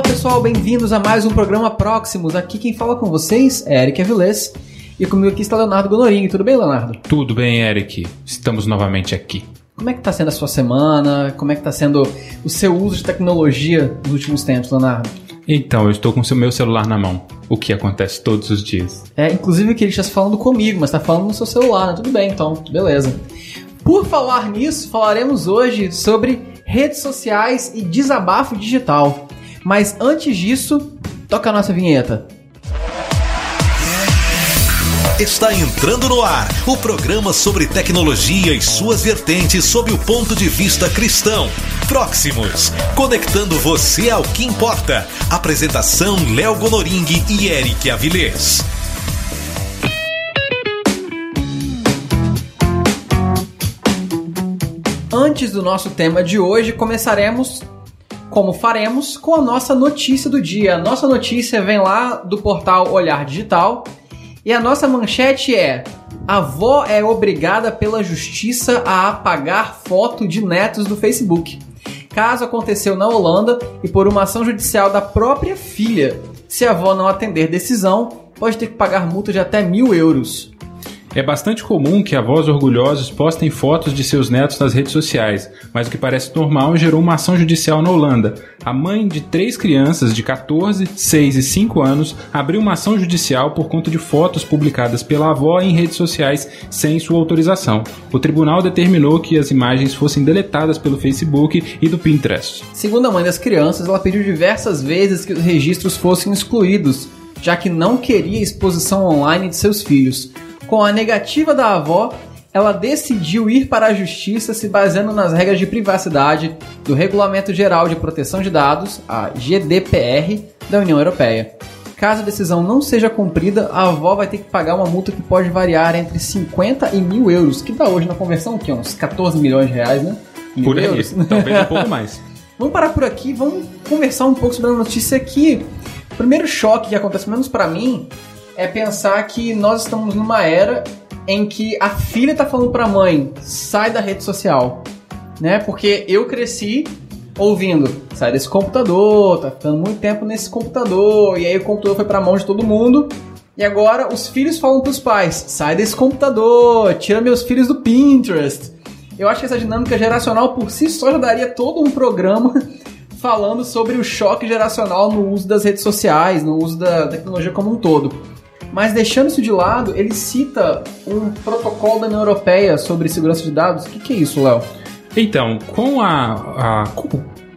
Olá 0.00 0.08
pessoal, 0.08 0.40
bem-vindos 0.40 0.94
a 0.94 0.98
mais 0.98 1.26
um 1.26 1.28
programa 1.28 1.70
Próximos. 1.70 2.34
Aqui 2.34 2.56
quem 2.56 2.72
fala 2.72 2.96
com 2.96 3.10
vocês 3.10 3.66
é 3.66 3.82
Eric 3.82 4.00
Avilés 4.00 4.50
e 4.98 5.04
comigo 5.04 5.30
aqui 5.30 5.42
está 5.42 5.58
Leonardo 5.58 5.90
Gonorini. 5.90 6.26
Tudo 6.26 6.42
bem, 6.42 6.56
Leonardo? 6.56 6.98
Tudo 7.06 7.34
bem, 7.34 7.60
Eric. 7.60 8.06
Estamos 8.24 8.64
novamente 8.64 9.14
aqui. 9.14 9.44
Como 9.76 9.90
é 9.90 9.92
que 9.92 9.98
está 9.98 10.10
sendo 10.10 10.28
a 10.28 10.30
sua 10.30 10.48
semana? 10.48 11.34
Como 11.36 11.52
é 11.52 11.54
que 11.54 11.60
está 11.60 11.70
sendo 11.70 12.02
o 12.42 12.48
seu 12.48 12.74
uso 12.74 12.96
de 12.96 13.04
tecnologia 13.04 13.94
nos 14.04 14.12
últimos 14.12 14.42
tempos, 14.42 14.70
Leonardo? 14.70 15.10
Então, 15.46 15.84
eu 15.84 15.90
estou 15.90 16.14
com 16.14 16.22
o 16.22 16.34
meu 16.34 16.50
celular 16.50 16.86
na 16.86 16.96
mão, 16.96 17.20
o 17.46 17.58
que 17.58 17.70
acontece 17.70 18.24
todos 18.24 18.48
os 18.48 18.64
dias. 18.64 19.04
É, 19.14 19.30
inclusive 19.30 19.74
que 19.74 19.84
ele 19.84 19.90
está 19.90 20.02
falando 20.02 20.38
comigo, 20.38 20.80
mas 20.80 20.88
está 20.88 20.98
falando 20.98 21.26
no 21.26 21.34
seu 21.34 21.44
celular, 21.44 21.88
né? 21.88 21.92
Tudo 21.92 22.10
bem, 22.10 22.30
então, 22.30 22.54
beleza. 22.72 23.20
Por 23.84 24.06
falar 24.06 24.48
nisso, 24.48 24.88
falaremos 24.88 25.46
hoje 25.46 25.92
sobre 25.92 26.40
redes 26.64 27.02
sociais 27.02 27.70
e 27.74 27.82
desabafo 27.82 28.56
digital. 28.56 29.28
Mas 29.64 29.96
antes 30.00 30.36
disso, 30.36 30.92
toca 31.28 31.50
a 31.50 31.52
nossa 31.52 31.72
vinheta. 31.72 32.26
Está 35.20 35.52
entrando 35.52 36.08
no 36.08 36.22
ar 36.22 36.48
o 36.66 36.78
programa 36.78 37.34
sobre 37.34 37.66
tecnologia 37.66 38.54
e 38.54 38.62
suas 38.62 39.02
vertentes 39.02 39.66
sob 39.66 39.92
o 39.92 39.98
ponto 39.98 40.34
de 40.34 40.48
vista 40.48 40.88
cristão. 40.88 41.46
Próximos, 41.86 42.72
conectando 42.94 43.58
você 43.58 44.08
ao 44.08 44.22
que 44.22 44.46
importa. 44.46 45.06
Apresentação 45.28 46.16
Léo 46.34 46.56
Gonoring 46.56 47.04
e 47.28 47.48
Eric 47.48 47.90
Avilés. 47.90 48.64
Antes 55.12 55.52
do 55.52 55.62
nosso 55.62 55.90
tema 55.90 56.24
de 56.24 56.38
hoje, 56.38 56.72
começaremos 56.72 57.60
como 58.30 58.52
faremos 58.52 59.16
com 59.16 59.34
a 59.34 59.42
nossa 59.42 59.74
notícia 59.74 60.30
do 60.30 60.40
dia. 60.40 60.76
A 60.76 60.78
nossa 60.78 61.06
notícia 61.06 61.60
vem 61.60 61.78
lá 61.78 62.14
do 62.16 62.38
portal 62.38 62.90
Olhar 62.90 63.24
Digital 63.24 63.84
e 64.44 64.52
a 64.52 64.60
nossa 64.60 64.88
manchete 64.88 65.54
é: 65.54 65.84
avó 66.26 66.84
é 66.86 67.04
obrigada 67.04 67.70
pela 67.70 68.02
justiça 68.02 68.82
a 68.86 69.08
apagar 69.08 69.80
foto 69.84 70.26
de 70.26 70.44
netos 70.44 70.86
do 70.86 70.96
Facebook. 70.96 71.58
Caso 72.08 72.44
aconteceu 72.44 72.96
na 72.96 73.06
Holanda 73.06 73.58
e 73.82 73.88
por 73.88 74.08
uma 74.08 74.22
ação 74.22 74.44
judicial 74.44 74.90
da 74.90 75.00
própria 75.00 75.56
filha. 75.56 76.20
Se 76.48 76.66
a 76.66 76.70
avó 76.70 76.94
não 76.94 77.06
atender 77.06 77.48
decisão, 77.48 78.08
pode 78.34 78.56
ter 78.56 78.68
que 78.68 78.74
pagar 78.74 79.06
multa 79.06 79.32
de 79.32 79.38
até 79.38 79.62
mil 79.62 79.94
euros. 79.94 80.50
É 81.12 81.24
bastante 81.24 81.64
comum 81.64 82.04
que 82.04 82.14
avós 82.14 82.46
orgulhosos 82.46 83.10
postem 83.10 83.50
fotos 83.50 83.92
de 83.92 84.04
seus 84.04 84.30
netos 84.30 84.60
nas 84.60 84.72
redes 84.72 84.92
sociais, 84.92 85.50
mas 85.74 85.88
o 85.88 85.90
que 85.90 85.98
parece 85.98 86.34
normal 86.36 86.76
gerou 86.76 87.00
uma 87.00 87.14
ação 87.14 87.36
judicial 87.36 87.82
na 87.82 87.90
Holanda. 87.90 88.36
A 88.64 88.72
mãe 88.72 89.08
de 89.08 89.20
três 89.20 89.56
crianças 89.56 90.14
de 90.14 90.22
14, 90.22 90.86
6 90.86 91.34
e 91.34 91.42
5 91.42 91.82
anos 91.82 92.14
abriu 92.32 92.60
uma 92.60 92.74
ação 92.74 92.96
judicial 92.96 93.50
por 93.54 93.68
conta 93.68 93.90
de 93.90 93.98
fotos 93.98 94.44
publicadas 94.44 95.02
pela 95.02 95.32
avó 95.32 95.60
em 95.60 95.74
redes 95.74 95.96
sociais 95.96 96.48
sem 96.70 97.00
sua 97.00 97.18
autorização. 97.18 97.82
O 98.12 98.20
tribunal 98.20 98.62
determinou 98.62 99.18
que 99.18 99.36
as 99.36 99.50
imagens 99.50 99.92
fossem 99.92 100.22
deletadas 100.22 100.78
pelo 100.78 100.96
Facebook 100.96 101.60
e 101.82 101.88
do 101.88 101.98
Pinterest. 101.98 102.62
Segundo 102.72 103.08
a 103.08 103.10
mãe 103.10 103.24
das 103.24 103.36
crianças, 103.36 103.88
ela 103.88 103.98
pediu 103.98 104.22
diversas 104.22 104.80
vezes 104.80 105.24
que 105.24 105.32
os 105.32 105.42
registros 105.42 105.96
fossem 105.96 106.32
excluídos, 106.32 107.08
já 107.42 107.56
que 107.56 107.68
não 107.68 107.96
queria 107.96 108.40
exposição 108.40 109.06
online 109.06 109.48
de 109.48 109.56
seus 109.56 109.82
filhos. 109.82 110.30
Com 110.70 110.84
a 110.84 110.92
negativa 110.92 111.52
da 111.52 111.74
avó, 111.74 112.14
ela 112.54 112.70
decidiu 112.70 113.50
ir 113.50 113.66
para 113.66 113.86
a 113.86 113.92
justiça 113.92 114.54
se 114.54 114.68
baseando 114.68 115.12
nas 115.12 115.32
regras 115.32 115.58
de 115.58 115.66
privacidade 115.66 116.56
do 116.84 116.94
Regulamento 116.94 117.52
Geral 117.52 117.88
de 117.88 117.96
Proteção 117.96 118.40
de 118.40 118.50
Dados, 118.50 119.00
a 119.08 119.30
GDPR, 119.30 120.44
da 120.70 120.78
União 120.78 120.96
Europeia. 120.96 121.56
Caso 121.96 122.22
a 122.22 122.24
decisão 122.24 122.62
não 122.62 122.80
seja 122.80 123.10
cumprida, 123.10 123.68
a 123.72 123.88
avó 123.88 124.14
vai 124.14 124.28
ter 124.28 124.38
que 124.38 124.44
pagar 124.44 124.76
uma 124.76 124.86
multa 124.86 125.10
que 125.10 125.20
pode 125.20 125.50
variar 125.50 125.96
entre 125.96 126.20
50 126.20 126.94
e 126.94 127.00
mil 127.00 127.28
euros, 127.32 127.60
que 127.60 127.72
dá 127.72 127.88
hoje 127.88 128.06
na 128.06 128.14
conversão 128.14 128.56
que 128.56 128.72
uns 128.72 128.94
14 128.94 129.38
milhões 129.38 129.66
de 129.66 129.72
reais, 129.72 130.04
né? 130.04 130.16
Mil 130.54 130.66
Por 130.66 130.78
aí, 130.78 130.84
euros. 130.84 131.12
talvez 131.28 131.62
um 131.62 131.64
pouco 131.64 131.88
mais. 131.88 132.20
Vamos 132.56 132.72
parar 132.72 132.90
por 132.90 133.02
aqui, 133.02 133.32
vamos 133.32 133.64
conversar 133.88 134.26
um 134.26 134.34
pouco 134.34 134.54
sobre 134.54 134.70
a 134.70 134.74
notícia 134.74 135.16
aqui. 135.16 135.66
O 136.12 136.14
primeiro 136.14 136.46
choque 136.46 136.90
que 136.90 136.94
acontece, 136.94 137.24
pelo 137.24 137.36
menos 137.38 137.48
para 137.48 137.66
mim, 137.66 138.06
é 138.56 138.66
pensar 138.66 139.22
que 139.26 139.54
nós 139.54 139.82
estamos 139.82 140.14
numa 140.14 140.42
era 140.44 140.84
em 141.26 141.46
que 141.46 141.76
a 141.80 141.90
filha 141.90 142.34
tá 142.34 142.44
falando 142.46 142.70
pra 142.70 142.88
mãe, 142.88 143.32
sai 143.40 143.90
da 143.90 144.00
rede 144.00 144.24
social, 144.24 144.82
né? 145.40 145.58
Porque 145.58 146.04
eu 146.08 146.26
cresci 146.26 146.84
ouvindo, 147.38 147.90
sai 148.14 148.32
desse 148.32 148.48
computador, 148.48 149.40
tá 149.40 149.50
ficando 149.50 149.78
muito 149.78 150.00
tempo 150.00 150.24
nesse 150.24 150.50
computador, 150.50 151.38
e 151.38 151.46
aí 151.46 151.56
o 151.56 151.64
computador 151.64 151.96
foi 151.96 152.04
pra 152.04 152.20
mão 152.20 152.36
de 152.36 152.44
todo 152.44 152.64
mundo. 152.64 153.08
E 153.56 153.64
agora 153.64 154.12
os 154.12 154.28
filhos 154.28 154.58
falam 154.58 154.80
pros 154.80 154.98
pais, 154.98 155.44
sai 155.48 155.76
desse 155.76 155.94
computador, 155.94 156.94
tira 156.94 157.20
meus 157.20 157.42
filhos 157.42 157.68
do 157.68 157.76
Pinterest. 157.76 158.72
Eu 159.18 159.28
acho 159.28 159.40
que 159.40 159.46
essa 159.46 159.58
dinâmica 159.58 159.98
geracional 159.98 160.54
por 160.54 160.70
si 160.70 160.88
só 160.88 161.12
já 161.12 161.18
daria 161.18 161.46
todo 161.46 161.80
um 161.80 161.90
programa 161.90 162.54
falando 163.20 163.64
sobre 163.64 163.96
o 163.96 164.04
choque 164.04 164.48
geracional 164.48 165.12
no 165.12 165.30
uso 165.30 165.46
das 165.46 165.64
redes 165.64 165.82
sociais, 165.82 166.42
no 166.42 166.56
uso 166.56 166.78
da 166.78 167.06
tecnologia 167.06 167.52
como 167.52 167.72
um 167.72 167.76
todo. 167.76 168.10
Mas 168.72 168.92
deixando 168.92 169.28
isso 169.28 169.42
de 169.42 169.50
lado, 169.50 169.96
ele 169.96 170.14
cita 170.14 170.84
um 171.06 171.30
protocolo 171.30 172.00
da 172.00 172.06
União 172.06 172.20
Europeia 172.20 172.78
sobre 172.78 173.08
segurança 173.08 173.42
de 173.42 173.50
dados. 173.50 173.84
O 173.86 173.90
que, 173.90 173.98
que 173.98 174.12
é 174.12 174.16
isso, 174.16 174.42
Léo? 174.42 174.62
Então, 175.16 175.58
com 175.66 176.00
a, 176.00 176.84
a 176.84 176.84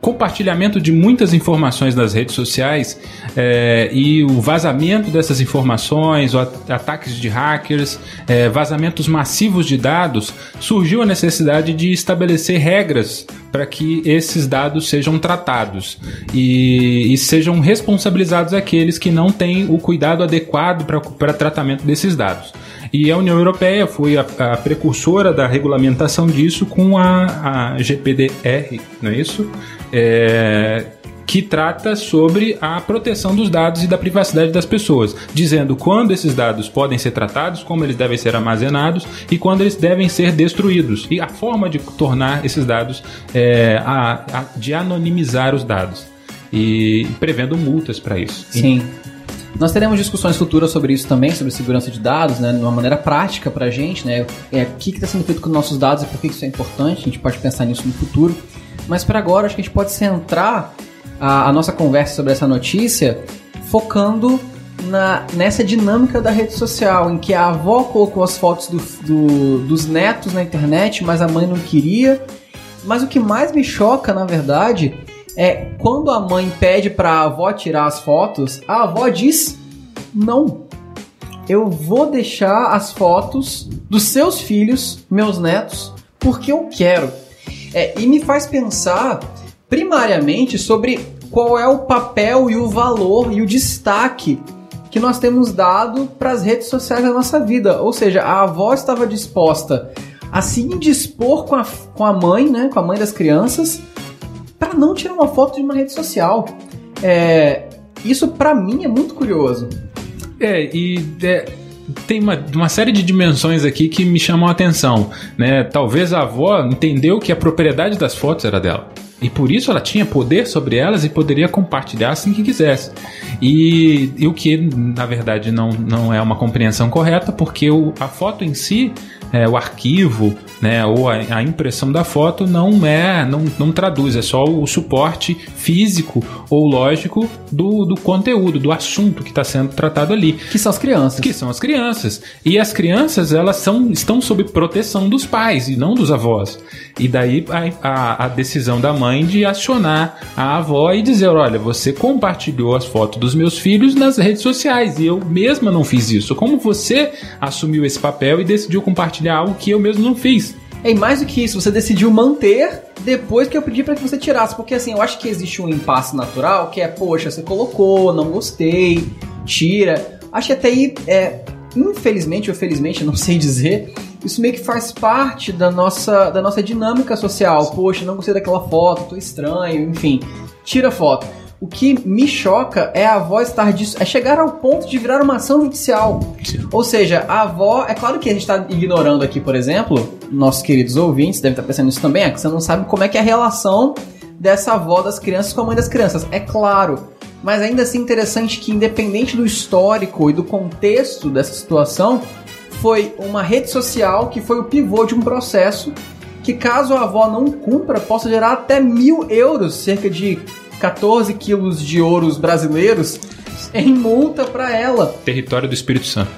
compartilhamento 0.04 0.82
de 0.82 0.92
muitas 0.92 1.34
informações 1.34 1.96
nas 1.96 2.14
redes 2.14 2.36
sociais 2.36 3.00
é, 3.38 3.90
e 3.94 4.22
o 4.26 4.42
vazamento 4.42 5.10
dessas 5.10 5.40
informações, 5.40 6.36
ataques 6.36 7.16
de 7.16 7.30
hackers, 7.30 7.98
é, 8.28 8.50
vazamentos 8.50 9.08
massivos 9.08 9.66
de 9.66 9.78
dados, 9.78 10.34
surgiu 10.60 11.02
a 11.02 11.06
necessidade 11.06 11.72
de 11.72 11.94
estabelecer 11.94 12.60
regras 12.60 13.26
para 13.50 13.66
que 13.66 14.02
esses 14.04 14.46
dados 14.46 14.90
sejam 14.90 15.18
tratados 15.18 15.98
e, 16.34 17.14
e 17.14 17.18
sejam 17.18 17.62
responsabilizados 17.62 18.54
aqueles 18.54 18.98
que 18.98 19.10
não 19.10 19.32
têm 19.32 19.68
o 19.70 19.78
cuidado 19.78 20.22
adequado 20.22 20.86
para 21.18 21.32
tratamento 21.32 21.86
desses 21.86 22.14
dados. 22.14 22.52
E 22.94 23.12
a 23.12 23.18
União 23.18 23.36
Europeia 23.38 23.88
foi 23.88 24.16
a, 24.18 24.22
a 24.22 24.56
precursora 24.58 25.34
da 25.34 25.48
regulamentação 25.48 26.28
disso 26.28 26.66
com 26.68 26.96
a, 26.98 27.72
a 27.74 27.78
GPDR, 27.82 28.80
não 29.02 29.10
é 29.10 29.16
isso? 29.16 29.50
É, 29.92 30.86
que 31.26 31.42
trata 31.42 31.96
sobre 31.96 32.56
a 32.62 32.80
proteção 32.82 33.36
dos 33.36 33.50
dados 33.50 33.84
e 33.84 33.88
da 33.88 33.98
privacidade 33.98 34.52
das 34.52 34.66
pessoas, 34.68 35.16
dizendo 35.34 35.76
quando 35.76 36.12
esses 36.12 36.36
dados 36.36 36.70
podem 36.70 37.00
ser 37.00 37.10
tratados, 37.10 37.64
como 37.64 37.84
eles 37.84 37.96
devem 37.96 38.18
ser 38.18 38.36
armazenados 38.36 39.08
e 39.32 39.40
quando 39.40 39.62
eles 39.62 39.76
devem 39.76 40.08
ser 40.08 40.32
destruídos 40.32 41.08
e 41.10 41.20
a 41.20 41.28
forma 41.28 41.68
de 41.68 41.80
tornar 41.80 42.46
esses 42.46 42.64
dados, 42.66 43.02
é, 43.34 43.82
a- 43.84 44.24
a- 44.32 44.46
de 44.56 44.76
anonimizar 44.76 45.56
os 45.56 45.64
dados 45.64 46.06
e 46.52 47.08
prevendo 47.20 47.58
multas 47.58 48.00
para 48.00 48.20
isso. 48.20 48.46
Sim. 48.52 48.84
Nós 49.60 49.72
teremos 49.72 49.98
discussões 49.98 50.36
futuras 50.36 50.72
sobre 50.72 50.94
isso 50.94 51.08
também, 51.08 51.32
sobre 51.32 51.52
segurança 51.54 51.90
de 51.92 52.00
dados, 52.00 52.40
né, 52.40 52.52
de 52.52 52.60
uma 52.60 52.72
maneira 52.72 52.98
prática 52.98 53.52
pra 53.52 53.70
gente, 53.70 54.06
né, 54.06 54.26
é, 54.52 54.64
o 54.64 54.68
que 54.78 54.90
está 54.92 55.06
sendo 55.08 55.24
feito 55.24 55.40
com 55.42 55.48
os 55.48 55.54
nossos 55.54 55.78
dados 55.78 56.04
e 56.04 56.08
por 56.08 56.20
que 56.20 56.28
isso 56.28 56.44
é 56.44 56.48
importante, 56.48 57.02
a 57.02 57.06
gente 57.06 57.20
pode 57.20 57.38
pensar 57.38 57.66
nisso 57.66 57.84
no 57.88 57.94
futuro. 57.94 58.36
Mas 58.88 59.04
para 59.04 59.20
agora, 59.20 59.46
acho 59.46 59.56
que 59.56 59.62
a 59.62 59.64
gente 59.64 59.74
pode 59.74 59.92
centrar 59.92 60.74
a, 61.20 61.48
a 61.50 61.54
nossa 61.54 61.72
conversa 61.72 62.16
sobre 62.16 62.34
essa 62.34 62.48
notícia 62.48 63.24
focando 63.70 64.40
na, 64.86 65.26
nessa 65.36 65.64
dinâmica 65.64 66.20
da 66.20 66.32
rede 66.32 66.54
social, 66.54 67.10
em 67.12 67.18
que 67.18 67.34
a 67.34 67.48
avó 67.48 67.84
colocou 67.84 68.24
as 68.24 68.38
fotos 68.38 68.68
do- 68.68 68.82
do- 69.06 69.58
dos 69.68 69.86
netos 69.86 70.34
na 70.34 70.44
internet, 70.44 71.04
mas 71.04 71.22
a 71.22 71.28
mãe 71.28 71.48
não 71.48 71.58
queria. 71.58 72.22
Mas 72.84 73.02
o 73.02 73.08
que 73.08 73.20
mais 73.20 73.52
me 73.54 73.64
choca, 73.64 74.14
na 74.14 74.26
verdade, 74.26 74.94
é 75.36 75.72
quando 75.80 76.12
a 76.12 76.20
mãe 76.20 76.52
pede 76.60 76.90
pra 76.90 77.22
avó 77.22 77.52
tirar 77.52 77.86
as 77.86 78.00
fotos, 78.00 78.62
a 78.68 78.84
avó 78.84 79.08
diz 79.10 79.58
não. 80.14 80.64
Eu 81.48 81.70
vou 81.70 82.10
deixar 82.10 82.68
as 82.68 82.92
fotos 82.94 83.68
dos 83.90 84.04
seus 84.04 84.40
filhos, 84.40 85.06
meus 85.10 85.38
netos, 85.38 85.94
porque 86.20 86.52
eu 86.52 86.70
quero. 86.72 87.12
É, 87.74 88.00
e 88.00 88.08
me 88.08 88.22
faz 88.22 88.46
pensar 88.46 89.20
primariamente 89.68 90.58
sobre 90.58 91.00
qual 91.32 91.58
é 91.58 91.68
o 91.68 91.80
papel 91.80 92.50
e 92.50 92.56
o 92.56 92.70
valor 92.70 93.34
e 93.34 93.42
o 93.42 93.46
destaque 93.46 94.40
que 94.92 95.00
nós 95.00 95.18
temos 95.18 95.52
dado 95.52 96.06
para 96.20 96.32
as 96.32 96.44
redes 96.44 96.68
sociais 96.68 97.04
da 97.04 97.12
nossa 97.12 97.40
vida. 97.40 97.82
Ou 97.82 97.92
seja, 97.92 98.22
a 98.22 98.44
avó 98.44 98.74
estava 98.74 99.08
disposta 99.08 99.92
a 100.32 100.42
se 100.42 100.62
indispor 100.62 101.46
com 101.46 101.56
a, 101.56 101.66
com 101.96 102.06
a 102.06 102.14
mãe, 102.14 102.48
né, 102.50 102.70
com 102.72 102.80
a 102.80 102.84
mãe 102.84 102.98
das 102.98 103.12
crianças, 103.12 103.82
para 104.66 104.74
não 104.74 104.94
tirar 104.94 105.14
uma 105.14 105.28
foto 105.28 105.56
de 105.56 105.62
uma 105.62 105.74
rede 105.74 105.92
social. 105.92 106.46
É, 107.02 107.64
isso 108.06 108.30
para 108.30 108.56
mim 108.56 108.84
é 108.84 108.88
muito 108.88 109.14
curioso. 109.14 109.70
É, 110.40 110.70
e 110.74 111.06
é, 111.22 111.46
tem 112.08 112.22
uma, 112.22 112.42
uma 112.54 112.70
série 112.70 112.92
de 112.92 113.04
dimensões 113.04 113.66
aqui 113.66 113.88
que 113.90 114.06
me 114.06 114.20
chamam 114.20 114.48
a 114.48 114.52
atenção. 114.52 115.10
Né? 115.38 115.64
Talvez 115.64 116.14
a 116.14 116.22
avó 116.22 116.66
entendeu 116.66 117.20
que 117.20 117.32
a 117.32 117.36
propriedade 117.36 117.98
das 117.98 118.16
fotos 118.16 118.46
era 118.46 118.60
dela. 118.60 118.90
E 119.22 119.30
por 119.30 119.50
isso 119.50 119.72
ela 119.72 119.80
tinha 119.80 120.06
poder 120.06 120.46
sobre 120.46 120.76
elas 120.76 121.06
e 121.06 121.10
poderia 121.10 121.48
compartilhar 121.48 122.10
assim 122.10 122.34
que 122.34 122.44
quisesse. 122.44 122.92
E, 123.42 124.12
e 124.18 124.28
o 124.28 124.34
que, 124.34 124.58
na 124.58 125.06
verdade, 125.06 125.50
não, 125.50 125.70
não 125.70 126.14
é 126.14 126.22
uma 126.22 126.36
compreensão 126.36 126.90
correta, 126.90 127.32
porque 127.32 127.70
o, 127.72 127.94
a 128.02 128.08
foto 128.10 128.44
em 128.44 128.54
si 128.54 128.92
é, 129.34 129.50
o 129.50 129.58
arquivo, 129.58 130.38
né, 130.62 130.86
ou 130.86 131.10
a, 131.10 131.16
a, 131.16 131.42
impressão 131.42 131.92
da 131.92 132.04
foto 132.04 132.46
não 132.46 132.86
é, 132.86 133.26
não, 133.26 133.44
não 133.58 133.72
traduz, 133.72 134.16
é 134.16 134.22
só 134.22 134.44
o 134.44 134.68
suporte 134.68 135.36
físico 135.56 136.24
ou 136.52 136.68
lógico 136.68 137.28
do, 137.52 137.84
do 137.84 137.96
conteúdo, 137.96 138.60
do 138.60 138.72
assunto 138.72 139.24
que 139.24 139.30
está 139.30 139.44
sendo 139.44 139.70
tratado 139.74 140.14
ali. 140.14 140.34
Que 140.34 140.60
são 140.60 140.70
as 140.70 140.78
crianças. 140.78 141.20
Que 141.20 141.34
são 141.34 141.50
as 141.50 141.60
crianças. 141.60 142.22
E 142.46 142.60
as 142.60 142.72
crianças, 142.72 143.34
elas 143.34 143.56
são, 143.56 143.92
estão 143.92 144.22
sob 144.22 144.44
proteção 144.44 145.10
dos 145.10 145.26
pais 145.26 145.68
e 145.68 145.76
não 145.76 145.96
dos 145.96 146.12
avós. 146.12 146.60
E 147.00 147.08
daí 147.08 147.44
a, 147.50 147.88
a, 147.90 148.26
a 148.26 148.28
decisão 148.28 148.80
da 148.80 148.94
mãe 148.94 149.26
de 149.26 149.44
acionar 149.44 150.20
a 150.38 150.58
avó 150.58 150.94
e 150.94 151.02
dizer, 151.02 151.28
olha, 151.30 151.58
você 151.58 151.92
compartilhou 151.92 152.76
as 152.76 152.86
fotos 152.86 153.20
dos 153.20 153.34
meus 153.34 153.58
filhos 153.58 153.96
nas 153.96 154.18
redes 154.18 154.44
sociais 154.44 155.00
e 155.00 155.08
eu 155.08 155.20
mesma 155.20 155.72
não 155.72 155.84
fiz 155.84 156.12
isso. 156.12 156.36
Como 156.36 156.60
você 156.60 157.12
assumiu 157.42 157.84
esse 157.84 157.98
papel 157.98 158.40
e 158.40 158.44
decidiu 158.44 158.82
compartilhar 158.82 159.23
compartilhar 159.24 159.38
algo 159.38 159.56
que 159.56 159.72
eu 159.72 159.80
mesmo 159.80 160.04
não 160.04 160.16
fiz. 160.16 160.56
E 160.84 160.94
mais 160.94 161.22
do 161.22 161.26
que 161.26 161.44
isso, 161.44 161.60
você 161.60 161.72
decidiu 161.72 162.12
manter 162.12 162.84
depois 163.02 163.48
que 163.48 163.58
eu 163.58 163.62
pedi 163.62 163.84
para 163.84 163.96
que 163.96 164.02
você 164.02 164.18
tirasse. 164.18 164.56
Porque 164.56 164.76
assim, 164.76 164.92
eu 164.92 165.02
acho 165.02 165.18
que 165.18 165.30
existe 165.30 165.62
um 165.62 165.70
impasse 165.70 166.16
natural 166.16 166.70
que 166.70 166.82
é, 166.82 166.88
poxa, 166.88 167.32
você 167.32 167.42
colocou, 167.42 168.12
não 168.12 168.30
gostei, 168.30 169.08
tira. 169.46 170.20
Acho 170.32 170.48
que 170.48 170.54
até 170.54 170.68
aí, 170.68 170.94
é, 171.08 171.46
infelizmente 171.76 172.50
ou 172.50 172.56
felizmente, 172.56 173.04
não 173.04 173.16
sei 173.16 173.38
dizer, 173.38 173.94
isso 174.26 174.42
meio 174.42 174.56
que 174.56 174.60
faz 174.60 174.92
parte 174.92 175.54
da 175.54 175.72
nossa, 175.72 176.30
da 176.30 176.42
nossa 176.42 176.62
dinâmica 176.62 177.16
social. 177.16 177.72
Poxa, 177.72 178.04
não 178.04 178.18
gostei 178.18 178.34
daquela 178.34 178.68
foto, 178.68 179.10
tô 179.10 179.16
estranho, 179.16 179.90
enfim, 179.90 180.20
tira 180.66 180.90
a 180.90 180.92
foto. 180.92 181.26
O 181.60 181.68
que 181.68 182.06
me 182.06 182.28
choca 182.28 182.92
é 182.94 183.06
a 183.06 183.16
avó 183.16 183.40
estar 183.42 183.72
disso, 183.72 183.96
é 184.00 184.06
chegar 184.06 184.38
ao 184.38 184.54
ponto 184.54 184.88
de 184.88 184.98
virar 184.98 185.22
uma 185.22 185.38
ação 185.38 185.62
judicial. 185.62 186.20
Sim. 186.44 186.68
Ou 186.72 186.84
seja, 186.84 187.26
a 187.28 187.42
avó, 187.44 187.86
é 187.88 187.94
claro 187.94 188.20
que 188.20 188.30
a 188.30 188.34
gente 188.34 188.42
está 188.42 188.66
ignorando 188.70 189.24
aqui, 189.24 189.40
por 189.40 189.56
exemplo, 189.56 190.14
nossos 190.30 190.62
queridos 190.62 190.98
ouvintes 190.98 191.40
devem 191.40 191.54
estar 191.54 191.64
pensando 191.64 191.86
nisso 191.86 192.02
também, 192.02 192.24
é 192.24 192.30
que 192.30 192.40
você 192.40 192.50
não 192.50 192.60
sabe 192.60 192.86
como 192.86 193.04
é 193.04 193.08
que 193.08 193.18
é 193.18 193.22
a 193.22 193.24
relação 193.24 193.96
dessa 194.40 194.74
avó 194.74 195.02
das 195.02 195.20
crianças 195.20 195.54
com 195.54 195.62
a 195.62 195.66
mãe 195.66 195.76
das 195.76 195.88
crianças. 195.88 196.28
É 196.32 196.40
claro, 196.40 197.08
mas 197.42 197.62
ainda 197.62 197.84
assim 197.84 198.00
interessante 198.00 198.60
que 198.60 198.72
independente 198.72 199.38
do 199.38 199.46
histórico 199.46 200.30
e 200.30 200.34
do 200.34 200.44
contexto 200.44 201.30
dessa 201.30 201.54
situação, 201.54 202.22
foi 202.82 203.16
uma 203.18 203.42
rede 203.42 203.70
social 203.70 204.28
que 204.28 204.42
foi 204.42 204.60
o 204.60 204.66
pivô 204.66 205.06
de 205.06 205.16
um 205.16 205.22
processo 205.22 205.94
que 206.44 206.54
caso 206.54 206.94
a 206.94 207.04
avó 207.04 207.30
não 207.30 207.50
cumpra, 207.50 208.02
possa 208.02 208.30
gerar 208.30 208.52
até 208.52 208.80
mil 208.82 209.30
euros, 209.30 209.76
cerca 209.76 210.10
de 210.10 210.40
14 210.84 211.34
quilos 211.36 211.82
de 211.82 212.02
ouros 212.02 212.38
brasileiros 212.38 213.18
em 213.74 213.94
multa 213.94 214.44
para 214.44 214.78
ela. 214.78 215.16
Território 215.24 215.70
do 215.70 215.74
Espírito 215.74 216.06
Santo. 216.06 216.30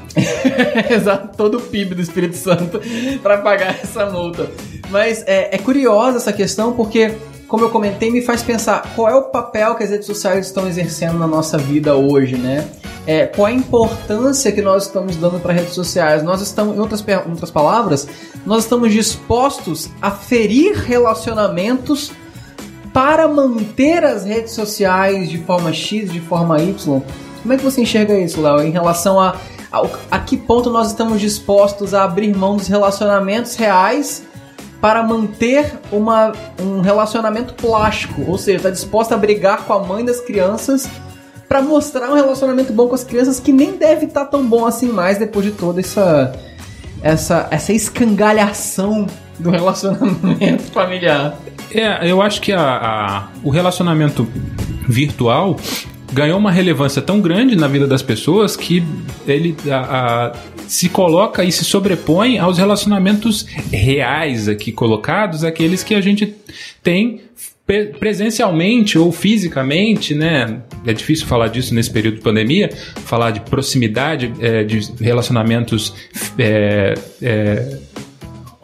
Exato, 0.88 1.36
todo 1.36 1.58
o 1.58 1.62
PIB 1.62 1.96
do 1.96 2.02
Espírito 2.02 2.38
Santo 2.38 2.80
para 3.24 3.40
pagar 3.40 3.80
essa 3.82 4.06
multa. 4.06 4.48
Mas 4.92 5.24
é, 5.26 5.56
é 5.56 5.58
curiosa 5.58 6.18
essa 6.18 6.32
questão 6.32 6.74
porque, 6.74 7.16
como 7.48 7.64
eu 7.64 7.72
comentei, 7.72 8.12
me 8.12 8.22
faz 8.22 8.44
pensar 8.44 8.94
qual 8.96 9.10
é 9.10 9.16
o 9.16 9.24
papel 9.24 9.74
que 9.74 9.84
as 9.84 9.90
redes 9.90 10.06
sociais 10.06 10.46
estão 10.46 10.68
exercendo 10.68 11.18
na 11.18 11.26
nossa 11.26 11.58
vida 11.58 11.96
hoje, 11.96 12.36
né? 12.38 12.68
É, 13.08 13.26
qual 13.26 13.48
a 13.48 13.52
importância 13.52 14.52
que 14.52 14.62
nós 14.62 14.84
estamos 14.84 15.16
dando 15.16 15.40
para 15.40 15.54
redes 15.54 15.74
sociais? 15.74 16.22
Nós 16.22 16.40
estamos, 16.40 16.76
em 16.76 16.80
outras, 16.80 17.04
em 17.08 17.32
outras 17.32 17.50
palavras, 17.50 18.08
nós 18.46 18.64
estamos 18.64 18.94
dispostos 18.94 19.90
a 20.00 20.12
ferir 20.12 20.76
relacionamentos 20.76 22.12
para 22.96 23.28
manter 23.28 24.06
as 24.06 24.24
redes 24.24 24.54
sociais 24.54 25.30
de 25.30 25.38
forma 25.40 25.74
X, 25.74 26.10
de 26.10 26.22
forma 26.22 26.62
Y. 26.62 27.02
Como 27.42 27.54
é 27.54 27.58
que 27.58 27.64
você 27.64 27.82
enxerga 27.82 28.18
isso, 28.18 28.42
Léo, 28.42 28.62
em 28.62 28.72
relação 28.72 29.20
a, 29.20 29.36
a, 29.70 29.86
a 30.12 30.20
que 30.20 30.38
ponto 30.38 30.70
nós 30.70 30.88
estamos 30.88 31.20
dispostos 31.20 31.94
a 31.94 32.06
abrir 32.06 32.34
mão 32.34 32.56
dos 32.56 32.70
relacionamentos 32.70 33.58
reais 33.58 34.24
para 34.80 35.04
manter 35.04 35.78
uma, 35.92 36.32
um 36.58 36.80
relacionamento 36.80 37.54
plástico? 37.56 38.24
Ou 38.30 38.38
seja, 38.38 38.60
está 38.60 38.70
disposta 38.70 39.14
a 39.14 39.18
brigar 39.18 39.66
com 39.66 39.74
a 39.74 39.80
mãe 39.80 40.06
das 40.06 40.22
crianças 40.22 40.88
para 41.50 41.62
mostrar 41.62 42.10
um 42.10 42.16
relacionamento 42.16 42.72
bom 42.72 42.88
com 42.88 42.96
as 42.96 43.04
crianças 43.04 43.42
que 43.42 43.52
nem 43.52 43.74
deve 43.74 44.06
estar 44.06 44.24
tá 44.24 44.32
tão 44.32 44.48
bom 44.48 44.66
assim 44.66 44.88
mais 44.88 45.18
depois 45.18 45.46
de 45.46 45.52
toda 45.52 45.82
essa 45.82 46.34
essa 47.04 47.48
essa 47.52 47.74
escangalhação 47.74 49.06
do 49.40 49.50
relacionamento 49.50 50.64
familiar. 50.72 51.38
É, 51.74 52.10
eu 52.10 52.22
acho 52.22 52.42
que 52.42 52.52
a, 52.52 52.62
a, 52.62 53.28
o 53.44 53.50
relacionamento 53.50 54.28
virtual 54.88 55.58
ganhou 56.14 56.38
uma 56.38 56.52
relevância 56.52 57.02
tão 57.02 57.20
grande 57.20 57.56
na 57.56 57.68
vida 57.68 57.88
das 57.88 58.02
pessoas 58.02 58.56
que 58.56 58.84
ele 59.28 59.56
a, 59.70 59.78
a, 60.28 60.34
se 60.68 60.88
coloca 60.88 61.44
e 61.44 61.52
se 61.52 61.66
sobrepõe 61.66 62.38
aos 62.38 62.58
relacionamentos 62.58 63.46
reais 63.72 64.48
aqui 64.48 64.72
colocados, 64.72 65.44
aqueles 65.44 65.84
que 65.84 65.94
a 65.94 66.02
gente 66.02 66.34
tem 66.82 67.22
presencialmente 68.00 68.98
ou 68.98 69.12
fisicamente, 69.12 70.14
né? 70.14 70.62
É 70.86 70.94
difícil 70.94 71.26
falar 71.26 71.48
disso 71.48 71.74
nesse 71.74 71.90
período 71.90 72.18
de 72.18 72.22
pandemia, 72.22 72.70
falar 73.06 73.32
de 73.32 73.40
proximidade, 73.40 74.32
é, 74.40 74.64
de 74.64 74.82
relacionamentos 75.02 75.94
é, 76.38 76.94
é, 77.22 77.78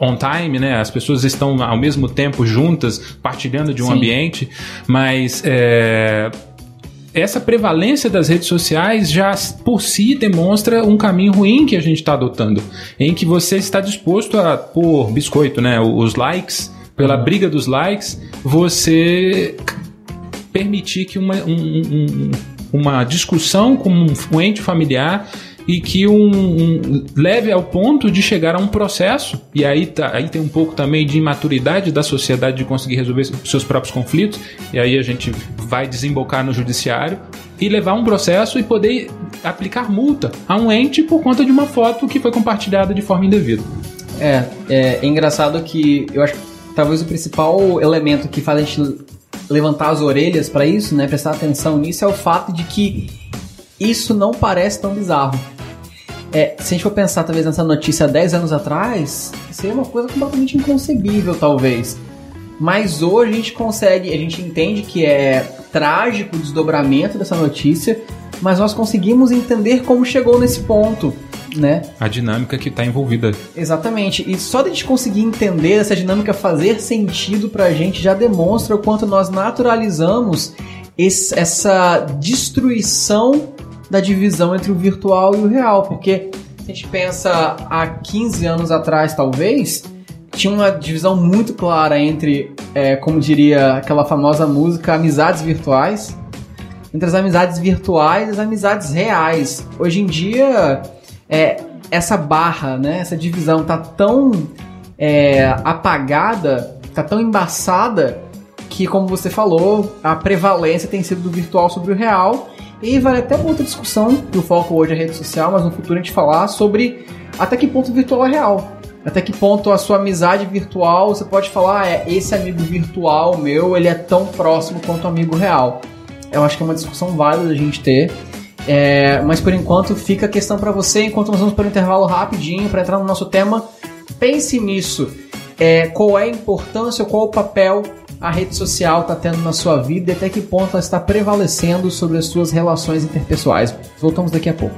on 0.02 0.16
time, 0.16 0.58
né? 0.58 0.80
As 0.80 0.90
pessoas 0.90 1.22
estão 1.22 1.62
ao 1.62 1.78
mesmo 1.78 2.08
tempo 2.08 2.44
juntas, 2.44 2.98
partilhando 3.22 3.72
de 3.72 3.82
um 3.82 3.86
Sim. 3.86 3.92
ambiente, 3.92 4.48
mas 4.88 5.42
é, 5.46 6.28
essa 7.14 7.40
prevalência 7.40 8.10
das 8.10 8.28
redes 8.28 8.48
sociais 8.48 9.10
já 9.10 9.32
por 9.64 9.80
si 9.80 10.16
demonstra 10.16 10.84
um 10.84 10.96
caminho 10.96 11.32
ruim 11.32 11.64
que 11.64 11.76
a 11.76 11.80
gente 11.80 11.98
está 11.98 12.14
adotando, 12.14 12.60
em 12.98 13.14
que 13.14 13.24
você 13.24 13.56
está 13.56 13.80
disposto 13.80 14.38
a 14.38 14.56
pôr 14.56 15.12
biscoito, 15.12 15.60
né? 15.60 15.78
Os 15.80 16.16
likes, 16.16 16.74
pela 16.96 17.16
uhum. 17.16 17.24
briga 17.24 17.48
dos 17.48 17.68
likes, 17.68 18.20
você 18.42 19.56
permitir 20.52 21.04
que 21.04 21.18
uma, 21.18 21.36
um, 21.36 21.52
um, 21.52 22.30
uma 22.72 23.04
discussão 23.04 23.76
com 23.76 24.06
um 24.32 24.40
ente 24.40 24.60
familiar 24.60 25.30
e 25.66 25.80
que 25.80 26.06
um, 26.06 26.30
um, 26.30 27.04
leve 27.16 27.52
ao 27.52 27.62
ponto 27.62 28.10
de 28.10 28.20
chegar 28.22 28.54
a 28.54 28.58
um 28.58 28.66
processo, 28.66 29.40
e 29.54 29.64
aí, 29.64 29.86
tá, 29.86 30.10
aí 30.12 30.28
tem 30.28 30.40
um 30.40 30.48
pouco 30.48 30.74
também 30.74 31.06
de 31.06 31.18
imaturidade 31.18 31.92
da 31.92 32.02
sociedade 32.02 32.56
de 32.56 32.64
conseguir 32.64 32.96
resolver 32.96 33.24
seus 33.44 33.64
próprios 33.64 33.92
conflitos, 33.92 34.40
e 34.72 34.78
aí 34.78 34.98
a 34.98 35.02
gente 35.02 35.32
vai 35.56 35.86
desembocar 35.86 36.44
no 36.44 36.52
judiciário 36.52 37.18
e 37.60 37.68
levar 37.68 37.94
um 37.94 38.04
processo 38.04 38.58
e 38.58 38.62
poder 38.62 39.10
aplicar 39.44 39.90
multa 39.90 40.32
a 40.48 40.56
um 40.56 40.70
ente 40.70 41.02
por 41.02 41.22
conta 41.22 41.44
de 41.44 41.50
uma 41.50 41.66
foto 41.66 42.08
que 42.08 42.18
foi 42.18 42.32
compartilhada 42.32 42.92
de 42.92 43.02
forma 43.02 43.24
indevida. 43.26 43.62
É, 44.18 44.44
é, 44.68 44.98
é 45.02 45.06
engraçado 45.06 45.60
que 45.62 46.06
eu 46.12 46.22
acho 46.22 46.34
que 46.34 46.40
talvez 46.74 47.02
o 47.02 47.04
principal 47.04 47.80
elemento 47.80 48.28
que 48.28 48.40
faz 48.40 48.58
a 48.58 48.62
gente 48.62 49.04
levantar 49.48 49.90
as 49.90 50.00
orelhas 50.00 50.48
para 50.48 50.66
isso, 50.66 50.94
né, 50.94 51.06
prestar 51.06 51.32
atenção 51.32 51.78
nisso, 51.78 52.04
é 52.04 52.08
o 52.08 52.12
fato 52.12 52.52
de 52.52 52.64
que 52.64 53.21
isso 53.78 54.14
não 54.14 54.32
parece 54.32 54.80
tão 54.80 54.94
bizarro. 54.94 55.38
É, 56.32 56.56
se 56.58 56.74
a 56.74 56.76
gente 56.76 56.82
for 56.82 56.92
pensar 56.92 57.24
talvez 57.24 57.44
nessa 57.44 57.62
notícia 57.62 58.08
10 58.08 58.34
anos 58.34 58.52
atrás, 58.52 59.32
seria 59.50 59.74
uma 59.74 59.84
coisa 59.84 60.08
completamente 60.08 60.56
inconcebível, 60.56 61.34
talvez. 61.34 61.98
Mas 62.58 63.02
hoje 63.02 63.32
a 63.32 63.34
gente 63.34 63.52
consegue, 63.52 64.12
a 64.12 64.16
gente 64.16 64.40
entende 64.40 64.82
que 64.82 65.04
é 65.04 65.40
trágico 65.72 66.36
o 66.36 66.38
desdobramento 66.38 67.18
dessa 67.18 67.36
notícia, 67.36 68.00
mas 68.40 68.58
nós 68.58 68.72
conseguimos 68.72 69.30
entender 69.30 69.82
como 69.82 70.04
chegou 70.04 70.38
nesse 70.38 70.60
ponto, 70.60 71.12
né? 71.56 71.82
A 72.00 72.08
dinâmica 72.08 72.56
que 72.56 72.68
está 72.68 72.84
envolvida. 72.84 73.32
Exatamente. 73.54 74.24
E 74.30 74.38
só 74.38 74.62
de 74.62 74.68
a 74.68 74.72
gente 74.72 74.84
conseguir 74.84 75.22
entender 75.22 75.74
essa 75.74 75.94
dinâmica 75.94 76.32
fazer 76.32 76.80
sentido 76.80 77.48
para 77.48 77.64
a 77.64 77.72
gente 77.72 78.00
já 78.00 78.14
demonstra 78.14 78.74
o 78.74 78.78
quanto 78.78 79.06
nós 79.06 79.28
naturalizamos 79.28 80.54
esse, 80.96 81.38
essa 81.38 81.98
destruição 82.18 83.52
da 83.92 84.00
divisão 84.00 84.56
entre 84.56 84.72
o 84.72 84.74
virtual 84.74 85.34
e 85.34 85.38
o 85.40 85.46
real, 85.46 85.82
porque 85.82 86.30
a 86.58 86.62
gente 86.62 86.88
pensa 86.88 87.56
há 87.68 87.86
15 87.86 88.46
anos 88.46 88.70
atrás, 88.70 89.12
talvez, 89.12 89.84
tinha 90.30 90.50
uma 90.50 90.70
divisão 90.70 91.14
muito 91.14 91.52
clara 91.52 91.98
entre, 91.98 92.54
é, 92.74 92.96
como 92.96 93.20
diria 93.20 93.74
aquela 93.74 94.06
famosa 94.06 94.46
música, 94.46 94.94
amizades 94.94 95.42
virtuais, 95.42 96.16
entre 96.94 97.06
as 97.06 97.14
amizades 97.14 97.58
virtuais 97.58 98.28
e 98.28 98.30
as 98.30 98.38
amizades 98.38 98.92
reais. 98.92 99.68
Hoje 99.78 100.00
em 100.00 100.06
dia, 100.06 100.80
é, 101.28 101.58
essa 101.90 102.16
barra, 102.16 102.78
né, 102.78 103.00
essa 103.00 103.14
divisão 103.14 103.62
tá 103.62 103.76
tão 103.76 104.32
é, 104.96 105.54
apagada, 105.64 106.78
tá 106.94 107.02
tão 107.02 107.20
embaçada 107.20 108.22
que, 108.70 108.86
como 108.86 109.06
você 109.06 109.28
falou, 109.28 109.98
a 110.02 110.16
prevalência 110.16 110.88
tem 110.88 111.02
sido 111.02 111.20
do 111.20 111.30
virtual 111.30 111.68
sobre 111.68 111.92
o 111.92 111.94
real 111.94 112.48
e 112.82 112.98
vale 112.98 113.18
até 113.18 113.36
uma 113.36 113.48
outra 113.48 113.64
discussão, 113.64 114.16
que 114.16 114.38
o 114.38 114.42
foco 114.42 114.74
hoje 114.74 114.92
é 114.92 114.96
rede 114.96 115.14
social, 115.14 115.52
mas 115.52 115.64
no 115.64 115.70
futuro 115.70 115.94
a 115.94 116.02
gente 116.02 116.12
falar 116.12 116.48
sobre 116.48 117.06
até 117.38 117.56
que 117.56 117.66
ponto 117.66 117.90
o 117.90 117.94
virtual 117.94 118.26
é 118.26 118.30
real. 118.30 118.72
Até 119.04 119.20
que 119.20 119.32
ponto 119.32 119.70
a 119.70 119.78
sua 119.78 119.96
amizade 119.96 120.46
virtual, 120.46 121.08
você 121.08 121.24
pode 121.24 121.50
falar, 121.50 121.82
ah, 121.82 121.88
é, 121.88 122.04
esse 122.06 122.34
amigo 122.34 122.60
virtual 122.62 123.36
meu, 123.36 123.76
ele 123.76 123.88
é 123.88 123.94
tão 123.94 124.26
próximo 124.26 124.80
quanto 124.84 125.04
o 125.04 125.08
amigo 125.08 125.36
real. 125.36 125.80
Eu 126.30 126.42
acho 126.44 126.56
que 126.56 126.62
é 126.62 126.66
uma 126.66 126.74
discussão 126.74 127.08
válida 127.16 127.50
a 127.50 127.54
gente 127.54 127.80
ter. 127.80 128.12
É, 128.66 129.20
mas 129.22 129.40
por 129.40 129.52
enquanto 129.52 129.94
fica 129.96 130.26
a 130.26 130.28
questão 130.28 130.56
para 130.56 130.70
você, 130.70 131.04
enquanto 131.04 131.32
nós 131.32 131.40
vamos 131.40 131.54
para 131.54 131.64
o 131.64 131.68
intervalo 131.68 132.06
rapidinho 132.06 132.68
para 132.68 132.82
entrar 132.82 132.98
no 132.98 133.04
nosso 133.04 133.26
tema. 133.26 133.64
Pense 134.20 134.60
nisso. 134.60 135.10
É, 135.58 135.88
qual 135.88 136.18
é 136.18 136.24
a 136.24 136.28
importância, 136.28 137.04
qual 137.04 137.24
o 137.24 137.28
papel 137.28 137.82
a 138.22 138.30
rede 138.30 138.54
social 138.54 139.00
está 139.00 139.16
tendo 139.16 139.38
na 139.38 139.52
sua 139.52 139.82
vida 139.82 140.12
e 140.12 140.14
até 140.14 140.28
que 140.28 140.40
ponto 140.40 140.70
ela 140.70 140.80
está 140.80 141.00
prevalecendo 141.00 141.90
sobre 141.90 142.16
as 142.16 142.26
suas 142.26 142.52
relações 142.52 143.02
interpessoais. 143.02 143.74
Voltamos 144.00 144.30
daqui 144.30 144.48
a 144.48 144.54
pouco. 144.54 144.76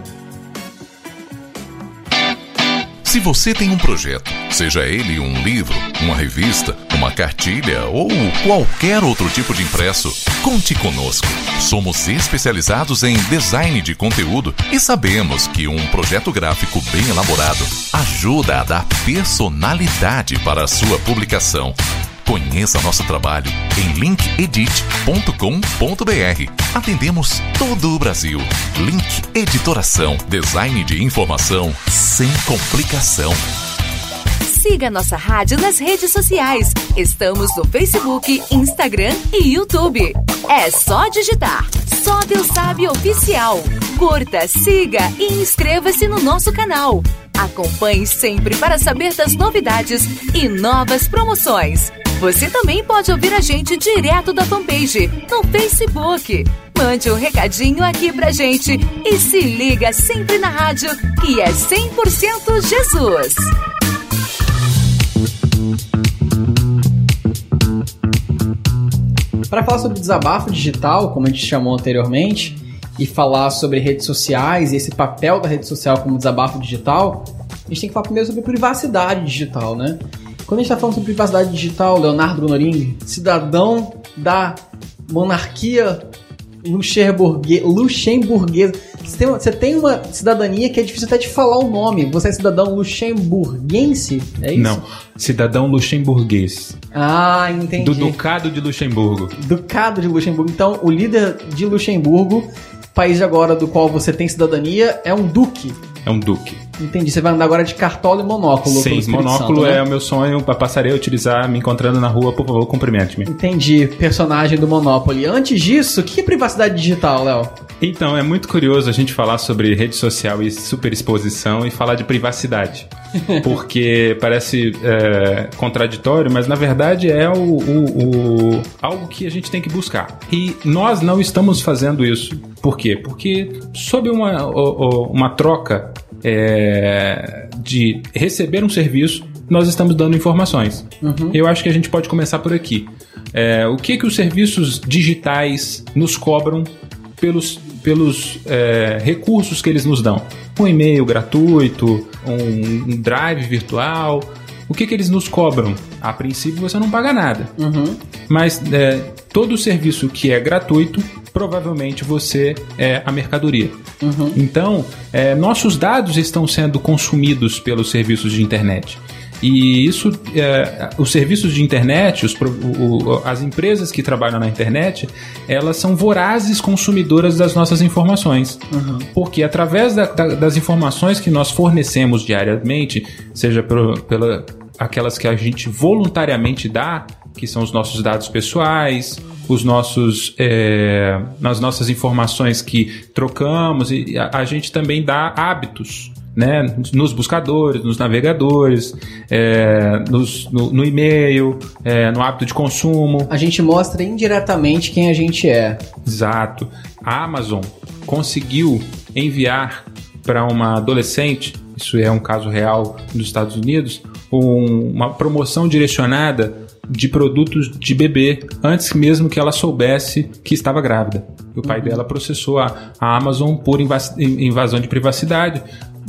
Se 3.05 3.21
você 3.21 3.55
tem 3.55 3.71
um 3.71 3.79
projeto, 3.79 4.29
seja 4.51 4.81
ele 4.87 5.21
um 5.21 5.41
livro, 5.45 5.75
uma 6.01 6.17
revista, 6.17 6.77
uma 6.97 7.13
cartilha 7.13 7.85
ou 7.85 8.09
qualquer 8.45 9.05
outro 9.05 9.29
tipo 9.29 9.55
de 9.55 9.63
impresso, 9.63 10.13
conte 10.43 10.75
conosco. 10.75 11.27
Somos 11.61 12.09
especializados 12.09 13.05
em 13.05 13.15
design 13.29 13.81
de 13.83 13.95
conteúdo 13.95 14.53
e 14.73 14.81
sabemos 14.81 15.47
que 15.47 15.69
um 15.69 15.87
projeto 15.89 16.33
gráfico 16.33 16.81
bem 16.91 17.09
elaborado 17.09 17.65
ajuda 17.93 18.63
a 18.63 18.65
dar 18.65 18.87
personalidade 19.05 20.37
para 20.41 20.65
a 20.65 20.69
sua 20.69 20.99
publicação. 21.01 21.73
Conheça 22.27 22.81
nosso 22.81 23.05
trabalho 23.05 23.51
em 23.79 23.93
linkedit.com.br. 23.99 26.53
Atendemos 26.75 27.43
todo 27.59 27.95
o 27.95 27.99
Brasil. 27.99 28.41
Link 28.79 29.23
Editoração. 29.35 30.17
Design 30.29 30.83
de 30.85 31.03
informação 31.03 31.75
sem 31.89 32.29
complicação. 32.47 33.33
Siga 34.43 34.91
nossa 34.91 35.17
rádio 35.17 35.61
nas 35.61 35.79
redes 35.79 36.11
sociais. 36.11 36.73
Estamos 36.97 37.55
no 37.55 37.67
Facebook, 37.67 38.43
Instagram 38.51 39.15
e 39.33 39.55
YouTube. 39.55 40.15
É 40.49 40.71
só 40.71 41.09
digitar. 41.11 41.67
Só 42.03 42.21
Deus 42.21 42.47
sabe 42.47 42.89
oficial. 42.89 43.63
Curta, 43.99 44.49
siga 44.49 45.01
e 45.19 45.35
inscreva-se 45.35 46.09
no 46.09 46.19
nosso 46.21 46.51
canal. 46.51 47.03
Acompanhe 47.39 48.07
sempre 48.07 48.57
para 48.57 48.79
saber 48.79 49.13
das 49.15 49.35
novidades 49.35 50.05
e 50.35 50.49
novas 50.49 51.09
promoções. 51.09 51.93
Você 52.25 52.49
também 52.49 52.83
pode 52.83 53.13
ouvir 53.13 53.35
a 53.35 53.41
gente 53.43 53.77
direto 53.77 54.33
da 54.33 54.47
fanpage 54.47 55.09
no 55.31 55.45
Facebook. 55.53 56.43
Mande 56.79 57.11
um 57.11 57.17
recadinho 57.17 57.85
aqui 57.85 58.11
pra 58.11 58.31
gente 58.31 58.81
e 59.05 59.19
se 59.19 59.43
liga 59.43 59.93
sempre 59.93 60.39
na 60.39 60.49
rádio, 60.49 60.89
que 61.21 61.39
é 61.39 61.49
100% 61.53 62.63
Jesus. 62.63 63.35
Para 69.51 69.63
falar 69.63 69.79
sobre 69.81 70.01
desabafo 70.01 70.51
digital, 70.51 71.13
como 71.13 71.27
a 71.27 71.29
gente 71.29 71.45
chamou 71.45 71.75
anteriormente, 71.75 72.57
e 72.99 73.05
falar 73.05 73.51
sobre 73.51 73.81
redes 73.81 74.07
sociais 74.07 74.73
e 74.73 74.77
esse 74.77 74.93
papel 74.93 75.41
da 75.41 75.49
rede 75.51 75.67
social 75.67 75.99
como 75.99 76.17
desabafo 76.17 76.59
digital, 76.59 77.23
a 77.51 77.69
gente 77.69 77.83
tem 77.83 77.91
que 77.91 77.93
falar 77.93 78.05
primeiro 78.05 78.27
sobre 78.27 78.41
privacidade 78.41 79.27
digital, 79.27 79.77
né? 79.77 79.99
Quando 80.47 80.61
a 80.61 80.63
gente 80.63 80.71
está 80.71 80.77
falando 80.77 80.95
sobre 80.95 81.07
privacidade 81.07 81.51
digital, 81.51 81.99
Leonardo 81.99 82.43
Bonoring, 82.43 82.97
cidadão 83.05 83.95
da 84.17 84.55
monarquia 85.11 86.01
luxemburguesa, 86.67 88.73
você 89.03 89.19
tem, 89.19 89.27
você 89.27 89.53
tem 89.53 89.77
uma 89.77 90.03
cidadania 90.05 90.71
que 90.71 90.81
é 90.81 90.83
difícil 90.83 91.07
até 91.07 91.19
de 91.19 91.29
falar 91.29 91.59
o 91.59 91.71
nome. 91.71 92.07
Você 92.07 92.29
é 92.29 92.33
cidadão 92.33 92.75
luxemburguense? 92.75 94.23
É 94.41 94.53
isso? 94.53 94.63
Não, 94.63 94.83
cidadão 95.17 95.67
luxemburguês. 95.67 96.77
Ah, 96.93 97.51
entendi. 97.53 97.85
Do 97.85 97.95
Ducado 97.95 98.51
de 98.51 98.61
Luxemburgo. 98.61 99.29
Ducado 99.47 100.01
de 100.01 100.09
Luxemburgo. 100.09 100.51
Então, 100.51 100.81
o 100.83 100.91
líder 100.91 101.37
de 101.55 101.67
Luxemburgo, 101.67 102.49
país 102.95 103.21
agora 103.21 103.55
do 103.55 103.69
qual 103.69 103.89
você 103.89 104.13
tem 104.13 104.27
cidadania, 104.27 105.01
é 105.05 105.13
um 105.13 105.27
duque. 105.27 105.73
É 106.07 106.11
um 106.11 106.19
duque. 106.19 106.57
Entendi. 106.81 107.11
Você 107.11 107.21
vai 107.21 107.33
andar 107.33 107.45
agora 107.45 107.65
de 107.65 107.75
cartola 107.75 108.23
e 108.23 108.25
monóculo. 108.25 108.81
Sim, 108.81 109.01
monóculo 109.11 109.61
Santo, 109.61 109.63
né? 109.63 109.79
é 109.79 109.83
o 109.83 109.89
meu 109.89 110.01
sonho. 110.01 110.41
Passarei 110.43 110.93
a 110.93 110.95
utilizar 110.95 111.49
me 111.49 111.59
encontrando 111.59 112.01
na 112.01 112.09
rua. 112.09 112.33
Por 112.33 112.47
favor, 112.47 112.67
cumprimente-me. 112.67 113.25
Entendi. 113.25 113.87
Personagem 113.99 114.59
do 114.59 114.67
Monopoly. 114.67 115.27
Antes 115.27 115.61
disso, 115.61 116.01
o 116.01 116.05
que 116.05 116.21
é 116.21 116.23
privacidade 116.23 116.75
digital, 116.77 117.25
Léo? 117.25 117.49
Então, 117.81 118.17
é 118.17 118.23
muito 118.23 118.49
curioso 118.49 118.89
a 118.89 118.93
gente 118.93 119.13
falar 119.13 119.39
sobre 119.39 119.75
rede 119.75 119.97
social 119.97 120.43
e 120.43 120.51
superexposição 120.51 121.67
e 121.67 121.71
falar 121.71 121.95
de 121.95 122.05
privacidade. 122.05 122.87
Porque 123.43 124.17
parece 124.21 124.73
é, 124.83 125.49
contraditório, 125.57 126.33
mas 126.33 126.47
na 126.49 126.55
verdade 126.55 127.11
é 127.11 127.29
o, 127.29 127.33
o, 127.35 128.55
o, 128.57 128.63
algo 128.81 129.07
que 129.07 129.27
a 129.27 129.31
gente 129.31 129.51
tem 129.51 129.61
que 129.61 129.69
buscar. 129.69 130.19
E 130.33 130.57
nós 130.65 131.01
não 131.01 131.21
estamos 131.21 131.61
fazendo 131.61 132.05
isso. 132.05 132.37
Por 132.61 132.77
quê? 132.77 132.97
Porque 132.97 133.61
sob 133.75 134.09
uma, 134.09 134.47
uma 134.47 135.31
troca 135.31 135.93
é, 136.25 137.49
de 137.63 138.03
receber 138.15 138.65
um 138.65 138.69
serviço, 138.69 139.25
nós 139.49 139.69
estamos 139.69 139.95
dando 139.95 140.17
informações. 140.17 140.87
Uhum. 141.03 141.31
Eu 141.35 141.47
acho 141.47 141.63
que 141.63 141.69
a 141.69 141.73
gente 141.73 141.91
pode 141.91 142.09
começar 142.09 142.39
por 142.39 142.53
aqui. 142.53 142.89
É, 143.33 143.67
o 143.67 143.77
que 143.77 143.99
que 143.99 144.07
os 144.07 144.15
serviços 144.15 144.81
digitais 144.81 145.85
nos 145.95 146.17
cobram 146.17 146.65
pelos, 147.21 147.59
pelos 147.83 148.39
é, 148.47 148.99
recursos 149.03 149.61
que 149.61 149.69
eles 149.69 149.85
nos 149.85 150.01
dão? 150.01 150.23
Um 150.59 150.67
e-mail 150.67 151.05
gratuito, 151.05 152.07
um, 152.27 152.93
um 152.93 152.97
drive 152.97 153.43
virtual. 153.43 154.21
O 154.67 154.73
que, 154.73 154.87
que 154.87 154.95
eles 154.95 155.11
nos 155.11 155.29
cobram? 155.29 155.75
A 156.01 156.13
princípio 156.13 156.61
você 156.61 156.79
não 156.79 156.91
paga 156.91 157.13
nada. 157.13 157.49
Uhum. 157.59 157.97
Mas 158.29 158.63
é, 158.73 159.13
todo 159.31 159.59
serviço 159.59 160.09
que 160.09 160.31
é 160.31 160.41
gratuito, 160.41 161.03
provavelmente 161.35 162.05
você 162.05 162.55
é 162.79 163.03
a 163.05 163.11
mercadoria. 163.11 163.71
Uhum. 164.01 164.33
Então, 164.37 164.87
é, 165.13 165.35
nossos 165.35 165.77
dados 165.77 166.17
estão 166.17 166.47
sendo 166.47 166.79
consumidos 166.79 167.59
pelos 167.59 167.91
serviços 167.91 168.33
de 168.33 168.41
internet. 168.41 168.97
E 169.43 169.85
isso, 169.85 170.13
é, 170.35 170.91
os 170.97 171.11
serviços 171.11 171.53
de 171.53 171.63
internet, 171.63 172.25
os, 172.25 172.35
o, 172.35 173.21
as 173.25 173.43
empresas 173.43 173.91
que 173.91 174.03
trabalham 174.03 174.39
na 174.39 174.47
internet, 174.47 175.09
elas 175.49 175.77
são 175.77 175.97
vorazes 175.97 176.61
consumidoras 176.61 177.37
das 177.37 177.53
nossas 177.55 177.83
informações. 177.83 178.59
Uhum. 178.73 178.99
Porque 179.13 179.43
através 179.43 179.95
da, 179.95 180.07
da, 180.07 180.29
das 180.29 180.57
informações 180.57 181.19
que 181.19 181.31
nós 181.31 181.51
fornecemos 181.51 182.23
diariamente, 182.23 183.05
seja 183.35 183.63
pelo, 183.63 184.01
pela, 184.03 184.47
aquelas 184.79 185.19
que 185.19 185.27
a 185.27 185.35
gente 185.35 185.69
voluntariamente 185.69 186.69
dá, 186.69 187.07
que 187.37 187.47
são 187.47 187.63
os 187.63 187.73
nossos 187.73 188.03
dados 188.03 188.29
pessoais, 188.29 189.19
os 189.49 189.65
nossos, 189.65 190.35
é, 190.39 191.21
nas 191.41 191.61
nossas 191.61 191.89
informações 191.89 192.63
que 192.63 193.05
trocamos, 193.15 193.91
e 193.91 194.17
a, 194.19 194.31
a 194.33 194.45
gente 194.45 194.73
também 194.73 195.03
dá 195.03 195.33
hábitos. 195.37 196.13
Né, 196.37 196.67
nos 196.93 197.13
buscadores, 197.13 197.85
nos 197.85 197.97
navegadores, 197.97 198.93
é, 199.31 200.03
nos, 200.11 200.51
no, 200.51 200.73
no 200.73 200.85
e-mail, 200.85 201.61
é, 201.85 202.11
no 202.11 202.21
hábito 202.21 202.45
de 202.45 202.53
consumo. 202.53 203.25
A 203.31 203.37
gente 203.37 203.63
mostra 203.63 204.03
indiretamente 204.03 204.91
quem 204.91 205.09
a 205.09 205.13
gente 205.13 205.49
é. 205.49 205.79
Exato. 206.05 206.67
A 207.05 207.23
Amazon 207.23 207.63
conseguiu 208.05 208.83
enviar 209.15 209.85
para 210.25 210.45
uma 210.45 210.79
adolescente, 210.79 211.55
isso 211.77 211.97
é 211.99 212.11
um 212.11 212.19
caso 212.19 212.49
real 212.49 212.97
nos 213.15 213.27
Estados 213.27 213.55
Unidos, 213.55 214.03
um, 214.33 214.91
uma 214.91 215.15
promoção 215.15 215.69
direcionada 215.69 216.64
de 216.89 217.09
produtos 217.09 217.71
de 217.79 217.95
bebê 217.95 218.41
antes 218.63 218.93
mesmo 218.93 219.29
que 219.29 219.39
ela 219.39 219.53
soubesse 219.53 220.31
que 220.43 220.55
estava 220.55 220.81
grávida. 220.81 221.27
O 221.57 221.63
pai 221.63 221.79
uhum. 221.79 221.85
dela 221.85 222.05
processou 222.05 222.59
a, 222.59 222.93
a 222.99 223.17
Amazon 223.17 223.57
por 223.57 223.81
invasão 223.81 224.81
de 224.81 224.89
privacidade, 224.89 225.63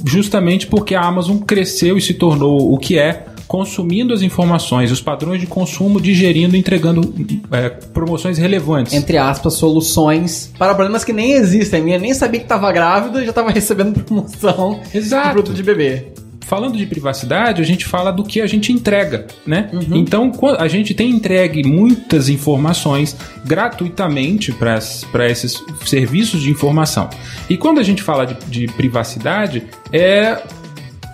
justamente 0.04 0.68
porque 0.68 0.96
a 0.96 1.02
Amazon 1.02 1.38
cresceu 1.38 1.98
e 1.98 2.02
se 2.02 2.14
tornou 2.14 2.74
o 2.74 2.78
que 2.78 2.98
é, 2.98 3.26
consumindo 3.48 4.14
as 4.14 4.22
informações, 4.22 4.92
os 4.92 5.02
padrões 5.02 5.40
de 5.40 5.48
consumo, 5.48 6.02
digerindo, 6.02 6.58
entregando 6.58 7.14
é, 7.52 7.70
promoções 7.70 8.38
relevantes. 8.38 8.94
Entre 8.94 9.18
aspas, 9.18 9.54
soluções 9.54 10.52
para 10.58 10.74
problemas 10.74 11.04
que 11.04 11.14
nem 11.14 11.34
existem. 11.34 11.82
A 11.82 11.84
minha 11.84 12.00
nem 12.00 12.14
sabia 12.14 12.40
que 12.40 12.46
estava 12.46 12.72
grávida 12.72 13.22
e 13.22 13.24
já 13.24 13.30
estava 13.30 13.52
recebendo 13.52 14.00
promoção 14.04 14.80
Exato. 14.94 15.28
de 15.28 15.34
produto 15.34 15.54
de 15.54 15.64
bebê 15.64 16.08
falando 16.46 16.78
de 16.78 16.86
privacidade, 16.86 17.62
a 17.62 17.66
gente 17.66 17.86
fala 17.86 18.12
do 18.12 18.24
que 18.24 18.40
a 18.40 18.48
gente 18.48 18.72
entrega, 18.72 19.26
né? 19.46 19.70
Uhum. 19.74 19.98
Então, 19.98 20.32
a 20.60 20.68
gente 20.68 20.94
tem 20.94 21.10
entregue 21.10 21.64
muitas 21.64 22.30
informações 22.30 23.16
gratuitamente 23.44 24.52
para 24.54 25.28
esses 25.28 25.64
serviços 25.86 26.42
de 26.42 26.52
informação. 26.52 27.10
E 27.50 27.58
quando 27.58 27.80
a 27.80 27.84
gente 27.84 28.04
fala 28.04 28.26
de, 28.26 28.36
de 28.48 28.68
privacidade, 28.74 29.64
é 29.92 30.42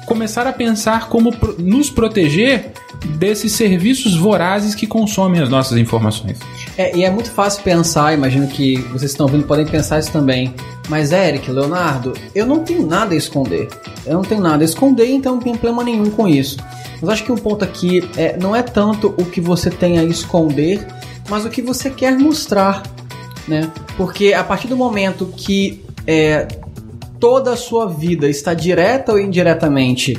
começar 0.06 0.46
a 0.46 0.52
pensar 0.52 1.08
como 1.08 1.34
nos 1.58 1.90
proteger 1.90 2.74
desses 3.18 3.54
serviços 3.54 4.16
vorazes 4.16 4.76
que 4.76 4.86
consomem 4.86 5.42
as 5.42 5.50
nossas 5.50 5.78
informações. 5.78 6.40
É, 6.82 6.96
e 6.96 7.04
é 7.04 7.12
muito 7.12 7.30
fácil 7.30 7.62
pensar, 7.62 8.12
imagino 8.12 8.48
que 8.48 8.78
vocês 8.92 9.12
estão 9.12 9.28
ouvindo 9.28 9.46
podem 9.46 9.68
pensar 9.68 10.00
isso 10.00 10.12
também. 10.12 10.52
Mas 10.90 11.12
Eric, 11.12 11.52
Leonardo, 11.52 12.14
eu 12.34 12.44
não 12.44 12.64
tenho 12.64 12.88
nada 12.88 13.14
a 13.14 13.18
esconder. 13.18 13.70
Eu 14.04 14.16
não 14.16 14.24
tenho 14.24 14.42
nada 14.42 14.64
a 14.64 14.66
esconder, 14.66 15.06
então 15.12 15.34
não 15.34 15.40
tenho 15.40 15.56
problema 15.60 15.84
nenhum 15.84 16.10
com 16.10 16.28
isso. 16.28 16.58
Mas 17.00 17.12
acho 17.12 17.24
que 17.24 17.32
um 17.32 17.38
ponto 17.38 17.64
aqui 17.64 18.10
é, 18.18 18.36
não 18.36 18.56
é 18.56 18.64
tanto 18.64 19.14
o 19.16 19.26
que 19.26 19.40
você 19.40 19.70
tem 19.70 20.00
a 20.00 20.04
esconder, 20.04 20.84
mas 21.30 21.46
o 21.46 21.52
que 21.52 21.62
você 21.62 21.92
quer 21.92 22.18
mostrar, 22.18 22.82
né? 23.48 23.72
Porque 23.96 24.34
a 24.34 24.44
partir 24.44 24.68
do 24.68 24.76
momento 24.76 25.32
que 25.38 25.86
é, 26.08 26.48
toda 27.20 27.54
a 27.54 27.58
sua 27.58 27.88
vida 27.88 28.28
está 28.28 28.56
direta 28.56 29.12
ou 29.12 29.20
indiretamente 29.20 30.18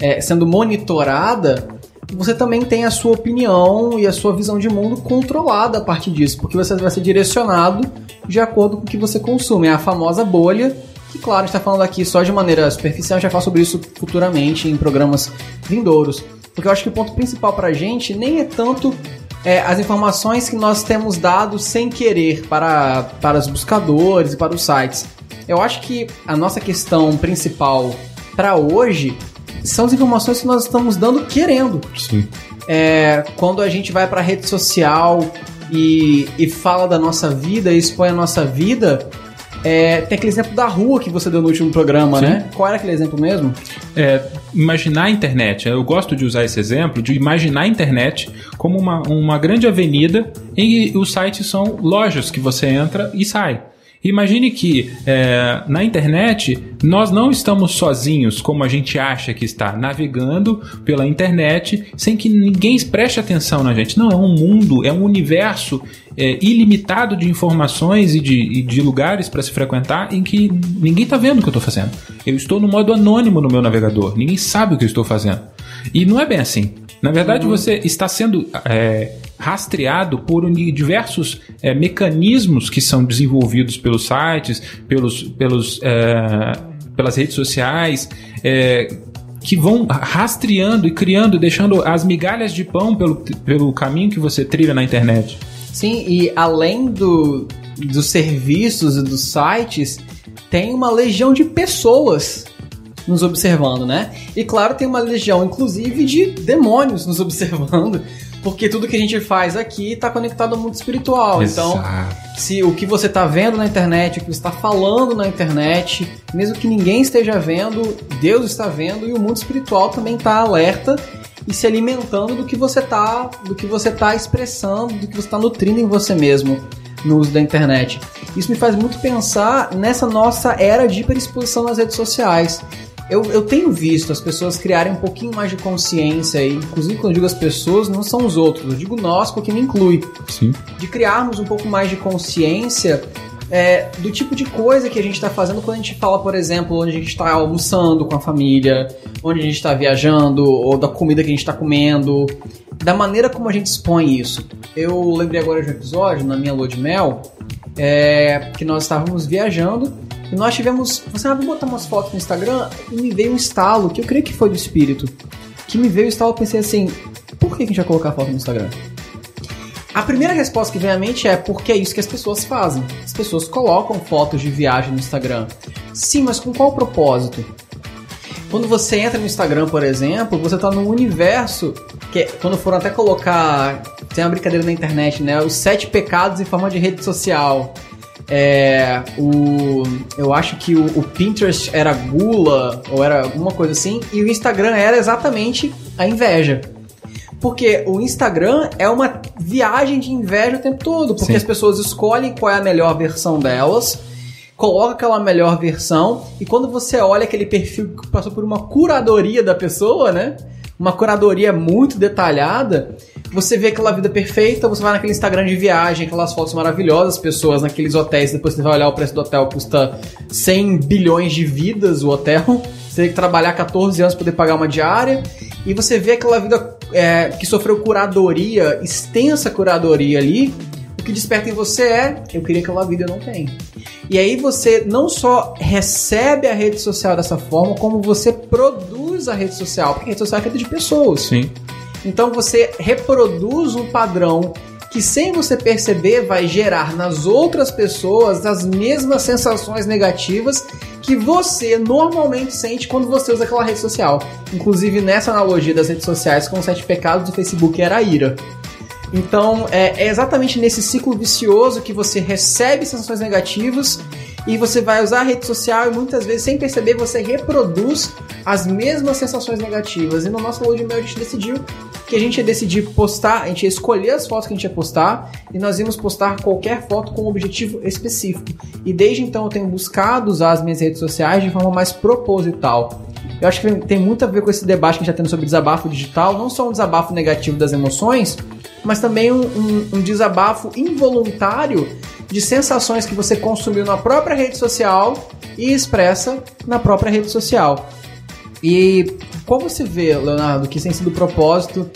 é, 0.00 0.20
sendo 0.20 0.46
monitorada, 0.46 1.66
você 2.12 2.34
também 2.34 2.62
tem 2.62 2.84
a 2.84 2.90
sua 2.90 3.12
opinião 3.12 3.98
e 3.98 4.06
a 4.06 4.12
sua 4.12 4.34
visão 4.34 4.58
de 4.58 4.68
mundo 4.68 5.00
controlada 5.00 5.78
a 5.78 5.80
partir 5.80 6.10
disso, 6.10 6.38
porque 6.38 6.56
você 6.56 6.74
vai 6.76 6.90
ser 6.90 7.00
direcionado 7.00 7.90
de 8.26 8.40
acordo 8.40 8.78
com 8.78 8.82
o 8.82 8.86
que 8.86 8.96
você 8.96 9.18
consome. 9.18 9.68
É 9.68 9.72
a 9.72 9.78
famosa 9.78 10.24
bolha, 10.24 10.76
que 11.10 11.18
claro, 11.18 11.40
a 11.40 11.46
gente 11.46 11.50
está 11.50 11.60
falando 11.60 11.82
aqui 11.82 12.04
só 12.04 12.22
de 12.22 12.32
maneira 12.32 12.70
superficial, 12.70 13.18
a 13.18 13.20
gente 13.20 13.42
sobre 13.42 13.62
isso 13.62 13.80
futuramente 13.96 14.68
em 14.68 14.76
programas 14.76 15.30
vindouros. 15.62 16.22
Porque 16.54 16.68
eu 16.68 16.72
acho 16.72 16.82
que 16.84 16.88
o 16.88 16.92
ponto 16.92 17.12
principal 17.12 17.52
para 17.52 17.68
a 17.68 17.72
gente 17.72 18.14
nem 18.14 18.40
é 18.40 18.44
tanto 18.44 18.94
é, 19.44 19.60
as 19.60 19.78
informações 19.78 20.48
que 20.48 20.56
nós 20.56 20.82
temos 20.82 21.18
dado 21.18 21.58
sem 21.58 21.90
querer 21.90 22.46
para, 22.46 23.02
para 23.20 23.38
os 23.38 23.46
buscadores 23.46 24.32
e 24.32 24.36
para 24.36 24.54
os 24.54 24.62
sites. 24.62 25.06
Eu 25.46 25.60
acho 25.60 25.80
que 25.80 26.06
a 26.26 26.36
nossa 26.36 26.60
questão 26.60 27.16
principal 27.16 27.94
para 28.34 28.56
hoje 28.56 29.16
são 29.64 29.86
as 29.86 29.92
informações 29.92 30.40
que 30.40 30.46
nós 30.46 30.64
estamos 30.64 30.96
dando 30.96 31.24
querendo. 31.24 31.80
Sim. 31.96 32.28
É, 32.68 33.24
quando 33.36 33.62
a 33.62 33.68
gente 33.68 33.90
vai 33.90 34.06
para 34.06 34.20
rede 34.20 34.48
social 34.48 35.32
e, 35.70 36.28
e 36.38 36.48
fala 36.48 36.86
da 36.86 36.98
nossa 36.98 37.30
vida 37.30 37.72
e 37.72 37.78
expõe 37.78 38.10
a 38.10 38.12
nossa 38.12 38.44
vida, 38.44 39.08
é, 39.64 40.02
tem 40.02 40.16
aquele 40.16 40.30
exemplo 40.30 40.54
da 40.54 40.66
rua 40.66 41.00
que 41.00 41.08
você 41.08 41.30
deu 41.30 41.40
no 41.40 41.48
último 41.48 41.70
programa, 41.70 42.18
Sim. 42.18 42.26
né? 42.26 42.48
Qual 42.54 42.68
era 42.68 42.76
aquele 42.76 42.92
exemplo 42.92 43.18
mesmo? 43.18 43.52
É, 43.96 44.22
imaginar 44.52 45.04
a 45.04 45.10
internet. 45.10 45.66
Eu 45.66 45.82
gosto 45.82 46.14
de 46.14 46.26
usar 46.26 46.44
esse 46.44 46.60
exemplo 46.60 47.02
de 47.02 47.14
imaginar 47.14 47.62
a 47.62 47.66
internet 47.66 48.30
como 48.58 48.78
uma, 48.78 49.00
uma 49.08 49.38
grande 49.38 49.66
avenida 49.66 50.30
em 50.54 50.90
que 50.90 50.98
os 50.98 51.12
sites 51.12 51.46
são 51.46 51.78
lojas 51.80 52.30
que 52.30 52.38
você 52.38 52.66
entra 52.66 53.10
e 53.14 53.24
sai. 53.24 53.62
Imagine 54.04 54.50
que 54.50 54.92
é, 55.06 55.62
na 55.66 55.82
internet 55.82 56.62
nós 56.82 57.10
não 57.10 57.30
estamos 57.30 57.72
sozinhos 57.72 58.42
como 58.42 58.62
a 58.62 58.68
gente 58.68 58.98
acha 58.98 59.32
que 59.32 59.46
está, 59.46 59.72
navegando 59.72 60.60
pela 60.84 61.06
internet 61.06 61.86
sem 61.96 62.14
que 62.14 62.28
ninguém 62.28 62.78
preste 62.80 63.18
atenção 63.18 63.64
na 63.64 63.72
gente. 63.72 63.98
Não, 63.98 64.10
é 64.10 64.14
um 64.14 64.28
mundo, 64.28 64.84
é 64.84 64.92
um 64.92 65.02
universo 65.02 65.82
é, 66.18 66.38
ilimitado 66.44 67.16
de 67.16 67.26
informações 67.26 68.14
e 68.14 68.20
de, 68.20 68.38
e 68.38 68.62
de 68.62 68.82
lugares 68.82 69.30
para 69.30 69.42
se 69.42 69.50
frequentar 69.50 70.12
em 70.12 70.22
que 70.22 70.52
ninguém 70.78 71.04
está 71.04 71.16
vendo 71.16 71.38
o 71.38 71.40
que 71.40 71.48
eu 71.48 71.50
estou 71.50 71.62
fazendo. 71.62 71.90
Eu 72.26 72.36
estou 72.36 72.60
no 72.60 72.68
modo 72.68 72.92
anônimo 72.92 73.40
no 73.40 73.48
meu 73.48 73.62
navegador, 73.62 74.18
ninguém 74.18 74.36
sabe 74.36 74.74
o 74.74 74.78
que 74.78 74.84
eu 74.84 74.88
estou 74.88 75.04
fazendo. 75.04 75.40
E 75.94 76.04
não 76.04 76.20
é 76.20 76.26
bem 76.26 76.38
assim. 76.38 76.74
Na 77.00 77.10
verdade, 77.10 77.46
você 77.46 77.80
está 77.84 78.06
sendo 78.08 78.48
é, 78.64 79.12
rastreado 79.44 80.18
por 80.20 80.50
diversos 80.50 81.42
é, 81.60 81.74
mecanismos 81.74 82.70
que 82.70 82.80
são 82.80 83.04
desenvolvidos 83.04 83.76
pelos 83.76 84.06
sites, 84.06 84.62
pelos, 84.88 85.22
pelos, 85.22 85.80
é, 85.82 86.52
pelas 86.96 87.16
redes 87.16 87.34
sociais, 87.34 88.08
é, 88.42 88.88
que 89.42 89.54
vão 89.54 89.86
rastreando 89.86 90.86
e 90.86 90.90
criando, 90.90 91.38
deixando 91.38 91.82
as 91.82 92.04
migalhas 92.04 92.54
de 92.54 92.64
pão 92.64 92.96
pelo, 92.96 93.16
pelo 93.16 93.70
caminho 93.74 94.08
que 94.08 94.18
você 94.18 94.46
trilha 94.46 94.72
na 94.72 94.82
internet. 94.82 95.38
Sim, 95.70 96.06
e 96.08 96.32
além 96.34 96.86
do, 96.86 97.46
dos 97.76 98.06
serviços 98.06 98.96
e 98.96 99.02
dos 99.02 99.30
sites, 99.30 99.98
tem 100.48 100.72
uma 100.72 100.90
legião 100.90 101.34
de 101.34 101.44
pessoas 101.44 102.46
nos 103.06 103.22
observando, 103.22 103.86
né? 103.86 104.10
E 104.34 104.44
claro, 104.44 104.74
tem 104.74 104.86
uma 104.86 105.00
legião, 105.00 105.44
inclusive, 105.44 106.04
de 106.04 106.26
demônios 106.26 107.06
nos 107.06 107.20
observando, 107.20 108.00
porque 108.44 108.68
tudo 108.68 108.86
que 108.86 108.94
a 108.94 108.98
gente 108.98 109.18
faz 109.20 109.56
aqui 109.56 109.94
está 109.94 110.10
conectado 110.10 110.54
ao 110.54 110.60
mundo 110.60 110.74
espiritual. 110.74 111.42
Então, 111.42 111.72
Exato. 111.72 112.16
se 112.36 112.62
o 112.62 112.74
que 112.74 112.84
você 112.84 113.06
está 113.06 113.26
vendo 113.26 113.56
na 113.56 113.64
internet, 113.64 114.18
o 114.18 114.20
que 114.20 114.26
você 114.26 114.38
está 114.38 114.52
falando 114.52 115.16
na 115.16 115.26
internet, 115.26 116.06
mesmo 116.34 116.54
que 116.54 116.68
ninguém 116.68 117.00
esteja 117.00 117.38
vendo, 117.38 117.96
Deus 118.20 118.44
está 118.44 118.68
vendo 118.68 119.08
e 119.08 119.14
o 119.14 119.18
mundo 119.18 119.38
espiritual 119.38 119.88
também 119.88 120.16
está 120.16 120.36
alerta 120.36 120.94
e 121.48 121.54
se 121.54 121.66
alimentando 121.66 122.34
do 122.34 122.44
que 122.44 122.54
você 122.54 122.80
está, 122.80 123.30
do 123.46 123.54
que 123.54 123.66
você 123.66 123.90
tá 123.90 124.14
expressando, 124.14 124.92
do 124.92 125.06
que 125.06 125.16
você 125.16 125.26
está 125.26 125.38
nutrindo 125.38 125.80
em 125.80 125.86
você 125.86 126.14
mesmo 126.14 126.62
no 127.02 127.16
uso 127.16 127.30
da 127.30 127.40
internet. 127.40 127.98
Isso 128.36 128.50
me 128.50 128.56
faz 128.56 128.74
muito 128.74 128.98
pensar 128.98 129.74
nessa 129.74 130.06
nossa 130.06 130.52
era 130.52 130.86
de 130.86 131.00
hiperexposição 131.00 131.64
nas 131.64 131.78
redes 131.78 131.96
sociais. 131.96 132.62
Eu, 133.14 133.24
eu 133.26 133.42
tenho 133.42 133.70
visto 133.70 134.10
as 134.10 134.20
pessoas 134.20 134.56
criarem 134.56 134.92
um 134.92 134.96
pouquinho 134.96 135.32
mais 135.32 135.48
de 135.48 135.56
consciência, 135.56 136.44
e 136.44 136.54
inclusive 136.54 136.96
quando 136.96 137.12
eu 137.12 137.14
digo 137.14 137.26
as 137.26 137.32
pessoas, 137.32 137.88
não 137.88 138.02
são 138.02 138.26
os 138.26 138.36
outros, 138.36 138.72
eu 138.72 138.76
digo 138.76 138.96
nós, 138.96 139.30
porque 139.30 139.52
me 139.52 139.60
inclui. 139.60 140.02
Sim. 140.28 140.52
De 140.80 140.88
criarmos 140.88 141.38
um 141.38 141.44
pouco 141.44 141.68
mais 141.68 141.88
de 141.88 141.94
consciência 141.94 143.04
é, 143.52 143.88
do 144.00 144.10
tipo 144.10 144.34
de 144.34 144.44
coisa 144.44 144.90
que 144.90 144.98
a 144.98 145.02
gente 145.02 145.14
está 145.14 145.30
fazendo 145.30 145.62
quando 145.62 145.74
a 145.74 145.80
gente 145.80 145.94
fala, 145.94 146.18
por 146.18 146.34
exemplo, 146.34 146.76
onde 146.76 146.90
a 146.90 146.94
gente 146.94 147.06
está 147.06 147.30
almoçando 147.30 148.04
com 148.04 148.16
a 148.16 148.20
família, 148.20 148.88
onde 149.22 149.38
a 149.38 149.42
gente 149.44 149.54
está 149.54 149.72
viajando, 149.74 150.44
ou 150.44 150.76
da 150.76 150.88
comida 150.88 151.22
que 151.22 151.28
a 151.28 151.30
gente 151.30 151.38
está 151.38 151.52
comendo, 151.52 152.26
da 152.82 152.94
maneira 152.94 153.30
como 153.30 153.48
a 153.48 153.52
gente 153.52 153.66
expõe 153.66 154.18
isso. 154.18 154.44
Eu 154.74 155.14
lembrei 155.14 155.40
agora 155.40 155.62
de 155.62 155.68
um 155.68 155.70
episódio, 155.74 156.26
na 156.26 156.36
minha 156.36 156.52
lua 156.52 156.66
de 156.66 156.80
mel, 156.80 157.22
é, 157.78 158.50
que 158.58 158.64
nós 158.64 158.82
estávamos 158.82 159.24
viajando 159.24 159.92
e 160.32 160.36
nós 160.36 160.54
tivemos. 160.54 161.02
Você 161.12 161.28
ah, 161.28 161.34
vou 161.34 161.46
botar 161.46 161.66
umas 161.66 161.86
fotos 161.86 162.12
no 162.12 162.18
Instagram 162.18 162.68
e 162.90 162.96
me 162.96 163.10
veio 163.10 163.32
um 163.32 163.36
estalo, 163.36 163.90
que 163.90 164.00
eu 164.00 164.04
creio 164.04 164.24
que 164.24 164.32
foi 164.32 164.48
do 164.48 164.56
espírito. 164.56 165.06
Que 165.66 165.78
me 165.78 165.88
veio 165.88 166.06
o 166.06 166.08
estalo, 166.08 166.30
eu 166.30 166.34
pensei 166.34 166.60
assim: 166.60 166.90
por 167.38 167.56
que 167.56 167.64
a 167.64 167.66
gente 167.66 167.76
vai 167.76 167.84
colocar 167.84 168.12
foto 168.12 168.30
no 168.30 168.36
Instagram? 168.36 168.68
A 169.94 170.02
primeira 170.02 170.34
resposta 170.34 170.72
que 170.72 170.78
vem 170.78 170.90
à 170.90 170.98
mente 170.98 171.28
é 171.28 171.36
porque 171.36 171.70
é 171.70 171.76
isso 171.76 171.94
que 171.94 172.00
as 172.00 172.06
pessoas 172.06 172.44
fazem. 172.44 172.82
As 173.04 173.12
pessoas 173.12 173.46
colocam 173.46 174.00
fotos 174.00 174.40
de 174.40 174.50
viagem 174.50 174.90
no 174.90 174.98
Instagram. 174.98 175.46
Sim, 175.92 176.22
mas 176.22 176.40
com 176.40 176.52
qual 176.52 176.72
propósito? 176.72 177.44
Quando 178.50 178.66
você 178.66 178.98
entra 178.98 179.18
no 179.18 179.26
Instagram, 179.26 179.68
por 179.68 179.84
exemplo, 179.84 180.38
você 180.38 180.56
está 180.56 180.70
num 180.70 180.88
universo 180.88 181.74
que 182.12 182.20
é, 182.20 182.24
quando 182.40 182.56
foram 182.56 182.78
até 182.78 182.90
colocar, 182.90 183.82
tem 184.14 184.24
uma 184.24 184.30
brincadeira 184.30 184.64
na 184.64 184.72
internet, 184.72 185.22
né? 185.22 185.40
Os 185.40 185.54
sete 185.54 185.86
pecados 185.86 186.40
em 186.40 186.44
forma 186.44 186.70
de 186.70 186.78
rede 186.78 187.02
social. 187.02 187.74
É, 188.28 189.02
o, 189.18 189.82
eu 190.16 190.32
acho 190.32 190.56
que 190.56 190.74
o, 190.74 190.86
o 190.98 191.02
Pinterest 191.02 191.70
era 191.74 191.92
gula 191.92 192.82
ou 192.90 193.04
era 193.04 193.24
alguma 193.24 193.50
coisa 193.50 193.72
assim, 193.72 194.00
e 194.12 194.22
o 194.22 194.28
Instagram 194.28 194.74
era 194.74 194.96
exatamente 194.96 195.74
a 195.98 196.06
inveja. 196.06 196.62
Porque 197.40 197.84
o 197.86 198.00
Instagram 198.00 198.70
é 198.78 198.88
uma 198.88 199.20
viagem 199.38 200.00
de 200.00 200.10
inveja 200.10 200.56
o 200.56 200.60
tempo 200.60 200.82
todo, 200.82 201.14
porque 201.14 201.32
Sim. 201.32 201.36
as 201.36 201.44
pessoas 201.44 201.78
escolhem 201.78 202.34
qual 202.34 202.50
é 202.50 202.58
a 202.58 202.62
melhor 202.62 202.96
versão 202.96 203.38
delas, 203.38 203.98
colocam 204.56 204.92
aquela 204.92 205.20
melhor 205.20 205.58
versão, 205.58 206.24
e 206.40 206.46
quando 206.46 206.70
você 206.70 206.96
olha 206.98 207.24
aquele 207.24 207.44
perfil 207.44 207.96
que 207.96 208.06
passou 208.06 208.32
por 208.32 208.44
uma 208.44 208.60
curadoria 208.68 209.42
da 209.42 209.54
pessoa, 209.54 210.10
né? 210.10 210.36
Uma 210.78 210.92
curadoria 210.92 211.52
muito 211.52 211.98
detalhada, 211.98 212.96
você 213.34 213.58
vê 213.58 213.68
aquela 213.68 213.90
vida 213.90 214.08
perfeita, 214.08 214.68
você 214.68 214.80
vai 214.80 214.92
naquele 214.92 215.12
Instagram 215.12 215.44
de 215.44 215.56
viagem, 215.56 216.06
aquelas 216.06 216.32
fotos 216.32 216.54
maravilhosas, 216.54 217.18
pessoas 217.18 217.62
naqueles 217.62 217.94
hotéis, 217.94 218.30
depois 218.30 218.54
você 218.54 218.62
vai 218.62 218.74
olhar 218.74 218.88
o 218.88 218.92
preço 218.92 219.12
do 219.12 219.20
hotel, 219.20 219.48
custa 219.52 219.98
100 220.30 220.78
bilhões 220.78 221.32
de 221.32 221.44
vidas 221.44 222.04
o 222.04 222.10
hotel. 222.10 222.62
Você 222.88 223.02
tem 223.02 223.08
que 223.08 223.16
trabalhar 223.16 223.52
14 223.54 224.00
anos 224.00 224.14
para 224.14 224.24
poder 224.24 224.36
pagar 224.36 224.54
uma 224.54 224.68
diária. 224.68 225.20
E 225.66 225.74
você 225.74 225.98
vê 225.98 226.12
aquela 226.12 226.38
vida 226.38 226.76
é, 226.92 227.30
que 227.30 227.44
sofreu 227.44 227.80
curadoria, 227.80 228.78
extensa 228.84 229.50
curadoria 229.50 230.20
ali. 230.20 230.54
O 231.00 231.02
que 231.02 231.10
desperta 231.10 231.50
em 231.50 231.52
você 231.52 231.82
é: 231.82 232.22
eu 232.32 232.40
queria 232.40 232.62
aquela 232.62 232.84
vida, 232.84 233.02
eu 233.02 233.08
não 233.08 233.18
tenho. 233.18 233.50
E 234.08 234.16
aí 234.16 234.36
você 234.36 234.84
não 234.86 235.08
só 235.08 235.54
recebe 235.58 236.46
a 236.46 236.54
rede 236.54 236.78
social 236.78 237.16
dessa 237.16 237.36
forma, 237.36 237.74
como 237.74 238.00
você 238.00 238.32
produz 238.32 239.26
a 239.26 239.34
rede 239.34 239.56
social, 239.56 239.94
porque 239.94 240.04
a 240.04 240.08
rede 240.10 240.18
social 240.20 240.38
é 240.38 240.42
feita 240.42 240.58
de 240.58 240.66
pessoas. 240.66 241.22
Sim. 241.22 241.50
Então 242.04 242.32
você 242.32 242.72
reproduz 242.78 243.74
um 243.74 243.86
padrão 243.86 244.52
que 244.94 245.02
sem 245.02 245.32
você 245.32 245.56
perceber 245.56 246.20
vai 246.24 246.46
gerar 246.46 246.94
nas 246.94 247.26
outras 247.26 247.68
pessoas 247.68 248.46
as 248.46 248.64
mesmas 248.64 249.22
sensações 249.22 249.86
negativas 249.86 250.64
que 251.02 251.16
você 251.16 251.76
normalmente 251.76 252.54
sente 252.54 252.86
quando 252.86 253.08
você 253.08 253.32
usa 253.32 253.42
aquela 253.42 253.64
rede 253.64 253.80
social. 253.80 254.22
Inclusive 254.52 255.00
nessa 255.00 255.32
analogia 255.32 255.74
das 255.74 255.88
redes 255.88 256.04
sociais 256.04 256.46
com 256.46 256.60
os 256.60 256.64
sete 256.64 256.84
pecados 256.84 257.28
do 257.28 257.34
Facebook 257.34 257.82
era 257.82 257.96
a 257.96 258.02
ira. 258.02 258.36
Então 259.12 259.66
é, 259.72 260.04
é 260.04 260.08
exatamente 260.08 260.60
nesse 260.60 260.80
ciclo 260.80 261.16
vicioso 261.16 261.82
que 261.82 261.92
você 261.92 262.20
recebe 262.20 262.86
sensações 262.86 263.18
negativas 263.18 263.98
e 264.46 264.56
você 264.56 264.80
vai 264.80 265.02
usar 265.02 265.20
a 265.20 265.24
rede 265.24 265.44
social 265.44 265.90
e 265.90 265.94
muitas 265.94 266.24
vezes 266.24 266.42
sem 266.42 266.56
perceber 266.56 266.94
você 266.94 267.20
reproduz 267.20 268.12
as 268.44 268.66
mesmas 268.66 269.16
sensações 269.16 269.58
negativas. 269.58 270.24
E 270.24 270.30
no 270.30 270.38
nosso 270.38 270.62
lua 270.62 270.76
de 270.76 270.84
mel 270.84 270.98
a 270.98 271.00
gente 271.00 271.18
decidiu 271.18 271.56
que 272.14 272.18
a 272.18 272.20
gente 272.20 272.38
ia 272.38 272.44
decidir 272.44 272.82
postar, 272.90 273.42
a 273.42 273.48
gente 273.48 273.64
ia 273.64 273.68
escolher 273.68 274.10
as 274.10 274.24
fotos 274.24 274.46
que 274.46 274.54
a 274.54 274.56
gente 274.56 274.62
ia 274.62 274.70
postar 274.70 275.32
e 275.52 275.58
nós 275.58 275.80
íamos 275.80 275.96
postar 275.96 276.40
qualquer 276.40 276.86
foto 276.86 277.12
com 277.12 277.22
um 277.22 277.26
objetivo 277.26 277.80
específico. 277.82 278.46
E 278.84 278.92
desde 278.92 279.22
então 279.22 279.42
eu 279.44 279.50
tenho 279.50 279.66
buscado 279.66 280.30
usar 280.30 280.52
as 280.52 280.62
minhas 280.62 280.80
redes 280.80 281.00
sociais 281.00 281.42
de 281.42 281.50
forma 281.50 281.70
mais 281.70 281.90
proposital. 281.90 283.02
eu 283.40 283.48
acho 283.48 283.60
que 283.60 283.74
tem 283.86 283.98
muito 283.98 284.24
a 284.24 284.28
ver 284.28 284.42
com 284.42 284.50
esse 284.50 284.64
debate 284.64 284.98
que 284.98 285.02
a 285.02 285.04
gente 285.06 285.10
está 285.10 285.16
tendo 285.16 285.28
sobre 285.28 285.44
desabafo 285.44 285.88
digital, 285.88 286.38
não 286.38 286.48
só 286.48 286.68
um 286.68 286.70
desabafo 286.70 287.12
negativo 287.12 287.56
das 287.56 287.72
emoções, 287.72 288.38
mas 288.84 289.00
também 289.00 289.32
um, 289.32 289.42
um, 289.42 289.88
um 289.94 290.00
desabafo 290.00 290.70
involuntário 290.76 291.88
de 292.28 292.40
sensações 292.40 293.06
que 293.06 293.14
você 293.14 293.34
consumiu 293.34 293.84
na 293.84 293.96
própria 293.96 294.36
rede 294.36 294.56
social 294.56 295.14
e 295.58 295.72
expressa 295.72 296.44
na 296.64 296.78
própria 296.78 297.10
rede 297.10 297.28
social. 297.28 297.88
E 298.62 299.18
como 299.44 299.68
você 299.68 299.82
vê, 299.82 300.16
Leonardo, 300.16 300.68
que 300.68 300.80
tem 300.80 300.92
sido 300.92 301.08
o 301.08 301.12
propósito 301.12 301.90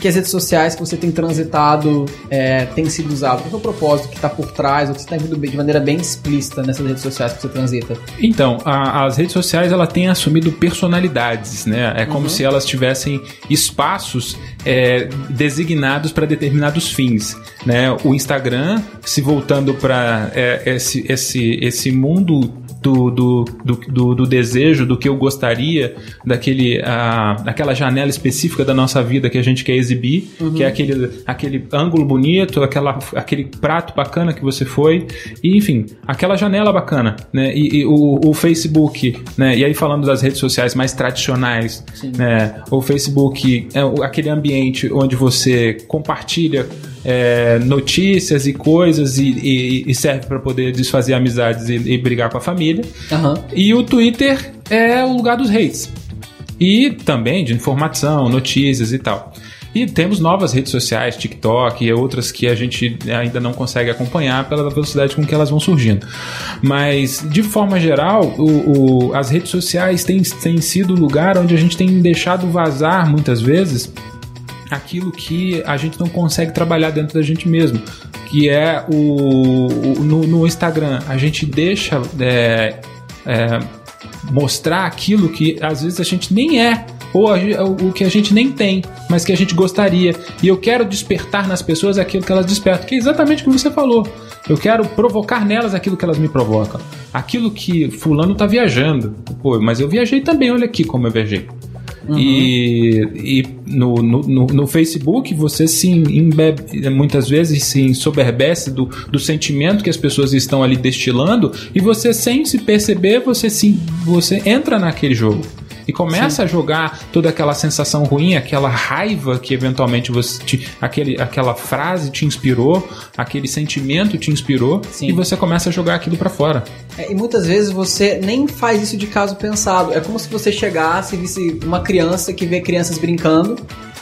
que 0.00 0.08
as 0.08 0.14
redes 0.14 0.30
sociais 0.30 0.74
que 0.74 0.80
você 0.80 0.96
tem 0.96 1.10
transitado 1.10 2.06
é, 2.30 2.66
têm 2.66 2.88
sido 2.88 3.12
usadas? 3.12 3.42
Qual 3.42 3.54
é 3.54 3.56
o 3.56 3.60
propósito 3.60 4.08
que 4.08 4.16
está 4.16 4.28
por 4.28 4.52
trás, 4.52 4.88
ou 4.88 4.94
que 4.94 5.00
você 5.00 5.06
está 5.06 5.16
vindo 5.16 5.36
de 5.36 5.56
maneira 5.56 5.80
bem 5.80 5.96
explícita 5.96 6.62
nessas 6.62 6.86
redes 6.86 7.02
sociais 7.02 7.32
que 7.32 7.42
você 7.42 7.48
transita? 7.48 7.96
Então, 8.18 8.58
a, 8.64 9.06
as 9.06 9.16
redes 9.16 9.32
sociais 9.32 9.72
ela 9.72 9.86
têm 9.86 10.08
assumido 10.08 10.52
personalidades, 10.52 11.66
né? 11.66 11.94
É 11.96 12.06
como 12.06 12.24
uhum. 12.24 12.28
se 12.28 12.44
elas 12.44 12.64
tivessem 12.64 13.20
espaços 13.48 14.36
é, 14.64 15.08
designados 15.30 16.12
para 16.12 16.26
determinados 16.26 16.90
fins, 16.92 17.36
né? 17.64 17.90
O 18.04 18.14
Instagram, 18.14 18.82
se 19.02 19.20
voltando 19.20 19.74
para 19.74 20.30
é, 20.34 20.62
esse, 20.66 21.04
esse, 21.08 21.58
esse 21.62 21.90
mundo 21.92 22.65
do, 22.80 23.10
do, 23.10 23.44
do, 23.64 24.14
do, 24.14 24.26
desejo, 24.26 24.86
do 24.86 24.96
que 24.96 25.08
eu 25.08 25.16
gostaria, 25.16 25.96
daquele, 26.24 26.80
a, 26.82 27.32
aquela 27.46 27.74
janela 27.74 28.08
específica 28.08 28.64
da 28.64 28.74
nossa 28.74 29.02
vida 29.02 29.28
que 29.28 29.38
a 29.38 29.42
gente 29.42 29.64
quer 29.64 29.74
exibir, 29.74 30.30
uhum. 30.40 30.54
que 30.54 30.62
é 30.62 30.66
aquele, 30.66 31.10
aquele 31.26 31.66
ângulo 31.72 32.04
bonito, 32.04 32.62
aquela, 32.62 32.98
aquele 33.14 33.44
prato 33.44 33.94
bacana 33.94 34.32
que 34.32 34.42
você 34.42 34.64
foi, 34.64 35.06
e 35.42 35.56
enfim, 35.56 35.86
aquela 36.06 36.36
janela 36.36 36.72
bacana, 36.72 37.16
né? 37.32 37.54
E, 37.54 37.78
e 37.80 37.86
o, 37.86 38.20
o, 38.24 38.34
Facebook, 38.34 39.16
né? 39.36 39.56
E 39.56 39.64
aí 39.64 39.74
falando 39.74 40.06
das 40.06 40.22
redes 40.22 40.38
sociais 40.38 40.74
mais 40.74 40.92
tradicionais, 40.92 41.84
Sim. 41.94 42.12
né? 42.16 42.62
O 42.70 42.80
Facebook 42.80 43.68
é 43.74 44.04
aquele 44.04 44.28
ambiente 44.28 44.92
onde 44.92 45.16
você 45.16 45.74
compartilha 45.88 46.66
é, 47.08 47.60
notícias 47.60 48.48
e 48.48 48.52
coisas 48.52 49.16
e, 49.16 49.28
e, 49.28 49.84
e 49.86 49.94
serve 49.94 50.26
para 50.26 50.40
poder 50.40 50.72
desfazer 50.72 51.14
amizades 51.14 51.68
e, 51.68 51.74
e, 51.74 51.96
brigar 51.96 52.28
com 52.28 52.38
a 52.38 52.40
família. 52.40 52.84
Uhum. 53.12 53.34
E 53.54 53.72
o 53.72 53.84
Twitter 53.84 54.52
é 54.68 55.04
o 55.04 55.16
lugar 55.16 55.36
dos 55.36 55.48
reis. 55.48 55.88
E 56.58 56.90
também 56.90 57.44
de 57.44 57.52
informação, 57.52 58.28
notícias 58.28 58.92
e 58.92 58.98
tal. 58.98 59.32
E 59.72 59.86
temos 59.86 60.18
novas 60.18 60.52
redes 60.52 60.72
sociais, 60.72 61.16
TikTok 61.16 61.84
e 61.84 61.92
outras 61.92 62.32
que 62.32 62.48
a 62.48 62.54
gente 62.56 62.98
ainda 63.08 63.38
não 63.38 63.52
consegue 63.52 63.90
acompanhar 63.90 64.48
pela 64.48 64.68
velocidade 64.68 65.14
com 65.14 65.24
que 65.24 65.34
elas 65.34 65.50
vão 65.50 65.60
surgindo. 65.60 66.04
Mas, 66.60 67.24
de 67.30 67.42
forma 67.42 67.78
geral, 67.78 68.34
o, 68.38 69.10
o, 69.10 69.14
as 69.14 69.30
redes 69.30 69.50
sociais 69.50 70.02
têm, 70.02 70.22
têm 70.22 70.60
sido 70.60 70.94
o 70.94 70.98
lugar 70.98 71.38
onde 71.38 71.54
a 71.54 71.58
gente 71.58 71.76
tem 71.76 72.00
deixado 72.00 72.48
vazar 72.48 73.08
muitas 73.08 73.40
vezes 73.40 73.92
aquilo 74.70 75.10
que 75.12 75.62
a 75.64 75.76
gente 75.76 75.98
não 75.98 76.08
consegue 76.08 76.52
trabalhar 76.52 76.90
dentro 76.90 77.14
da 77.14 77.22
gente 77.22 77.48
mesmo, 77.48 77.80
que 78.28 78.48
é 78.48 78.84
o, 78.88 79.66
o 79.66 80.02
no, 80.02 80.26
no, 80.26 80.46
Instagram 80.46 81.00
a 81.08 81.16
gente 81.16 81.46
deixa 81.46 82.00
é, 82.18 82.80
é, 83.24 83.58
mostrar 84.30 84.86
aquilo 84.86 85.28
que 85.28 85.56
às 85.60 85.82
vezes 85.82 86.00
a 86.00 86.04
gente 86.04 86.34
nem 86.34 86.60
é 86.60 86.86
ou 87.12 87.32
a, 87.32 87.36
o 87.64 87.92
que 87.92 88.04
a 88.04 88.10
gente 88.10 88.34
nem 88.34 88.52
tem, 88.52 88.82
mas 89.08 89.24
que 89.24 89.32
a 89.32 89.36
gente 89.36 89.54
gostaria. 89.54 90.14
E 90.42 90.48
eu 90.48 90.56
quero 90.58 90.84
despertar 90.84 91.48
nas 91.48 91.62
pessoas 91.62 91.98
aquilo 91.98 92.24
que 92.24 92.30
elas 92.30 92.44
despertam, 92.44 92.86
que 92.86 92.94
é 92.94 92.98
exatamente 92.98 93.42
o 93.42 93.46
que 93.46 93.58
você 93.58 93.70
falou. 93.70 94.06
Eu 94.48 94.56
quero 94.56 94.84
provocar 94.84 95.44
nelas 95.44 95.74
aquilo 95.74 95.96
que 95.96 96.04
elas 96.04 96.18
me 96.18 96.28
provocam. 96.28 96.80
Aquilo 97.12 97.50
que 97.50 97.90
fulano 97.90 98.34
tá 98.34 98.46
viajando. 98.46 99.16
Pô, 99.42 99.58
mas 99.60 99.80
eu 99.80 99.88
viajei 99.88 100.20
também, 100.20 100.50
olha 100.50 100.66
aqui 100.66 100.84
como 100.84 101.06
eu 101.06 101.10
viajei. 101.10 101.48
Uhum. 102.08 102.18
E, 102.18 103.00
e 103.14 103.46
no, 103.66 103.96
no, 103.96 104.46
no, 104.46 104.66
Facebook 104.66 105.34
você 105.34 105.66
se 105.66 105.88
embebe, 105.88 106.88
muitas 106.90 107.28
vezes 107.28 107.64
se 107.64 107.80
ensoberbece 107.80 108.70
do, 108.70 108.88
do 109.10 109.18
sentimento 109.18 109.82
que 109.82 109.90
as 109.90 109.96
pessoas 109.96 110.32
estão 110.32 110.62
ali 110.62 110.76
destilando 110.76 111.52
e 111.74 111.80
você 111.80 112.14
sem 112.14 112.44
se 112.44 112.58
perceber 112.58 113.20
você, 113.20 113.50
se, 113.50 113.78
você 114.04 114.40
entra 114.46 114.78
naquele 114.78 115.14
jogo 115.14 115.42
e 115.86 115.92
começa 115.92 116.36
Sim. 116.36 116.42
a 116.42 116.46
jogar 116.46 117.00
toda 117.12 117.28
aquela 117.28 117.54
sensação 117.54 118.04
ruim, 118.04 118.36
aquela 118.36 118.68
raiva 118.68 119.38
que 119.38 119.54
eventualmente 119.54 120.10
você 120.10 120.42
te, 120.42 120.68
aquele, 120.80 121.20
aquela 121.20 121.54
frase 121.54 122.10
te 122.10 122.24
inspirou, 122.24 122.86
aquele 123.16 123.48
sentimento 123.48 124.18
te 124.18 124.30
inspirou 124.30 124.82
Sim. 124.90 125.08
e 125.08 125.12
você 125.12 125.36
começa 125.36 125.68
a 125.68 125.72
jogar 125.72 125.94
aquilo 125.94 126.16
para 126.16 126.30
fora. 126.30 126.64
É, 126.98 127.10
e 127.10 127.14
muitas 127.14 127.46
vezes 127.46 127.70
você 127.70 128.20
nem 128.22 128.46
faz 128.46 128.82
isso 128.82 128.96
de 128.96 129.06
caso 129.06 129.36
pensado. 129.36 129.92
É 129.92 130.00
como 130.00 130.18
se 130.18 130.28
você 130.28 130.50
chegasse 130.50 131.14
e 131.14 131.18
visse 131.18 131.60
uma 131.64 131.80
criança 131.80 132.32
que 132.32 132.46
vê 132.46 132.60
crianças 132.60 132.98
brincando 132.98 133.56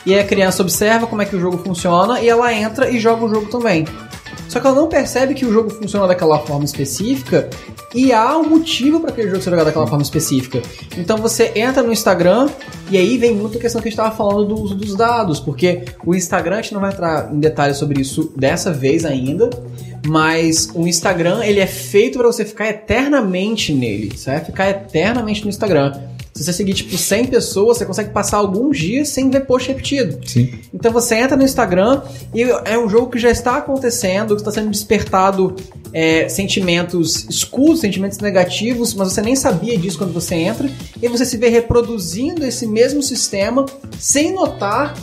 e 0.05 0.13
aí 0.13 0.19
a 0.19 0.23
criança 0.23 0.61
observa 0.61 1.07
como 1.07 1.21
é 1.23 1.25
que 1.25 1.35
o 1.35 1.39
jogo 1.39 1.57
funciona 1.57 2.21
e 2.21 2.29
ela 2.29 2.53
entra 2.53 2.91
e 2.91 2.99
joga 2.99 3.25
o 3.25 3.29
jogo 3.29 3.47
também. 3.47 3.85
Só 4.47 4.59
que 4.59 4.67
ela 4.67 4.75
não 4.75 4.87
percebe 4.87 5.33
que 5.33 5.45
o 5.45 5.51
jogo 5.51 5.69
funciona 5.69 6.07
daquela 6.07 6.39
forma 6.39 6.65
específica 6.65 7.49
e 7.93 8.11
há 8.11 8.37
um 8.37 8.47
motivo 8.49 8.99
para 8.99 9.11
aquele 9.11 9.29
jogo 9.29 9.41
ser 9.41 9.49
jogado 9.49 9.65
daquela 9.65 9.87
forma 9.87 10.03
específica. 10.03 10.61
Então 10.97 11.17
você 11.17 11.51
entra 11.55 11.81
no 11.81 11.91
Instagram 11.91 12.49
e 12.89 12.97
aí 12.97 13.17
vem 13.17 13.33
muita 13.33 13.57
questão 13.57 13.81
que 13.81 13.87
a 13.87 13.91
gente 13.91 13.99
estava 13.99 14.15
falando 14.15 14.49
do 14.49 14.61
uso 14.61 14.75
dos 14.75 14.95
dados, 14.95 15.39
porque 15.39 15.85
o 16.05 16.13
Instagram, 16.13 16.57
a 16.57 16.61
gente 16.61 16.73
não 16.73 16.81
vai 16.81 16.91
entrar 16.91 17.33
em 17.33 17.39
detalhes 17.39 17.77
sobre 17.77 18.01
isso 18.01 18.31
dessa 18.35 18.71
vez 18.71 19.05
ainda, 19.05 19.49
mas 20.05 20.69
o 20.73 20.87
Instagram 20.87 21.43
ele 21.43 21.59
é 21.59 21.67
feito 21.67 22.17
para 22.19 22.27
você 22.27 22.45
ficar 22.45 22.67
eternamente 22.67 23.73
nele. 23.73 24.15
Você 24.15 24.29
vai 24.29 24.39
ficar 24.43 24.69
eternamente 24.69 25.43
no 25.43 25.49
Instagram. 25.49 25.93
Se 26.37 26.43
você 26.43 26.51
seguir, 26.51 26.73
tipo, 26.73 26.97
100 26.97 27.27
pessoas, 27.27 27.77
você 27.77 27.85
consegue 27.85 28.09
passar 28.09 28.35
alguns 28.37 28.77
dias 28.77 29.07
sem 29.07 29.29
ver 29.29 29.45
post 29.45 29.69
repetido. 29.69 30.19
Sim. 30.27 30.53
Então 30.73 30.91
você 30.91 31.15
entra 31.15 31.37
no 31.37 31.43
Instagram 31.43 32.01
e 32.33 32.41
é 32.41 32.77
um 32.77 32.89
jogo 32.89 33.09
que 33.09 33.17
já 33.17 33.29
está 33.29 33.55
acontecendo, 33.55 34.35
que 34.35 34.41
está 34.41 34.51
sendo 34.51 34.69
despertado 34.69 35.55
é, 35.93 36.27
sentimentos 36.27 37.25
escuros, 37.29 37.79
sentimentos 37.79 38.17
negativos, 38.19 38.93
mas 38.93 39.13
você 39.13 39.21
nem 39.21 39.33
sabia 39.33 39.77
disso 39.77 39.97
quando 39.97 40.11
você 40.11 40.35
entra, 40.35 40.69
e 41.01 41.07
você 41.07 41.25
se 41.25 41.37
vê 41.37 41.47
reproduzindo 41.47 42.45
esse 42.45 42.67
mesmo 42.67 43.01
sistema 43.01 43.65
sem 43.97 44.33
notar 44.33 44.93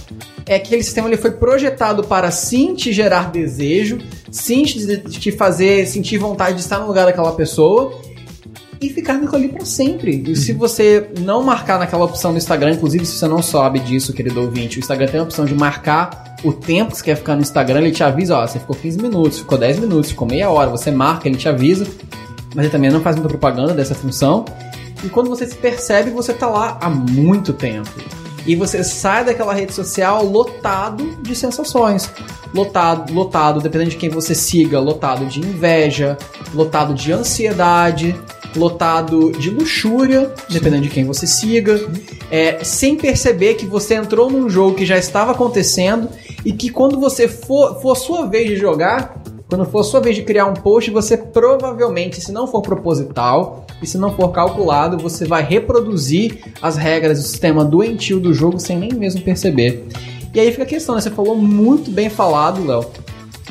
é 0.45 0.59
que 0.59 0.67
aquele 0.67 0.83
sistema 0.83 1.09
ele 1.09 1.17
foi 1.17 1.31
projetado 1.31 2.05
para 2.05 2.31
sim 2.31 2.75
te 2.75 2.93
gerar 2.93 3.31
desejo, 3.31 3.97
sim 4.31 4.65
te, 4.65 4.99
te 4.99 5.33
fazer 5.33 5.87
sentir 5.87 6.19
vontade 6.19 6.57
de 6.57 6.61
estar 6.61 6.79
no 6.79 6.87
lugar 6.87 7.07
daquela 7.07 7.33
pessoa 7.33 8.12
e 8.83 8.91
ficar 8.91 9.15
naquilo 9.15 9.37
ali 9.37 9.49
para 9.49 9.65
sempre. 9.65 10.25
E 10.27 10.37
se 10.37 10.53
você 10.53 11.11
não 11.21 11.43
marcar 11.43 11.79
naquela 11.79 12.05
opção 12.05 12.33
no 12.33 12.39
Instagram, 12.39 12.73
inclusive 12.73 13.07
se 13.07 13.19
você 13.19 13.29
não 13.29 13.43
sabe 13.43 13.79
disso, 13.79 14.13
querido 14.13 14.41
ouvinte, 14.41 14.79
o 14.79 14.81
Instagram 14.81 15.07
tem 15.07 15.21
a 15.21 15.23
opção 15.23 15.45
de 15.45 15.55
marcar 15.55 16.37
o 16.43 16.53
tempo 16.53 16.91
que 16.91 16.99
você 16.99 17.05
quer 17.05 17.17
ficar 17.17 17.37
no 17.37 17.43
Instagram, 17.43 17.81
ele 17.81 17.93
te 17.93 18.03
avisa, 18.03 18.37
ó, 18.37 18.47
você 18.47 18.59
ficou 18.59 18.75
15 18.75 19.01
minutos, 19.01 19.39
ficou 19.39 19.57
10 19.57 19.79
minutos, 19.79 20.11
ficou 20.11 20.27
meia 20.27 20.51
hora, 20.51 20.69
você 20.69 20.91
marca, 20.91 21.29
ele 21.29 21.37
te 21.37 21.49
avisa, 21.49 21.87
mas 22.55 22.65
ele 22.65 22.71
também 22.71 22.91
não 22.91 23.01
faz 23.01 23.17
muita 23.17 23.29
propaganda 23.29 23.73
dessa 23.73 23.95
função. 23.95 24.45
E 25.05 25.09
quando 25.09 25.29
você 25.29 25.47
se 25.47 25.57
percebe, 25.57 26.11
você 26.11 26.33
tá 26.33 26.49
lá 26.49 26.79
há 26.81 26.91
muito 26.91 27.53
tempo. 27.53 27.91
E 28.45 28.57
você 28.57 28.83
sai 28.83 29.25
daquela 29.25 29.55
rede 29.55 29.73
social 29.73 30.25
lotado 30.25 31.17
de 31.23 31.35
sensações. 31.35 32.11
Lotado, 32.53 33.13
lotado, 33.13 33.61
dependendo 33.61 33.91
de 33.91 33.97
quem 33.97 34.11
você 34.11 34.35
siga, 34.35 34.81
lotado 34.81 35.27
de 35.27 35.41
inveja, 35.41 36.19
lotado 36.53 36.93
de 36.93 37.13
ansiedade, 37.13 38.17
lotado 38.57 39.33
de 39.33 39.51
luxúria, 39.51 40.33
dependendo 40.49 40.83
de 40.83 40.89
quem 40.89 41.05
você 41.05 41.27
siga, 41.27 41.81
é, 42.31 42.63
sem 42.63 42.97
perceber 42.97 43.55
que 43.55 43.67
você 43.67 43.95
entrou 43.95 44.31
num 44.31 44.49
jogo 44.49 44.77
que 44.77 44.87
já 44.87 44.99
estava 44.99 45.33
acontecendo 45.33 46.09
e 46.45 46.53
que 46.53 46.71
quando 46.71 46.99
você 46.99 47.29
for, 47.29 47.81
for 47.81 47.97
sua 47.97 48.27
vez 48.27 48.49
de 48.49 48.57
jogar, 48.57 49.23
quando 49.49 49.67
for 49.67 49.85
sua 49.85 50.01
vez 50.01 50.17
de 50.17 50.23
criar 50.23 50.47
um 50.47 50.55
post, 50.55 50.91
você 50.91 51.15
provavelmente, 51.17 52.21
se 52.21 52.33
não 52.33 52.47
for 52.47 52.63
proposital 52.63 53.67
e 53.83 53.87
se 53.87 53.99
não 53.99 54.15
for 54.17 54.31
calculado, 54.31 54.97
você 54.97 55.27
vai 55.27 55.43
reproduzir 55.43 56.39
as 56.63 56.77
regras 56.77 57.19
do 57.19 57.25
sistema 57.25 57.63
doentio 57.65 58.19
do 58.19 58.33
jogo 58.33 58.59
sem 58.59 58.79
nem 58.79 58.95
mesmo 58.95 59.21
perceber. 59.21 59.87
E 60.35 60.41
aí 60.41 60.51
fica 60.51 60.63
a 60.63 60.67
questão, 60.67 60.95
né? 60.95 61.03
Você 61.03 61.11
falou 61.11 61.37
muito 61.37 61.91
bem 61.91 62.09
falado, 62.09 62.67
Léo, 62.67 62.87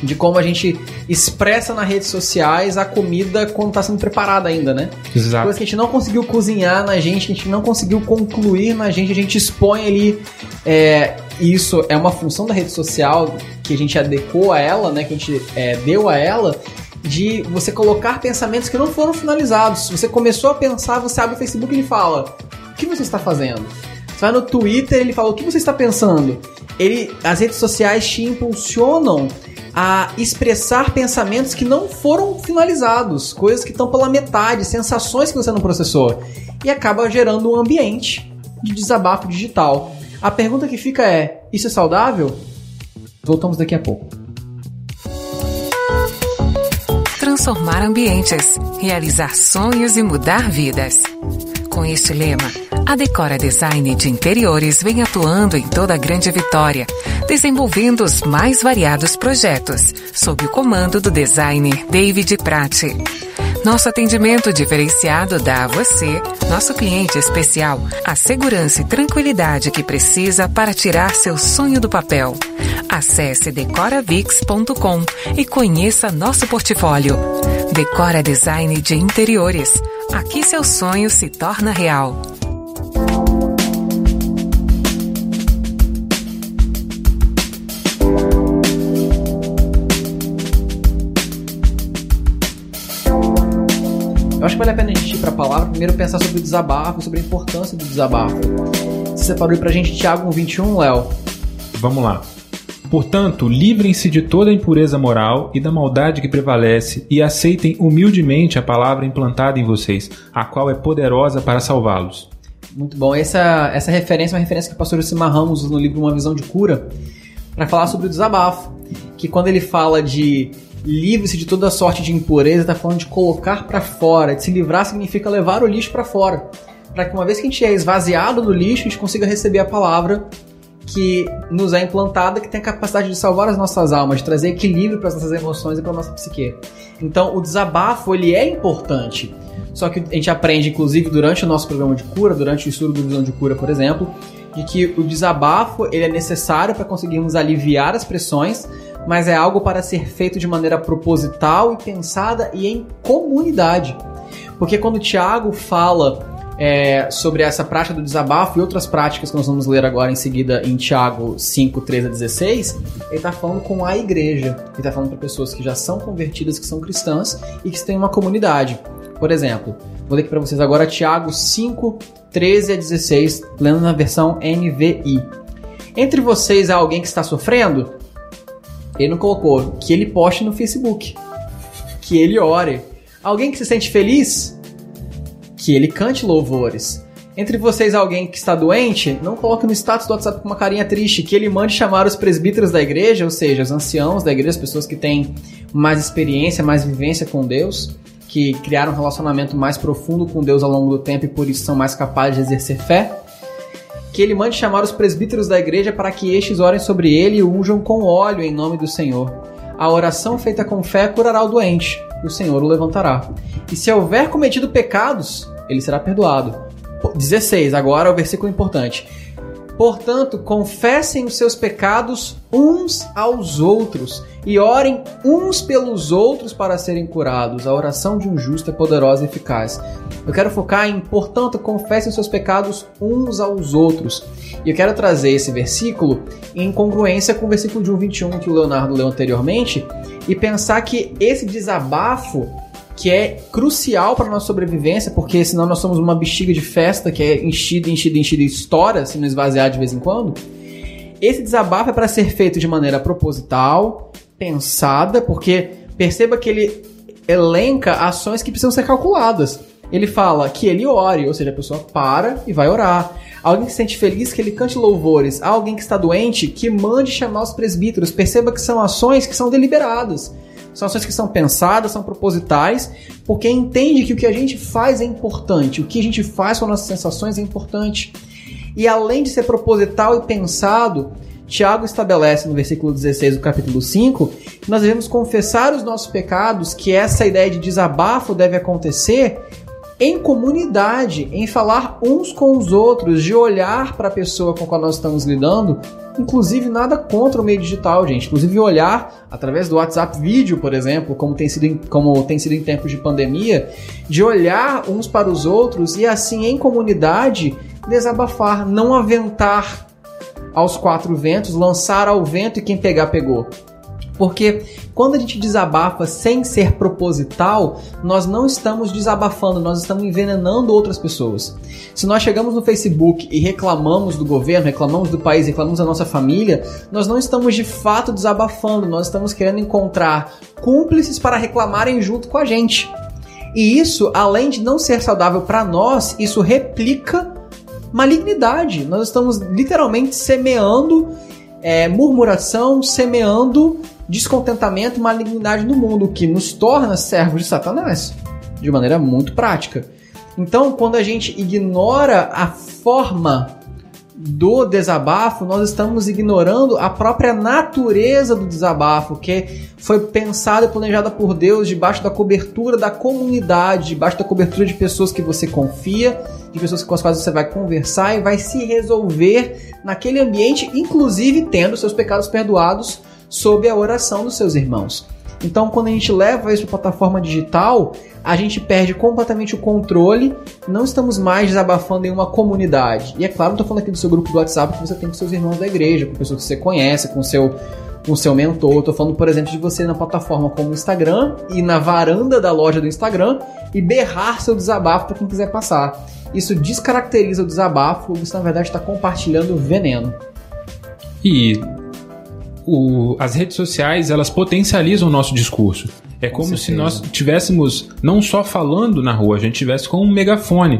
de 0.01 0.15
como 0.15 0.37
a 0.37 0.41
gente 0.41 0.79
expressa 1.07 1.73
nas 1.73 1.87
redes 1.87 2.07
sociais 2.07 2.77
a 2.77 2.85
comida 2.85 3.45
quando 3.45 3.69
está 3.69 3.83
sendo 3.83 3.99
preparada 3.99 4.49
ainda, 4.49 4.73
né? 4.73 4.89
Exato. 5.15 5.43
Coisa 5.43 5.57
que 5.57 5.63
a 5.63 5.67
gente 5.67 5.75
não 5.75 5.87
conseguiu 5.87 6.23
cozinhar 6.23 6.85
na 6.85 6.99
gente, 6.99 7.27
que 7.27 7.33
a 7.33 7.35
gente 7.35 7.49
não 7.49 7.61
conseguiu 7.61 8.01
concluir 8.01 8.73
na 8.73 8.89
gente, 8.89 9.11
a 9.11 9.15
gente 9.15 9.37
expõe 9.37 9.85
ali. 9.85 10.21
É, 10.65 11.17
isso 11.39 11.85
é 11.89 11.95
uma 11.95 12.11
função 12.11 12.45
da 12.45 12.53
rede 12.53 12.71
social 12.71 13.35
que 13.63 13.73
a 13.73 13.77
gente 13.77 13.97
adequou 13.97 14.51
a 14.51 14.59
ela, 14.59 14.91
né? 14.91 15.03
Que 15.03 15.13
a 15.13 15.17
gente 15.17 15.41
é, 15.55 15.75
deu 15.77 16.09
a 16.09 16.17
ela 16.17 16.59
de 17.03 17.41
você 17.43 17.71
colocar 17.71 18.19
pensamentos 18.19 18.69
que 18.69 18.77
não 18.77 18.87
foram 18.87 19.13
finalizados. 19.13 19.87
Se 19.87 19.97
você 19.97 20.07
começou 20.07 20.51
a 20.51 20.55
pensar, 20.55 20.99
você 20.99 21.19
abre 21.21 21.35
o 21.35 21.39
Facebook 21.39 21.73
e 21.73 21.79
ele 21.79 21.87
fala: 21.87 22.35
O 22.71 22.75
que 22.75 22.85
você 22.85 23.01
está 23.01 23.19
fazendo? 23.19 23.65
Você 24.07 24.19
vai 24.19 24.31
no 24.31 24.41
Twitter 24.41 24.99
ele 24.99 25.13
fala: 25.13 25.29
O 25.29 25.33
que 25.33 25.43
você 25.43 25.57
está 25.57 25.73
pensando? 25.73 26.39
Ele, 26.79 27.15
as 27.23 27.39
redes 27.39 27.57
sociais 27.57 28.07
te 28.07 28.23
impulsionam 28.23 29.27
a 29.73 30.11
expressar 30.17 30.93
pensamentos 30.93 31.53
que 31.53 31.63
não 31.63 31.87
foram 31.87 32.37
finalizados, 32.39 33.33
coisas 33.33 33.63
que 33.63 33.71
estão 33.71 33.87
pela 33.89 34.09
metade, 34.09 34.65
sensações 34.65 35.31
que 35.31 35.37
você 35.37 35.51
não 35.51 35.61
processou. 35.61 36.21
E 36.63 36.69
acaba 36.69 37.09
gerando 37.09 37.51
um 37.51 37.59
ambiente 37.59 38.31
de 38.61 38.73
desabafo 38.73 39.27
digital. 39.27 39.95
A 40.21 40.29
pergunta 40.29 40.67
que 40.67 40.77
fica 40.77 41.03
é: 41.03 41.43
isso 41.51 41.67
é 41.67 41.69
saudável? 41.69 42.37
Voltamos 43.23 43.57
daqui 43.57 43.75
a 43.75 43.79
pouco. 43.79 44.07
Transformar 47.19 47.83
ambientes, 47.83 48.57
realizar 48.79 49.35
sonhos 49.35 49.95
e 49.95 50.03
mudar 50.03 50.49
vidas. 50.49 51.03
Com 51.71 51.85
este 51.85 52.13
lema, 52.13 52.51
a 52.85 52.97
Decora 52.97 53.37
Design 53.37 53.95
de 53.95 54.09
Interiores 54.09 54.83
vem 54.83 55.01
atuando 55.01 55.55
em 55.55 55.65
toda 55.65 55.93
a 55.93 55.97
Grande 55.97 56.29
Vitória, 56.29 56.85
desenvolvendo 57.29 58.03
os 58.03 58.21
mais 58.23 58.61
variados 58.61 59.15
projetos, 59.15 59.93
sob 60.13 60.45
o 60.45 60.49
comando 60.49 60.99
do 60.99 61.09
designer 61.09 61.85
David 61.89 62.37
Prati. 62.43 63.30
Nosso 63.63 63.87
atendimento 63.87 64.51
diferenciado 64.51 65.39
dá 65.39 65.65
a 65.65 65.67
você, 65.67 66.19
nosso 66.49 66.73
cliente 66.73 67.19
especial, 67.19 67.79
a 68.03 68.15
segurança 68.15 68.81
e 68.81 68.85
tranquilidade 68.85 69.69
que 69.69 69.83
precisa 69.83 70.49
para 70.49 70.73
tirar 70.73 71.13
seu 71.13 71.37
sonho 71.37 71.79
do 71.79 71.87
papel. 71.87 72.35
Acesse 72.89 73.51
decoravix.com 73.51 75.05
e 75.37 75.45
conheça 75.45 76.11
nosso 76.11 76.47
portfólio. 76.47 77.15
Decora 77.71 78.23
Design 78.23 78.81
de 78.81 78.95
Interiores. 78.95 79.71
Aqui 80.11 80.43
seu 80.43 80.63
sonho 80.63 81.09
se 81.09 81.29
torna 81.29 81.71
real. 81.71 82.19
Eu 94.41 94.45
acho 94.47 94.55
que 94.55 94.59
vale 94.59 94.71
a 94.71 94.73
pena 94.73 94.89
a 94.89 94.95
gente 94.95 95.13
ir 95.13 95.19
para 95.19 95.29
a 95.29 95.33
palavra, 95.33 95.69
primeiro 95.69 95.93
pensar 95.93 96.17
sobre 96.17 96.39
o 96.39 96.41
desabafo, 96.41 96.99
sobre 96.99 97.19
a 97.19 97.21
importância 97.21 97.77
do 97.77 97.85
desabafo. 97.85 98.37
Você 99.11 99.25
separou 99.25 99.53
aí 99.53 99.59
pra 99.59 99.71
gente 99.71 99.95
Tiago 99.95 100.27
1,21, 100.31 100.79
Léo? 100.79 101.09
Vamos 101.73 102.03
lá. 102.03 102.23
Portanto, 102.89 103.47
livrem-se 103.47 104.09
de 104.09 104.23
toda 104.23 104.51
impureza 104.51 104.97
moral 104.97 105.51
e 105.53 105.59
da 105.59 105.71
maldade 105.71 106.21
que 106.21 106.27
prevalece 106.27 107.05
e 107.07 107.21
aceitem 107.21 107.77
humildemente 107.79 108.57
a 108.57 108.63
palavra 108.63 109.05
implantada 109.05 109.59
em 109.59 109.63
vocês, 109.63 110.09
a 110.33 110.43
qual 110.43 110.71
é 110.71 110.73
poderosa 110.73 111.39
para 111.39 111.59
salvá-los. 111.59 112.27
Muito 112.75 112.97
bom. 112.97 113.13
Essa, 113.13 113.69
essa 113.75 113.91
referência 113.91 114.35
é 114.35 114.37
uma 114.37 114.41
referência 114.41 114.71
que 114.71 114.75
o 114.75 114.79
pastor 114.79 115.03
Simar 115.03 115.31
Ramos 115.31 115.61
usa 115.61 115.71
no 115.71 115.77
livro 115.79 115.99
Uma 115.99 116.15
Visão 116.15 116.33
de 116.33 116.41
Cura 116.41 116.89
para 117.55 117.67
falar 117.67 117.85
sobre 117.85 118.07
o 118.07 118.09
desabafo. 118.09 118.71
Que 119.17 119.27
quando 119.27 119.49
ele 119.49 119.61
fala 119.61 120.01
de 120.01 120.49
livre-se 120.83 121.37
de 121.37 121.45
toda 121.45 121.69
sorte 121.69 122.01
de 122.01 122.11
impureza, 122.11 122.61
está 122.61 122.75
falando 122.75 122.99
de 122.99 123.05
colocar 123.05 123.67
para 123.67 123.81
fora. 123.81 124.35
De 124.35 124.43
se 124.43 124.51
livrar 124.51 124.85
significa 124.85 125.29
levar 125.29 125.63
o 125.63 125.67
lixo 125.67 125.91
para 125.91 126.03
fora. 126.03 126.49
Para 126.93 127.05
que 127.05 127.15
uma 127.15 127.25
vez 127.25 127.39
que 127.39 127.47
a 127.47 127.49
gente 127.49 127.63
é 127.63 127.71
esvaziado 127.71 128.41
do 128.41 128.51
lixo, 128.51 128.81
a 128.81 128.83
gente 128.83 128.97
consiga 128.97 129.25
receber 129.25 129.59
a 129.59 129.65
palavra 129.65 130.27
que 130.85 131.25
nos 131.49 131.73
é 131.73 131.83
implantada, 131.83 132.41
que 132.41 132.49
tem 132.49 132.59
a 132.59 132.63
capacidade 132.63 133.07
de 133.07 133.15
salvar 133.15 133.47
as 133.47 133.57
nossas 133.57 133.93
almas, 133.93 134.17
de 134.17 134.23
trazer 134.23 134.49
equilíbrio 134.49 134.99
para 134.99 135.07
as 135.07 135.13
nossas 135.13 135.31
emoções 135.31 135.79
e 135.79 135.81
para 135.81 135.91
a 135.91 135.95
nossa 135.95 136.11
psique. 136.11 136.55
Então, 137.01 137.35
o 137.35 137.41
desabafo 137.41 138.13
ele 138.13 138.35
é 138.35 138.49
importante. 138.49 139.33
Só 139.73 139.89
que 139.89 139.99
a 139.99 140.13
gente 140.15 140.29
aprende, 140.29 140.69
inclusive, 140.69 141.09
durante 141.09 141.45
o 141.45 141.47
nosso 141.47 141.67
programa 141.67 141.95
de 141.95 142.03
cura, 142.03 142.35
durante 142.35 142.67
o 142.67 142.69
estudo 142.69 142.93
do 142.93 143.07
Visão 143.07 143.23
de 143.23 143.31
Cura, 143.31 143.55
por 143.55 143.69
exemplo, 143.69 144.13
de 144.53 144.63
que 144.65 144.93
o 144.97 145.03
desabafo 145.03 145.87
ele 145.93 146.03
é 146.03 146.09
necessário 146.09 146.75
para 146.75 146.83
conseguirmos 146.83 147.35
aliviar 147.35 147.95
as 147.95 148.03
pressões, 148.03 148.67
mas 149.07 149.27
é 149.27 149.35
algo 149.35 149.61
para 149.61 149.81
ser 149.81 150.07
feito 150.07 150.39
de 150.39 150.47
maneira 150.47 150.77
proposital 150.77 151.73
e 151.73 151.77
pensada 151.77 152.51
e 152.53 152.67
em 152.67 152.87
comunidade. 153.01 153.95
Porque 154.57 154.77
quando 154.77 154.99
Tiago 154.99 155.51
fala 155.51 156.31
é, 156.57 157.09
sobre 157.09 157.41
essa 157.41 157.63
prática 157.63 157.95
do 157.95 158.03
desabafo 158.03 158.59
e 158.59 158.61
outras 158.61 158.85
práticas 158.85 159.31
que 159.31 159.35
nós 159.35 159.47
vamos 159.47 159.65
ler 159.65 159.83
agora 159.83 160.11
em 160.11 160.15
seguida 160.15 160.61
em 160.63 160.75
Tiago 160.75 161.33
5, 161.37 161.81
13 161.81 162.07
a 162.07 162.09
16, 162.11 162.79
ele 163.07 163.15
está 163.15 163.31
falando 163.31 163.61
com 163.61 163.83
a 163.83 163.97
igreja. 163.97 164.55
Ele 164.67 164.77
está 164.77 164.91
falando 164.91 165.09
para 165.09 165.17
pessoas 165.17 165.55
que 165.55 165.63
já 165.63 165.73
são 165.73 165.99
convertidas, 165.99 166.59
que 166.59 166.65
são 166.67 166.79
cristãs 166.79 167.39
e 167.65 167.71
que 167.71 167.83
têm 167.83 167.97
uma 167.97 168.09
comunidade. 168.09 168.79
Por 169.19 169.31
exemplo, 169.31 169.75
vou 170.07 170.15
ler 170.15 170.21
aqui 170.21 170.29
para 170.29 170.39
vocês 170.39 170.61
agora 170.61 170.85
Tiago 170.85 171.33
5, 171.33 171.97
13 172.31 172.73
a 172.73 172.75
16, 172.75 173.41
lendo 173.59 173.81
na 173.81 173.93
versão 173.93 174.37
NVI. 174.37 175.23
Entre 175.97 176.21
vocês 176.21 176.69
há 176.69 176.75
alguém 176.75 177.01
que 177.01 177.07
está 177.07 177.23
sofrendo? 177.23 178.00
Ele 179.01 179.11
não 179.11 179.17
colocou 179.17 179.73
que 179.79 179.91
ele 179.93 180.05
poste 180.05 180.43
no 180.43 180.53
Facebook, 180.53 181.15
que 182.01 182.17
ele 182.17 182.39
ore. 182.39 182.81
Alguém 183.23 183.51
que 183.51 183.57
se 183.57 183.65
sente 183.65 183.89
feliz? 183.89 184.59
Que 185.55 185.75
ele 185.75 185.87
cante 185.87 186.25
louvores. 186.25 187.05
Entre 187.37 187.57
vocês 187.57 187.95
alguém 187.95 188.27
que 188.27 188.37
está 188.37 188.55
doente, 188.55 189.17
não 189.23 189.37
coloque 189.37 189.65
no 189.65 189.71
status 189.71 190.05
do 190.05 190.13
WhatsApp 190.13 190.41
com 190.41 190.49
uma 190.49 190.55
carinha 190.55 190.83
triste, 190.83 191.23
que 191.23 191.35
ele 191.35 191.47
mande 191.47 191.73
chamar 191.73 192.05
os 192.05 192.15
presbíteros 192.15 192.71
da 192.71 192.81
igreja, 192.81 193.23
ou 193.23 193.31
seja, 193.31 193.63
os 193.63 193.71
anciãos 193.71 194.23
da 194.23 194.31
igreja, 194.31 194.49
as 194.49 194.57
pessoas 194.57 194.85
que 194.85 194.95
têm 194.95 195.33
mais 195.71 195.99
experiência, 195.99 196.63
mais 196.63 196.83
vivência 196.83 197.25
com 197.25 197.45
Deus, 197.47 197.95
que 198.27 198.53
criaram 198.55 198.91
um 198.91 198.95
relacionamento 198.95 199.55
mais 199.55 199.77
profundo 199.77 200.25
com 200.25 200.41
Deus 200.41 200.61
ao 200.61 200.69
longo 200.69 200.97
do 200.97 200.99
tempo 200.99 201.25
e 201.25 201.27
por 201.29 201.49
isso 201.49 201.63
são 201.63 201.75
mais 201.75 201.95
capazes 201.95 202.35
de 202.35 202.41
exercer 202.53 202.77
fé 202.77 203.20
que 204.11 204.21
ele 204.21 204.33
mande 204.33 204.55
chamar 204.55 204.83
os 204.83 204.91
presbíteros 204.91 205.47
da 205.47 205.59
igreja 205.59 205.91
para 205.91 206.11
que 206.11 206.35
estes 206.35 206.59
orem 206.59 206.79
sobre 206.79 207.13
ele 207.13 207.37
e 207.37 207.43
unjam 207.43 207.79
com 207.79 208.03
óleo 208.03 208.41
em 208.41 208.53
nome 208.53 208.77
do 208.77 208.87
Senhor. 208.87 209.31
A 209.77 209.89
oração 209.89 210.37
feita 210.37 210.65
com 210.65 210.83
fé 210.83 211.07
curará 211.07 211.41
o 211.43 211.47
doente, 211.47 211.99
e 212.23 212.27
o 212.27 212.29
Senhor 212.29 212.61
o 212.61 212.67
levantará. 212.67 213.29
E 213.71 213.75
se 213.75 213.91
houver 213.91 214.29
cometido 214.29 214.69
pecados, 214.69 215.49
ele 215.69 215.81
será 215.81 215.99
perdoado. 215.99 216.69
16, 217.15 217.73
agora 217.73 218.09
é 218.09 218.11
o 218.11 218.15
versículo 218.15 218.49
importante. 218.49 219.07
Portanto, 219.77 220.37
confessem 220.37 221.25
os 221.25 221.35
seus 221.35 221.55
pecados 221.55 222.37
uns 222.51 223.07
aos 223.15 223.59
outros 223.59 224.23
e 224.45 224.57
orem 224.57 225.01
uns 225.23 225.61
pelos 225.61 226.11
outros 226.11 226.53
para 226.53 226.77
serem 226.77 227.05
curados. 227.05 227.67
A 227.67 227.73
oração 227.73 228.17
de 228.17 228.27
um 228.27 228.37
justo 228.37 228.71
é 228.71 228.73
poderosa 228.73 229.23
e 229.23 229.27
eficaz. 229.27 229.79
Eu 230.25 230.33
quero 230.33 230.49
focar 230.49 230.87
em, 230.87 230.99
portanto, 230.99 231.59
confessem 231.59 232.11
seus 232.11 232.27
pecados 232.27 232.85
uns 232.99 233.39
aos 233.39 233.73
outros. 233.73 234.23
E 234.65 234.69
eu 234.69 234.75
quero 234.75 234.93
trazer 234.93 235.31
esse 235.31 235.51
versículo 235.51 236.23
em 236.55 236.71
congruência 236.71 237.33
com 237.33 237.45
o 237.45 237.49
versículo 237.49 237.83
de 237.83 237.91
1, 237.91 237.97
21 237.97 238.29
que 238.39 238.49
o 238.49 238.53
Leonardo 238.53 238.93
leu 238.93 239.07
anteriormente 239.07 239.85
e 240.27 240.35
pensar 240.35 240.81
que 240.81 241.13
esse 241.19 241.45
desabafo 241.45 242.49
que 242.95 243.09
é 243.09 243.39
crucial 243.51 244.15
para 244.15 244.29
nossa 244.29 244.45
sobrevivência, 244.45 245.11
porque 245.11 245.43
senão 245.43 245.65
nós 245.65 245.79
somos 245.79 245.97
uma 245.97 246.13
bexiga 246.13 246.53
de 246.53 246.61
festa 246.61 247.11
que 247.11 247.23
é 247.23 247.43
enchida, 247.43 247.89
enchida, 247.89 248.19
enchida 248.19 248.43
e 248.43 248.45
estoura 248.45 249.05
se 249.05 249.17
não 249.17 249.25
esvaziar 249.25 249.71
de 249.71 249.79
vez 249.79 249.93
em 249.93 249.99
quando. 249.99 250.35
Esse 251.19 251.41
desabafo 251.41 251.89
é 251.89 251.93
para 251.93 252.07
ser 252.07 252.31
feito 252.31 252.59
de 252.59 252.67
maneira 252.67 252.99
proposital, 252.99 254.10
pensada, 254.41 255.21
porque 255.21 255.69
perceba 255.95 256.35
que 256.35 256.49
ele 256.49 256.83
elenca 257.27 257.93
ações 258.07 258.41
que 258.41 258.49
precisam 258.49 258.71
ser 258.71 258.83
calculadas. 258.87 259.59
Ele 259.91 260.07
fala 260.07 260.49
que 260.49 260.65
ele 260.65 260.83
ore, 260.83 261.27
ou 261.27 261.33
seja, 261.35 261.51
a 261.51 261.53
pessoa 261.53 261.81
para 261.81 262.41
e 262.47 262.51
vai 262.51 262.67
orar. 262.67 263.15
Alguém 263.43 263.65
que 263.65 263.71
se 263.71 263.77
sente 263.77 263.97
feliz, 263.99 264.33
que 264.33 264.41
ele 264.41 264.49
cante 264.49 264.79
louvores. 264.79 265.43
Alguém 265.43 265.75
que 265.75 265.81
está 265.83 265.95
doente, 265.95 266.47
que 266.47 266.71
mande 266.71 267.11
chamar 267.11 267.43
os 267.43 267.53
presbíteros. 267.53 268.09
Perceba 268.09 268.51
que 268.51 268.59
são 268.59 268.81
ações 268.81 269.27
que 269.27 269.35
são 269.35 269.47
deliberadas. 269.47 270.33
São 270.73 270.87
ações 270.87 271.05
que 271.05 271.13
são 271.13 271.27
pensadas, 271.27 271.91
são 271.91 272.01
propositais, 272.01 272.91
porque 273.27 273.47
entende 273.47 274.05
que 274.05 274.13
o 274.13 274.15
que 274.15 274.25
a 274.25 274.31
gente 274.31 274.57
faz 274.57 275.01
é 275.01 275.05
importante, 275.05 275.81
o 275.81 275.85
que 275.85 275.99
a 275.99 276.03
gente 276.03 276.23
faz 276.23 276.57
com 276.57 276.65
nossas 276.65 276.87
sensações 276.87 277.37
é 277.37 277.41
importante. 277.41 278.11
E 278.75 278.87
além 278.87 279.21
de 279.21 279.29
ser 279.29 279.43
proposital 279.43 280.17
e 280.17 280.21
pensado, 280.21 281.11
Tiago 281.51 281.83
estabelece 281.83 282.47
no 282.47 282.55
versículo 282.55 282.93
16 282.93 283.35
do 283.35 283.41
capítulo 283.41 283.81
5 283.81 284.27
que 284.61 284.71
nós 284.71 284.81
devemos 284.81 285.05
confessar 285.05 285.73
os 285.73 285.83
nossos 285.83 286.07
pecados, 286.07 286.73
que 286.73 286.93
essa 286.93 287.25
ideia 287.25 287.49
de 287.49 287.59
desabafo 287.59 288.33
deve 288.33 288.55
acontecer 288.55 289.37
em 289.99 290.17
comunidade, 290.17 291.27
em 291.31 291.45
falar 291.45 291.99
uns 292.01 292.31
com 292.31 292.57
os 292.57 292.71
outros, 292.71 293.21
de 293.21 293.35
olhar 293.35 293.97
para 293.97 294.07
a 294.07 294.11
pessoa 294.11 294.55
com 294.55 294.63
a 294.63 294.67
qual 294.67 294.79
nós 294.79 294.95
estamos 294.95 295.25
lidando. 295.25 295.79
Inclusive, 296.17 296.69
nada 296.69 296.97
contra 296.97 297.41
o 297.41 297.43
meio 297.43 297.59
digital, 297.59 298.07
gente. 298.07 298.27
Inclusive, 298.27 298.57
olhar 298.57 299.27
através 299.29 299.67
do 299.67 299.75
WhatsApp 299.75 300.19
vídeo, 300.19 300.57
por 300.57 300.73
exemplo, 300.73 301.15
como 301.15 301.35
tem 301.35 301.49
sido 301.49 301.65
em, 301.65 301.75
como 301.75 302.23
tem 302.23 302.39
sido 302.39 302.53
em 302.53 302.63
tempos 302.63 302.89
de 302.89 302.97
pandemia, 302.97 303.69
de 304.09 304.23
olhar 304.23 304.89
uns 304.89 305.05
para 305.05 305.29
os 305.29 305.45
outros 305.45 305.97
e 305.97 306.05
assim, 306.05 306.45
em 306.45 306.57
comunidade, 306.57 307.55
desabafar, 307.87 308.65
não 308.65 308.95
aventar 308.95 309.90
aos 310.53 310.77
quatro 310.77 311.15
ventos, 311.15 311.53
lançar 311.53 312.07
ao 312.07 312.23
vento 312.23 312.59
e 312.59 312.61
quem 312.61 312.77
pegar, 312.77 313.07
pegou. 313.07 313.47
Porque 314.17 314.63
quando 314.93 315.15
a 315.15 315.17
gente 315.17 315.39
desabafa 315.39 316.05
sem 316.05 316.43
ser 316.43 316.73
proposital, 316.73 317.81
nós 318.03 318.27
não 318.27 318.45
estamos 318.45 318.91
desabafando, 318.91 319.59
nós 319.59 319.79
estamos 319.79 320.03
envenenando 320.03 320.71
outras 320.71 320.99
pessoas. 320.99 321.57
Se 321.95 322.05
nós 322.05 322.21
chegamos 322.21 322.53
no 322.53 322.61
Facebook 322.61 323.27
e 323.31 323.39
reclamamos 323.39 324.15
do 324.15 324.23
governo, 324.23 324.67
reclamamos 324.67 325.09
do 325.09 325.17
país, 325.17 325.47
reclamamos 325.47 325.79
da 325.79 325.85
nossa 325.85 326.05
família, 326.05 326.63
nós 326.91 327.07
não 327.07 327.17
estamos 327.17 327.55
de 327.55 327.63
fato 327.63 328.11
desabafando, 328.11 328.87
nós 328.87 329.07
estamos 329.07 329.33
querendo 329.33 329.59
encontrar 329.59 330.35
cúmplices 330.61 331.17
para 331.17 331.37
reclamarem 331.37 331.99
junto 331.99 332.27
com 332.27 332.37
a 332.37 332.45
gente. 332.45 332.87
E 333.55 333.79
isso, 333.79 334.11
além 334.13 334.51
de 334.51 334.61
não 334.61 334.77
ser 334.77 335.01
saudável 335.01 335.41
para 335.41 335.65
nós, 335.65 336.15
isso 336.19 336.41
replica 336.41 337.40
malignidade. 337.91 338.85
Nós 338.85 339.07
estamos 339.07 339.37
literalmente 339.37 340.15
semeando 340.15 341.09
é, 341.61 341.87
murmuração, 341.87 342.81
semeando 342.81 343.79
descontentamento 344.07 344.99
malignidade 344.99 345.65
no 345.65 345.75
mundo, 345.75 346.05
o 346.05 346.11
que 346.11 346.27
nos 346.27 346.51
torna 346.51 346.97
servos 346.97 347.43
de 347.43 347.47
Satanás, 347.47 348.13
de 348.59 348.69
maneira 348.69 348.99
muito 348.99 349.33
prática. 349.33 349.85
Então, 350.37 350.73
quando 350.73 350.95
a 350.95 351.03
gente 351.03 351.39
ignora 351.39 352.29
a 352.33 352.47
forma 352.47 353.59
do 354.15 354.65
desabafo, 354.65 355.45
nós 355.45 355.69
estamos 355.69 356.07
ignorando 356.07 356.77
a 356.77 356.89
própria 356.89 357.33
natureza 357.33 358.35
do 358.35 358.45
desabafo, 358.45 359.15
que 359.15 359.67
foi 359.77 359.99
pensada 359.99 360.67
e 360.67 360.69
planejada 360.69 361.09
por 361.09 361.33
Deus 361.33 361.67
debaixo 361.67 362.03
da 362.03 362.09
cobertura 362.09 362.77
da 362.77 362.91
comunidade, 362.91 363.89
debaixo 363.89 364.17
da 364.17 364.23
cobertura 364.23 364.65
de 364.65 364.73
pessoas 364.73 365.11
que 365.11 365.21
você 365.21 365.47
confia, 365.47 366.21
de 366.51 366.59
pessoas 366.59 366.83
com 366.83 366.93
as 366.93 367.01
quais 367.01 367.17
você 367.17 367.31
vai 367.31 367.49
conversar 367.49 368.15
e 368.15 368.21
vai 368.21 368.37
se 368.37 368.65
resolver 368.65 369.71
naquele 369.83 370.19
ambiente, 370.19 370.69
inclusive 370.73 371.43
tendo 371.43 371.77
seus 371.77 371.93
pecados 371.93 372.27
perdoados 372.27 373.01
sob 373.29 373.67
a 373.67 373.75
oração 373.75 374.25
dos 374.25 374.35
seus 374.35 374.55
irmãos. 374.55 375.07
Então, 375.43 375.69
quando 375.69 375.87
a 375.87 375.91
gente 375.91 376.11
leva 376.11 376.53
isso 376.53 376.67
para 376.67 376.77
plataforma 376.77 377.19
digital, 377.19 377.93
a 378.23 378.35
gente 378.35 378.59
perde 378.59 378.93
completamente 378.93 379.55
o 379.55 379.57
controle, 379.57 380.35
não 380.67 380.83
estamos 380.83 381.17
mais 381.17 381.47
desabafando 381.47 382.05
em 382.05 382.11
uma 382.11 382.27
comunidade. 382.27 383.15
E 383.17 383.25
é 383.25 383.27
claro, 383.27 383.51
não 383.51 383.55
estou 383.55 383.67
falando 383.67 383.81
aqui 383.81 383.91
do 383.91 383.97
seu 383.97 384.09
grupo 384.09 384.31
do 384.31 384.37
WhatsApp 384.37 384.73
que 384.73 384.87
você 384.87 384.93
tem 384.93 385.09
com 385.09 385.15
seus 385.15 385.31
irmãos 385.31 385.57
da 385.57 385.65
igreja, 385.65 386.05
com 386.05 386.13
pessoas 386.13 386.41
que 386.41 386.47
você 386.47 386.57
conhece, 386.57 387.07
com 387.07 387.23
seu 387.23 387.55
com 388.05 388.15
seu 388.15 388.33
mentor. 388.33 388.79
Estou 388.79 388.93
falando, 388.93 389.15
por 389.15 389.27
exemplo, 389.27 389.51
de 389.51 389.57
você 389.57 389.85
na 389.85 389.93
plataforma 389.93 390.49
como 390.49 390.69
o 390.69 390.73
Instagram 390.73 391.35
e 391.49 391.61
na 391.61 391.79
varanda 391.79 392.39
da 392.39 392.51
loja 392.51 392.81
do 392.81 392.87
Instagram 392.87 393.39
e 393.73 393.81
berrar 393.81 394.41
seu 394.41 394.55
desabafo 394.55 395.07
para 395.07 395.17
quem 395.17 395.27
quiser 395.27 395.51
passar. 395.51 396.05
Isso 396.33 396.55
descaracteriza 396.55 397.43
o 397.43 397.45
desabafo, 397.45 398.13
você 398.13 398.35
na 398.35 398.43
verdade 398.43 398.67
está 398.67 398.79
compartilhando 398.79 399.55
veneno. 399.57 400.13
E 401.23 401.59
o, 402.65 403.15
as 403.19 403.35
redes 403.35 403.55
sociais 403.55 404.09
elas 404.09 404.29
potencializam 404.29 405.07
o 405.07 405.11
nosso 405.11 405.33
discurso. 405.33 405.89
É 406.21 406.29
como 406.29 406.55
se 406.55 406.71
nós 406.71 407.01
tivéssemos 407.11 407.89
não 408.01 408.21
só 408.21 408.43
falando 408.43 409.01
na 409.01 409.11
rua, 409.11 409.37
a 409.37 409.39
gente 409.39 409.55
tivesse 409.55 409.89
com 409.89 410.03
um 410.03 410.11
megafone, 410.11 410.79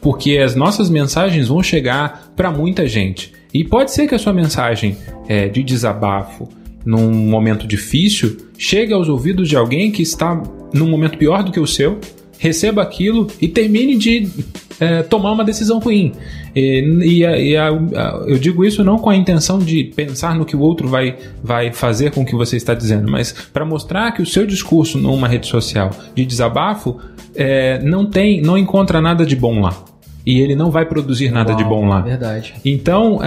porque 0.00 0.38
as 0.38 0.54
nossas 0.54 0.88
mensagens 0.88 1.48
vão 1.48 1.62
chegar 1.62 2.30
para 2.36 2.52
muita 2.52 2.86
gente. 2.86 3.32
E 3.52 3.64
pode 3.64 3.92
ser 3.92 4.06
que 4.06 4.14
a 4.14 4.18
sua 4.18 4.32
mensagem 4.32 4.96
é, 5.28 5.48
de 5.48 5.62
desabafo 5.62 6.48
num 6.84 7.12
momento 7.12 7.66
difícil 7.66 8.36
chegue 8.56 8.92
aos 8.92 9.08
ouvidos 9.08 9.48
de 9.48 9.56
alguém 9.56 9.90
que 9.90 10.02
está 10.02 10.40
num 10.72 10.88
momento 10.88 11.18
pior 11.18 11.42
do 11.42 11.50
que 11.52 11.60
o 11.60 11.66
seu, 11.66 11.98
receba 12.38 12.82
aquilo 12.82 13.26
e 13.40 13.48
termine 13.48 13.96
de 13.96 14.28
é, 14.80 15.02
tomar 15.02 15.32
uma 15.32 15.44
decisão 15.44 15.78
ruim. 15.78 16.12
E, 16.54 16.80
e, 17.02 17.26
a, 17.26 17.38
e 17.38 17.56
a, 17.56 17.68
a, 17.68 18.24
eu 18.26 18.38
digo 18.38 18.64
isso 18.64 18.82
não 18.84 18.96
com 18.98 19.10
a 19.10 19.16
intenção 19.16 19.58
de 19.58 19.84
pensar 19.84 20.34
no 20.34 20.44
que 20.44 20.56
o 20.56 20.60
outro 20.60 20.88
vai, 20.88 21.16
vai 21.42 21.72
fazer 21.72 22.12
com 22.12 22.22
o 22.22 22.24
que 22.24 22.34
você 22.34 22.56
está 22.56 22.74
dizendo, 22.74 23.10
mas 23.10 23.32
para 23.52 23.64
mostrar 23.64 24.12
que 24.12 24.22
o 24.22 24.26
seu 24.26 24.46
discurso 24.46 24.98
numa 24.98 25.28
rede 25.28 25.46
social 25.46 25.90
de 26.14 26.24
desabafo 26.24 26.98
é, 27.34 27.80
não 27.82 28.06
tem, 28.06 28.40
não 28.40 28.56
encontra 28.56 29.00
nada 29.00 29.26
de 29.26 29.36
bom 29.36 29.60
lá. 29.60 29.84
E 30.26 30.40
ele 30.40 30.54
não 30.54 30.70
vai 30.70 30.84
produzir 30.84 31.30
nada 31.30 31.50
Uau, 31.50 31.58
de 31.58 31.64
bom 31.64 31.88
lá. 31.88 32.00
Verdade. 32.00 32.54
Então, 32.64 33.18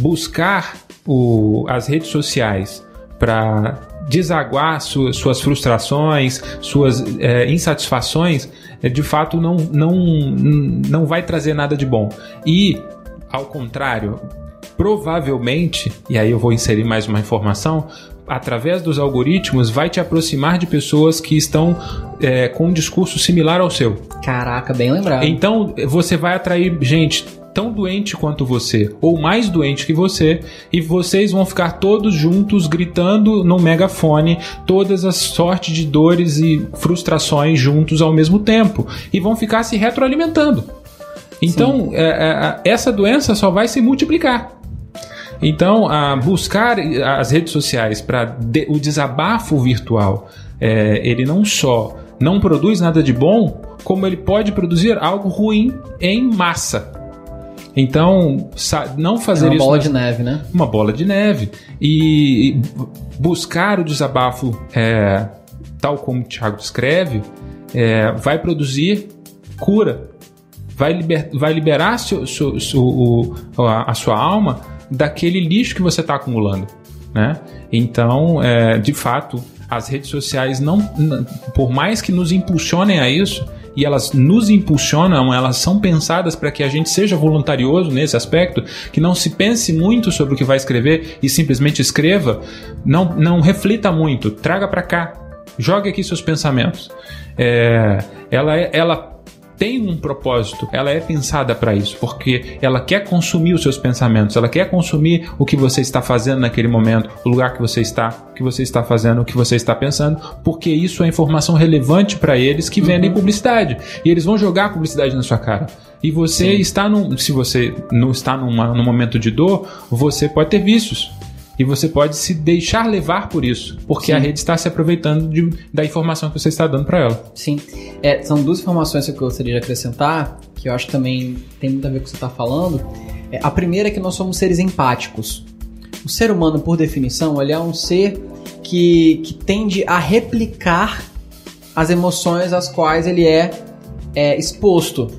buscar 0.00 0.74
o, 1.06 1.64
as 1.68 1.86
redes 1.86 2.08
sociais 2.08 2.84
para 3.18 3.78
desaguar 4.08 4.80
su, 4.80 5.12
suas 5.12 5.40
frustrações, 5.40 6.42
suas 6.60 7.02
é, 7.18 7.50
insatisfações, 7.50 8.48
é, 8.82 8.88
de 8.88 9.02
fato 9.02 9.40
não, 9.40 9.56
não, 9.56 9.94
não 10.88 11.06
vai 11.06 11.22
trazer 11.22 11.54
nada 11.54 11.76
de 11.76 11.86
bom. 11.86 12.08
E, 12.44 12.80
ao 13.30 13.46
contrário, 13.46 14.20
provavelmente, 14.76 15.92
e 16.08 16.18
aí 16.18 16.30
eu 16.30 16.38
vou 16.38 16.52
inserir 16.52 16.84
mais 16.84 17.06
uma 17.06 17.18
informação, 17.18 17.86
através 18.26 18.82
dos 18.82 18.98
algoritmos 18.98 19.70
vai 19.70 19.88
te 19.88 20.00
aproximar 20.00 20.58
de 20.58 20.66
pessoas 20.66 21.20
que 21.20 21.36
estão 21.36 21.76
é, 22.20 22.48
com 22.48 22.66
um 22.66 22.72
discurso 22.72 23.18
similar 23.18 23.60
ao 23.60 23.70
seu. 23.70 23.96
Caraca, 24.24 24.74
bem 24.74 24.92
lembrado. 24.92 25.24
Então 25.24 25.74
você 25.86 26.16
vai 26.16 26.34
atrair 26.34 26.76
gente 26.80 27.24
tão 27.54 27.72
doente 27.72 28.14
quanto 28.14 28.44
você, 28.44 28.94
ou 29.00 29.18
mais 29.18 29.48
doente 29.48 29.86
que 29.86 29.94
você, 29.94 30.40
e 30.70 30.78
vocês 30.78 31.32
vão 31.32 31.46
ficar 31.46 31.78
todos 31.78 32.12
juntos 32.12 32.66
gritando 32.66 33.42
no 33.42 33.58
megafone 33.58 34.38
todas 34.66 35.06
as 35.06 35.16
sortes 35.16 35.74
de 35.74 35.86
dores 35.86 36.36
e 36.36 36.66
frustrações 36.74 37.58
juntos 37.58 38.02
ao 38.02 38.12
mesmo 38.12 38.40
tempo, 38.40 38.86
e 39.10 39.18
vão 39.18 39.34
ficar 39.34 39.62
se 39.62 39.78
retroalimentando. 39.78 40.64
Então, 41.40 41.90
é, 41.92 42.60
é, 42.64 42.70
essa 42.70 42.92
doença 42.92 43.34
só 43.34 43.50
vai 43.50 43.68
se 43.68 43.80
multiplicar. 43.80 44.55
Então, 45.40 45.88
a 45.88 46.16
buscar 46.16 46.78
as 46.78 47.30
redes 47.30 47.52
sociais 47.52 48.00
para 48.00 48.24
de, 48.24 48.66
o 48.68 48.78
desabafo 48.78 49.58
virtual, 49.58 50.28
é, 50.60 51.06
ele 51.06 51.24
não 51.24 51.44
só 51.44 51.96
não 52.18 52.40
produz 52.40 52.80
nada 52.80 53.02
de 53.02 53.12
bom, 53.12 53.60
como 53.84 54.06
ele 54.06 54.16
pode 54.16 54.52
produzir 54.52 54.98
algo 54.98 55.28
ruim 55.28 55.72
em 56.00 56.22
massa. 56.22 56.92
Então, 57.76 58.48
não 58.96 59.18
fazer 59.18 59.46
é 59.46 59.48
uma 59.50 59.54
isso. 59.56 59.64
Uma 59.64 59.70
bola 59.70 59.78
de 59.78 59.88
neve, 59.90 60.22
né? 60.22 60.42
Uma 60.52 60.66
bola 60.66 60.92
de 60.92 61.04
neve. 61.04 61.50
E 61.80 62.58
buscar 63.18 63.78
o 63.78 63.84
desabafo, 63.84 64.58
é, 64.74 65.28
tal 65.78 65.98
como 65.98 66.22
o 66.22 66.24
Thiago 66.24 66.56
descreve, 66.56 67.22
é, 67.74 68.12
vai 68.12 68.38
produzir 68.38 69.08
cura. 69.58 70.08
Vai, 70.74 70.92
liber, 70.92 71.30
vai 71.34 71.52
liberar 71.52 71.98
seu, 71.98 72.26
seu, 72.26 72.58
seu, 72.60 72.82
o, 72.82 73.34
a, 73.58 73.90
a 73.90 73.94
sua 73.94 74.18
alma 74.18 74.60
daquele 74.90 75.40
lixo 75.40 75.74
que 75.74 75.82
você 75.82 76.00
está 76.00 76.14
acumulando. 76.14 76.66
Né? 77.14 77.38
Então, 77.72 78.42
é, 78.42 78.78
de 78.78 78.92
fato, 78.92 79.42
as 79.68 79.88
redes 79.88 80.10
sociais 80.10 80.60
não, 80.60 80.80
por 81.54 81.70
mais 81.70 82.00
que 82.00 82.12
nos 82.12 82.32
impulsionem 82.32 83.00
a 83.00 83.08
isso, 83.08 83.44
e 83.76 83.84
elas 83.84 84.12
nos 84.12 84.48
impulsionam, 84.48 85.32
elas 85.34 85.58
são 85.58 85.78
pensadas 85.78 86.34
para 86.34 86.50
que 86.50 86.62
a 86.62 86.68
gente 86.68 86.88
seja 86.88 87.14
voluntarioso 87.14 87.90
nesse 87.90 88.16
aspecto, 88.16 88.64
que 88.90 89.00
não 89.00 89.14
se 89.14 89.30
pense 89.30 89.72
muito 89.72 90.10
sobre 90.10 90.34
o 90.34 90.36
que 90.36 90.44
vai 90.44 90.56
escrever 90.56 91.18
e 91.22 91.28
simplesmente 91.28 91.82
escreva, 91.82 92.40
não, 92.84 93.14
não 93.16 93.40
reflita 93.40 93.92
muito, 93.92 94.30
traga 94.30 94.66
para 94.66 94.82
cá, 94.82 95.12
jogue 95.58 95.90
aqui 95.90 96.02
seus 96.02 96.22
pensamentos. 96.22 96.90
É, 97.36 97.98
ela, 98.30 98.56
é, 98.56 98.70
ela 98.72 99.15
tem 99.56 99.88
um 99.88 99.96
propósito, 99.96 100.68
ela 100.72 100.90
é 100.90 101.00
pensada 101.00 101.54
para 101.54 101.74
isso, 101.74 101.96
porque 101.98 102.58
ela 102.60 102.80
quer 102.80 103.04
consumir 103.04 103.54
os 103.54 103.62
seus 103.62 103.78
pensamentos, 103.78 104.36
ela 104.36 104.48
quer 104.48 104.70
consumir 104.70 105.30
o 105.38 105.44
que 105.44 105.56
você 105.56 105.80
está 105.80 106.02
fazendo 106.02 106.40
naquele 106.40 106.68
momento, 106.68 107.10
o 107.24 107.28
lugar 107.28 107.54
que 107.54 107.60
você 107.60 107.80
está, 107.80 108.14
o 108.30 108.34
que 108.34 108.42
você 108.42 108.62
está 108.62 108.82
fazendo, 108.82 109.22
o 109.22 109.24
que 109.24 109.36
você 109.36 109.56
está 109.56 109.74
pensando, 109.74 110.20
porque 110.44 110.70
isso 110.70 111.02
é 111.02 111.08
informação 111.08 111.54
relevante 111.54 112.16
para 112.16 112.36
eles 112.36 112.68
que 112.68 112.80
vendem 112.80 113.10
uhum. 113.10 113.16
publicidade. 113.16 113.76
E 114.04 114.10
eles 114.10 114.24
vão 114.24 114.36
jogar 114.36 114.72
publicidade 114.72 115.14
na 115.14 115.22
sua 115.22 115.38
cara. 115.38 115.66
E 116.02 116.10
você 116.10 116.44
Sim. 116.44 116.60
está 116.60 116.88
num. 116.88 117.16
Se 117.16 117.32
você 117.32 117.74
não 117.90 118.10
está 118.10 118.36
numa, 118.36 118.74
num 118.74 118.84
momento 118.84 119.18
de 119.18 119.30
dor, 119.30 119.66
você 119.90 120.28
pode 120.28 120.50
ter 120.50 120.58
vícios 120.58 121.10
e 121.58 121.64
você 121.64 121.88
pode 121.88 122.16
se 122.16 122.34
deixar 122.34 122.86
levar 122.86 123.28
por 123.28 123.44
isso, 123.44 123.78
porque 123.86 124.06
Sim. 124.06 124.12
a 124.12 124.18
rede 124.18 124.38
está 124.38 124.56
se 124.56 124.68
aproveitando 124.68 125.28
de, 125.28 125.50
da 125.72 125.84
informação 125.84 126.30
que 126.30 126.38
você 126.38 126.48
está 126.48 126.66
dando 126.66 126.84
para 126.84 127.00
ela. 127.00 127.32
Sim. 127.34 127.58
É, 128.02 128.22
são 128.22 128.42
duas 128.42 128.60
informações 128.60 129.06
que 129.06 129.12
eu 129.12 129.16
gostaria 129.16 129.54
de 129.54 129.58
acrescentar, 129.58 130.38
que 130.54 130.68
eu 130.68 130.74
acho 130.74 130.86
que 130.86 130.92
também 130.92 131.36
tem 131.58 131.70
muito 131.70 131.86
a 131.86 131.90
ver 131.90 131.98
com 131.98 132.02
o 132.02 132.04
que 132.04 132.10
você 132.10 132.16
está 132.16 132.28
falando. 132.28 132.84
É, 133.32 133.40
a 133.42 133.50
primeira 133.50 133.88
é 133.88 133.90
que 133.90 134.00
nós 134.00 134.14
somos 134.14 134.36
seres 134.36 134.58
empáticos. 134.58 135.44
O 136.04 136.08
ser 136.08 136.30
humano, 136.30 136.60
por 136.60 136.76
definição, 136.76 137.40
ele 137.40 137.52
é 137.52 137.58
um 137.58 137.72
ser 137.72 138.22
que, 138.62 139.22
que 139.24 139.34
tende 139.34 139.84
a 139.86 139.98
replicar 139.98 141.02
as 141.74 141.90
emoções 141.90 142.52
às 142.52 142.68
quais 142.68 143.06
ele 143.06 143.26
é, 143.26 143.50
é 144.14 144.38
exposto. 144.38 145.10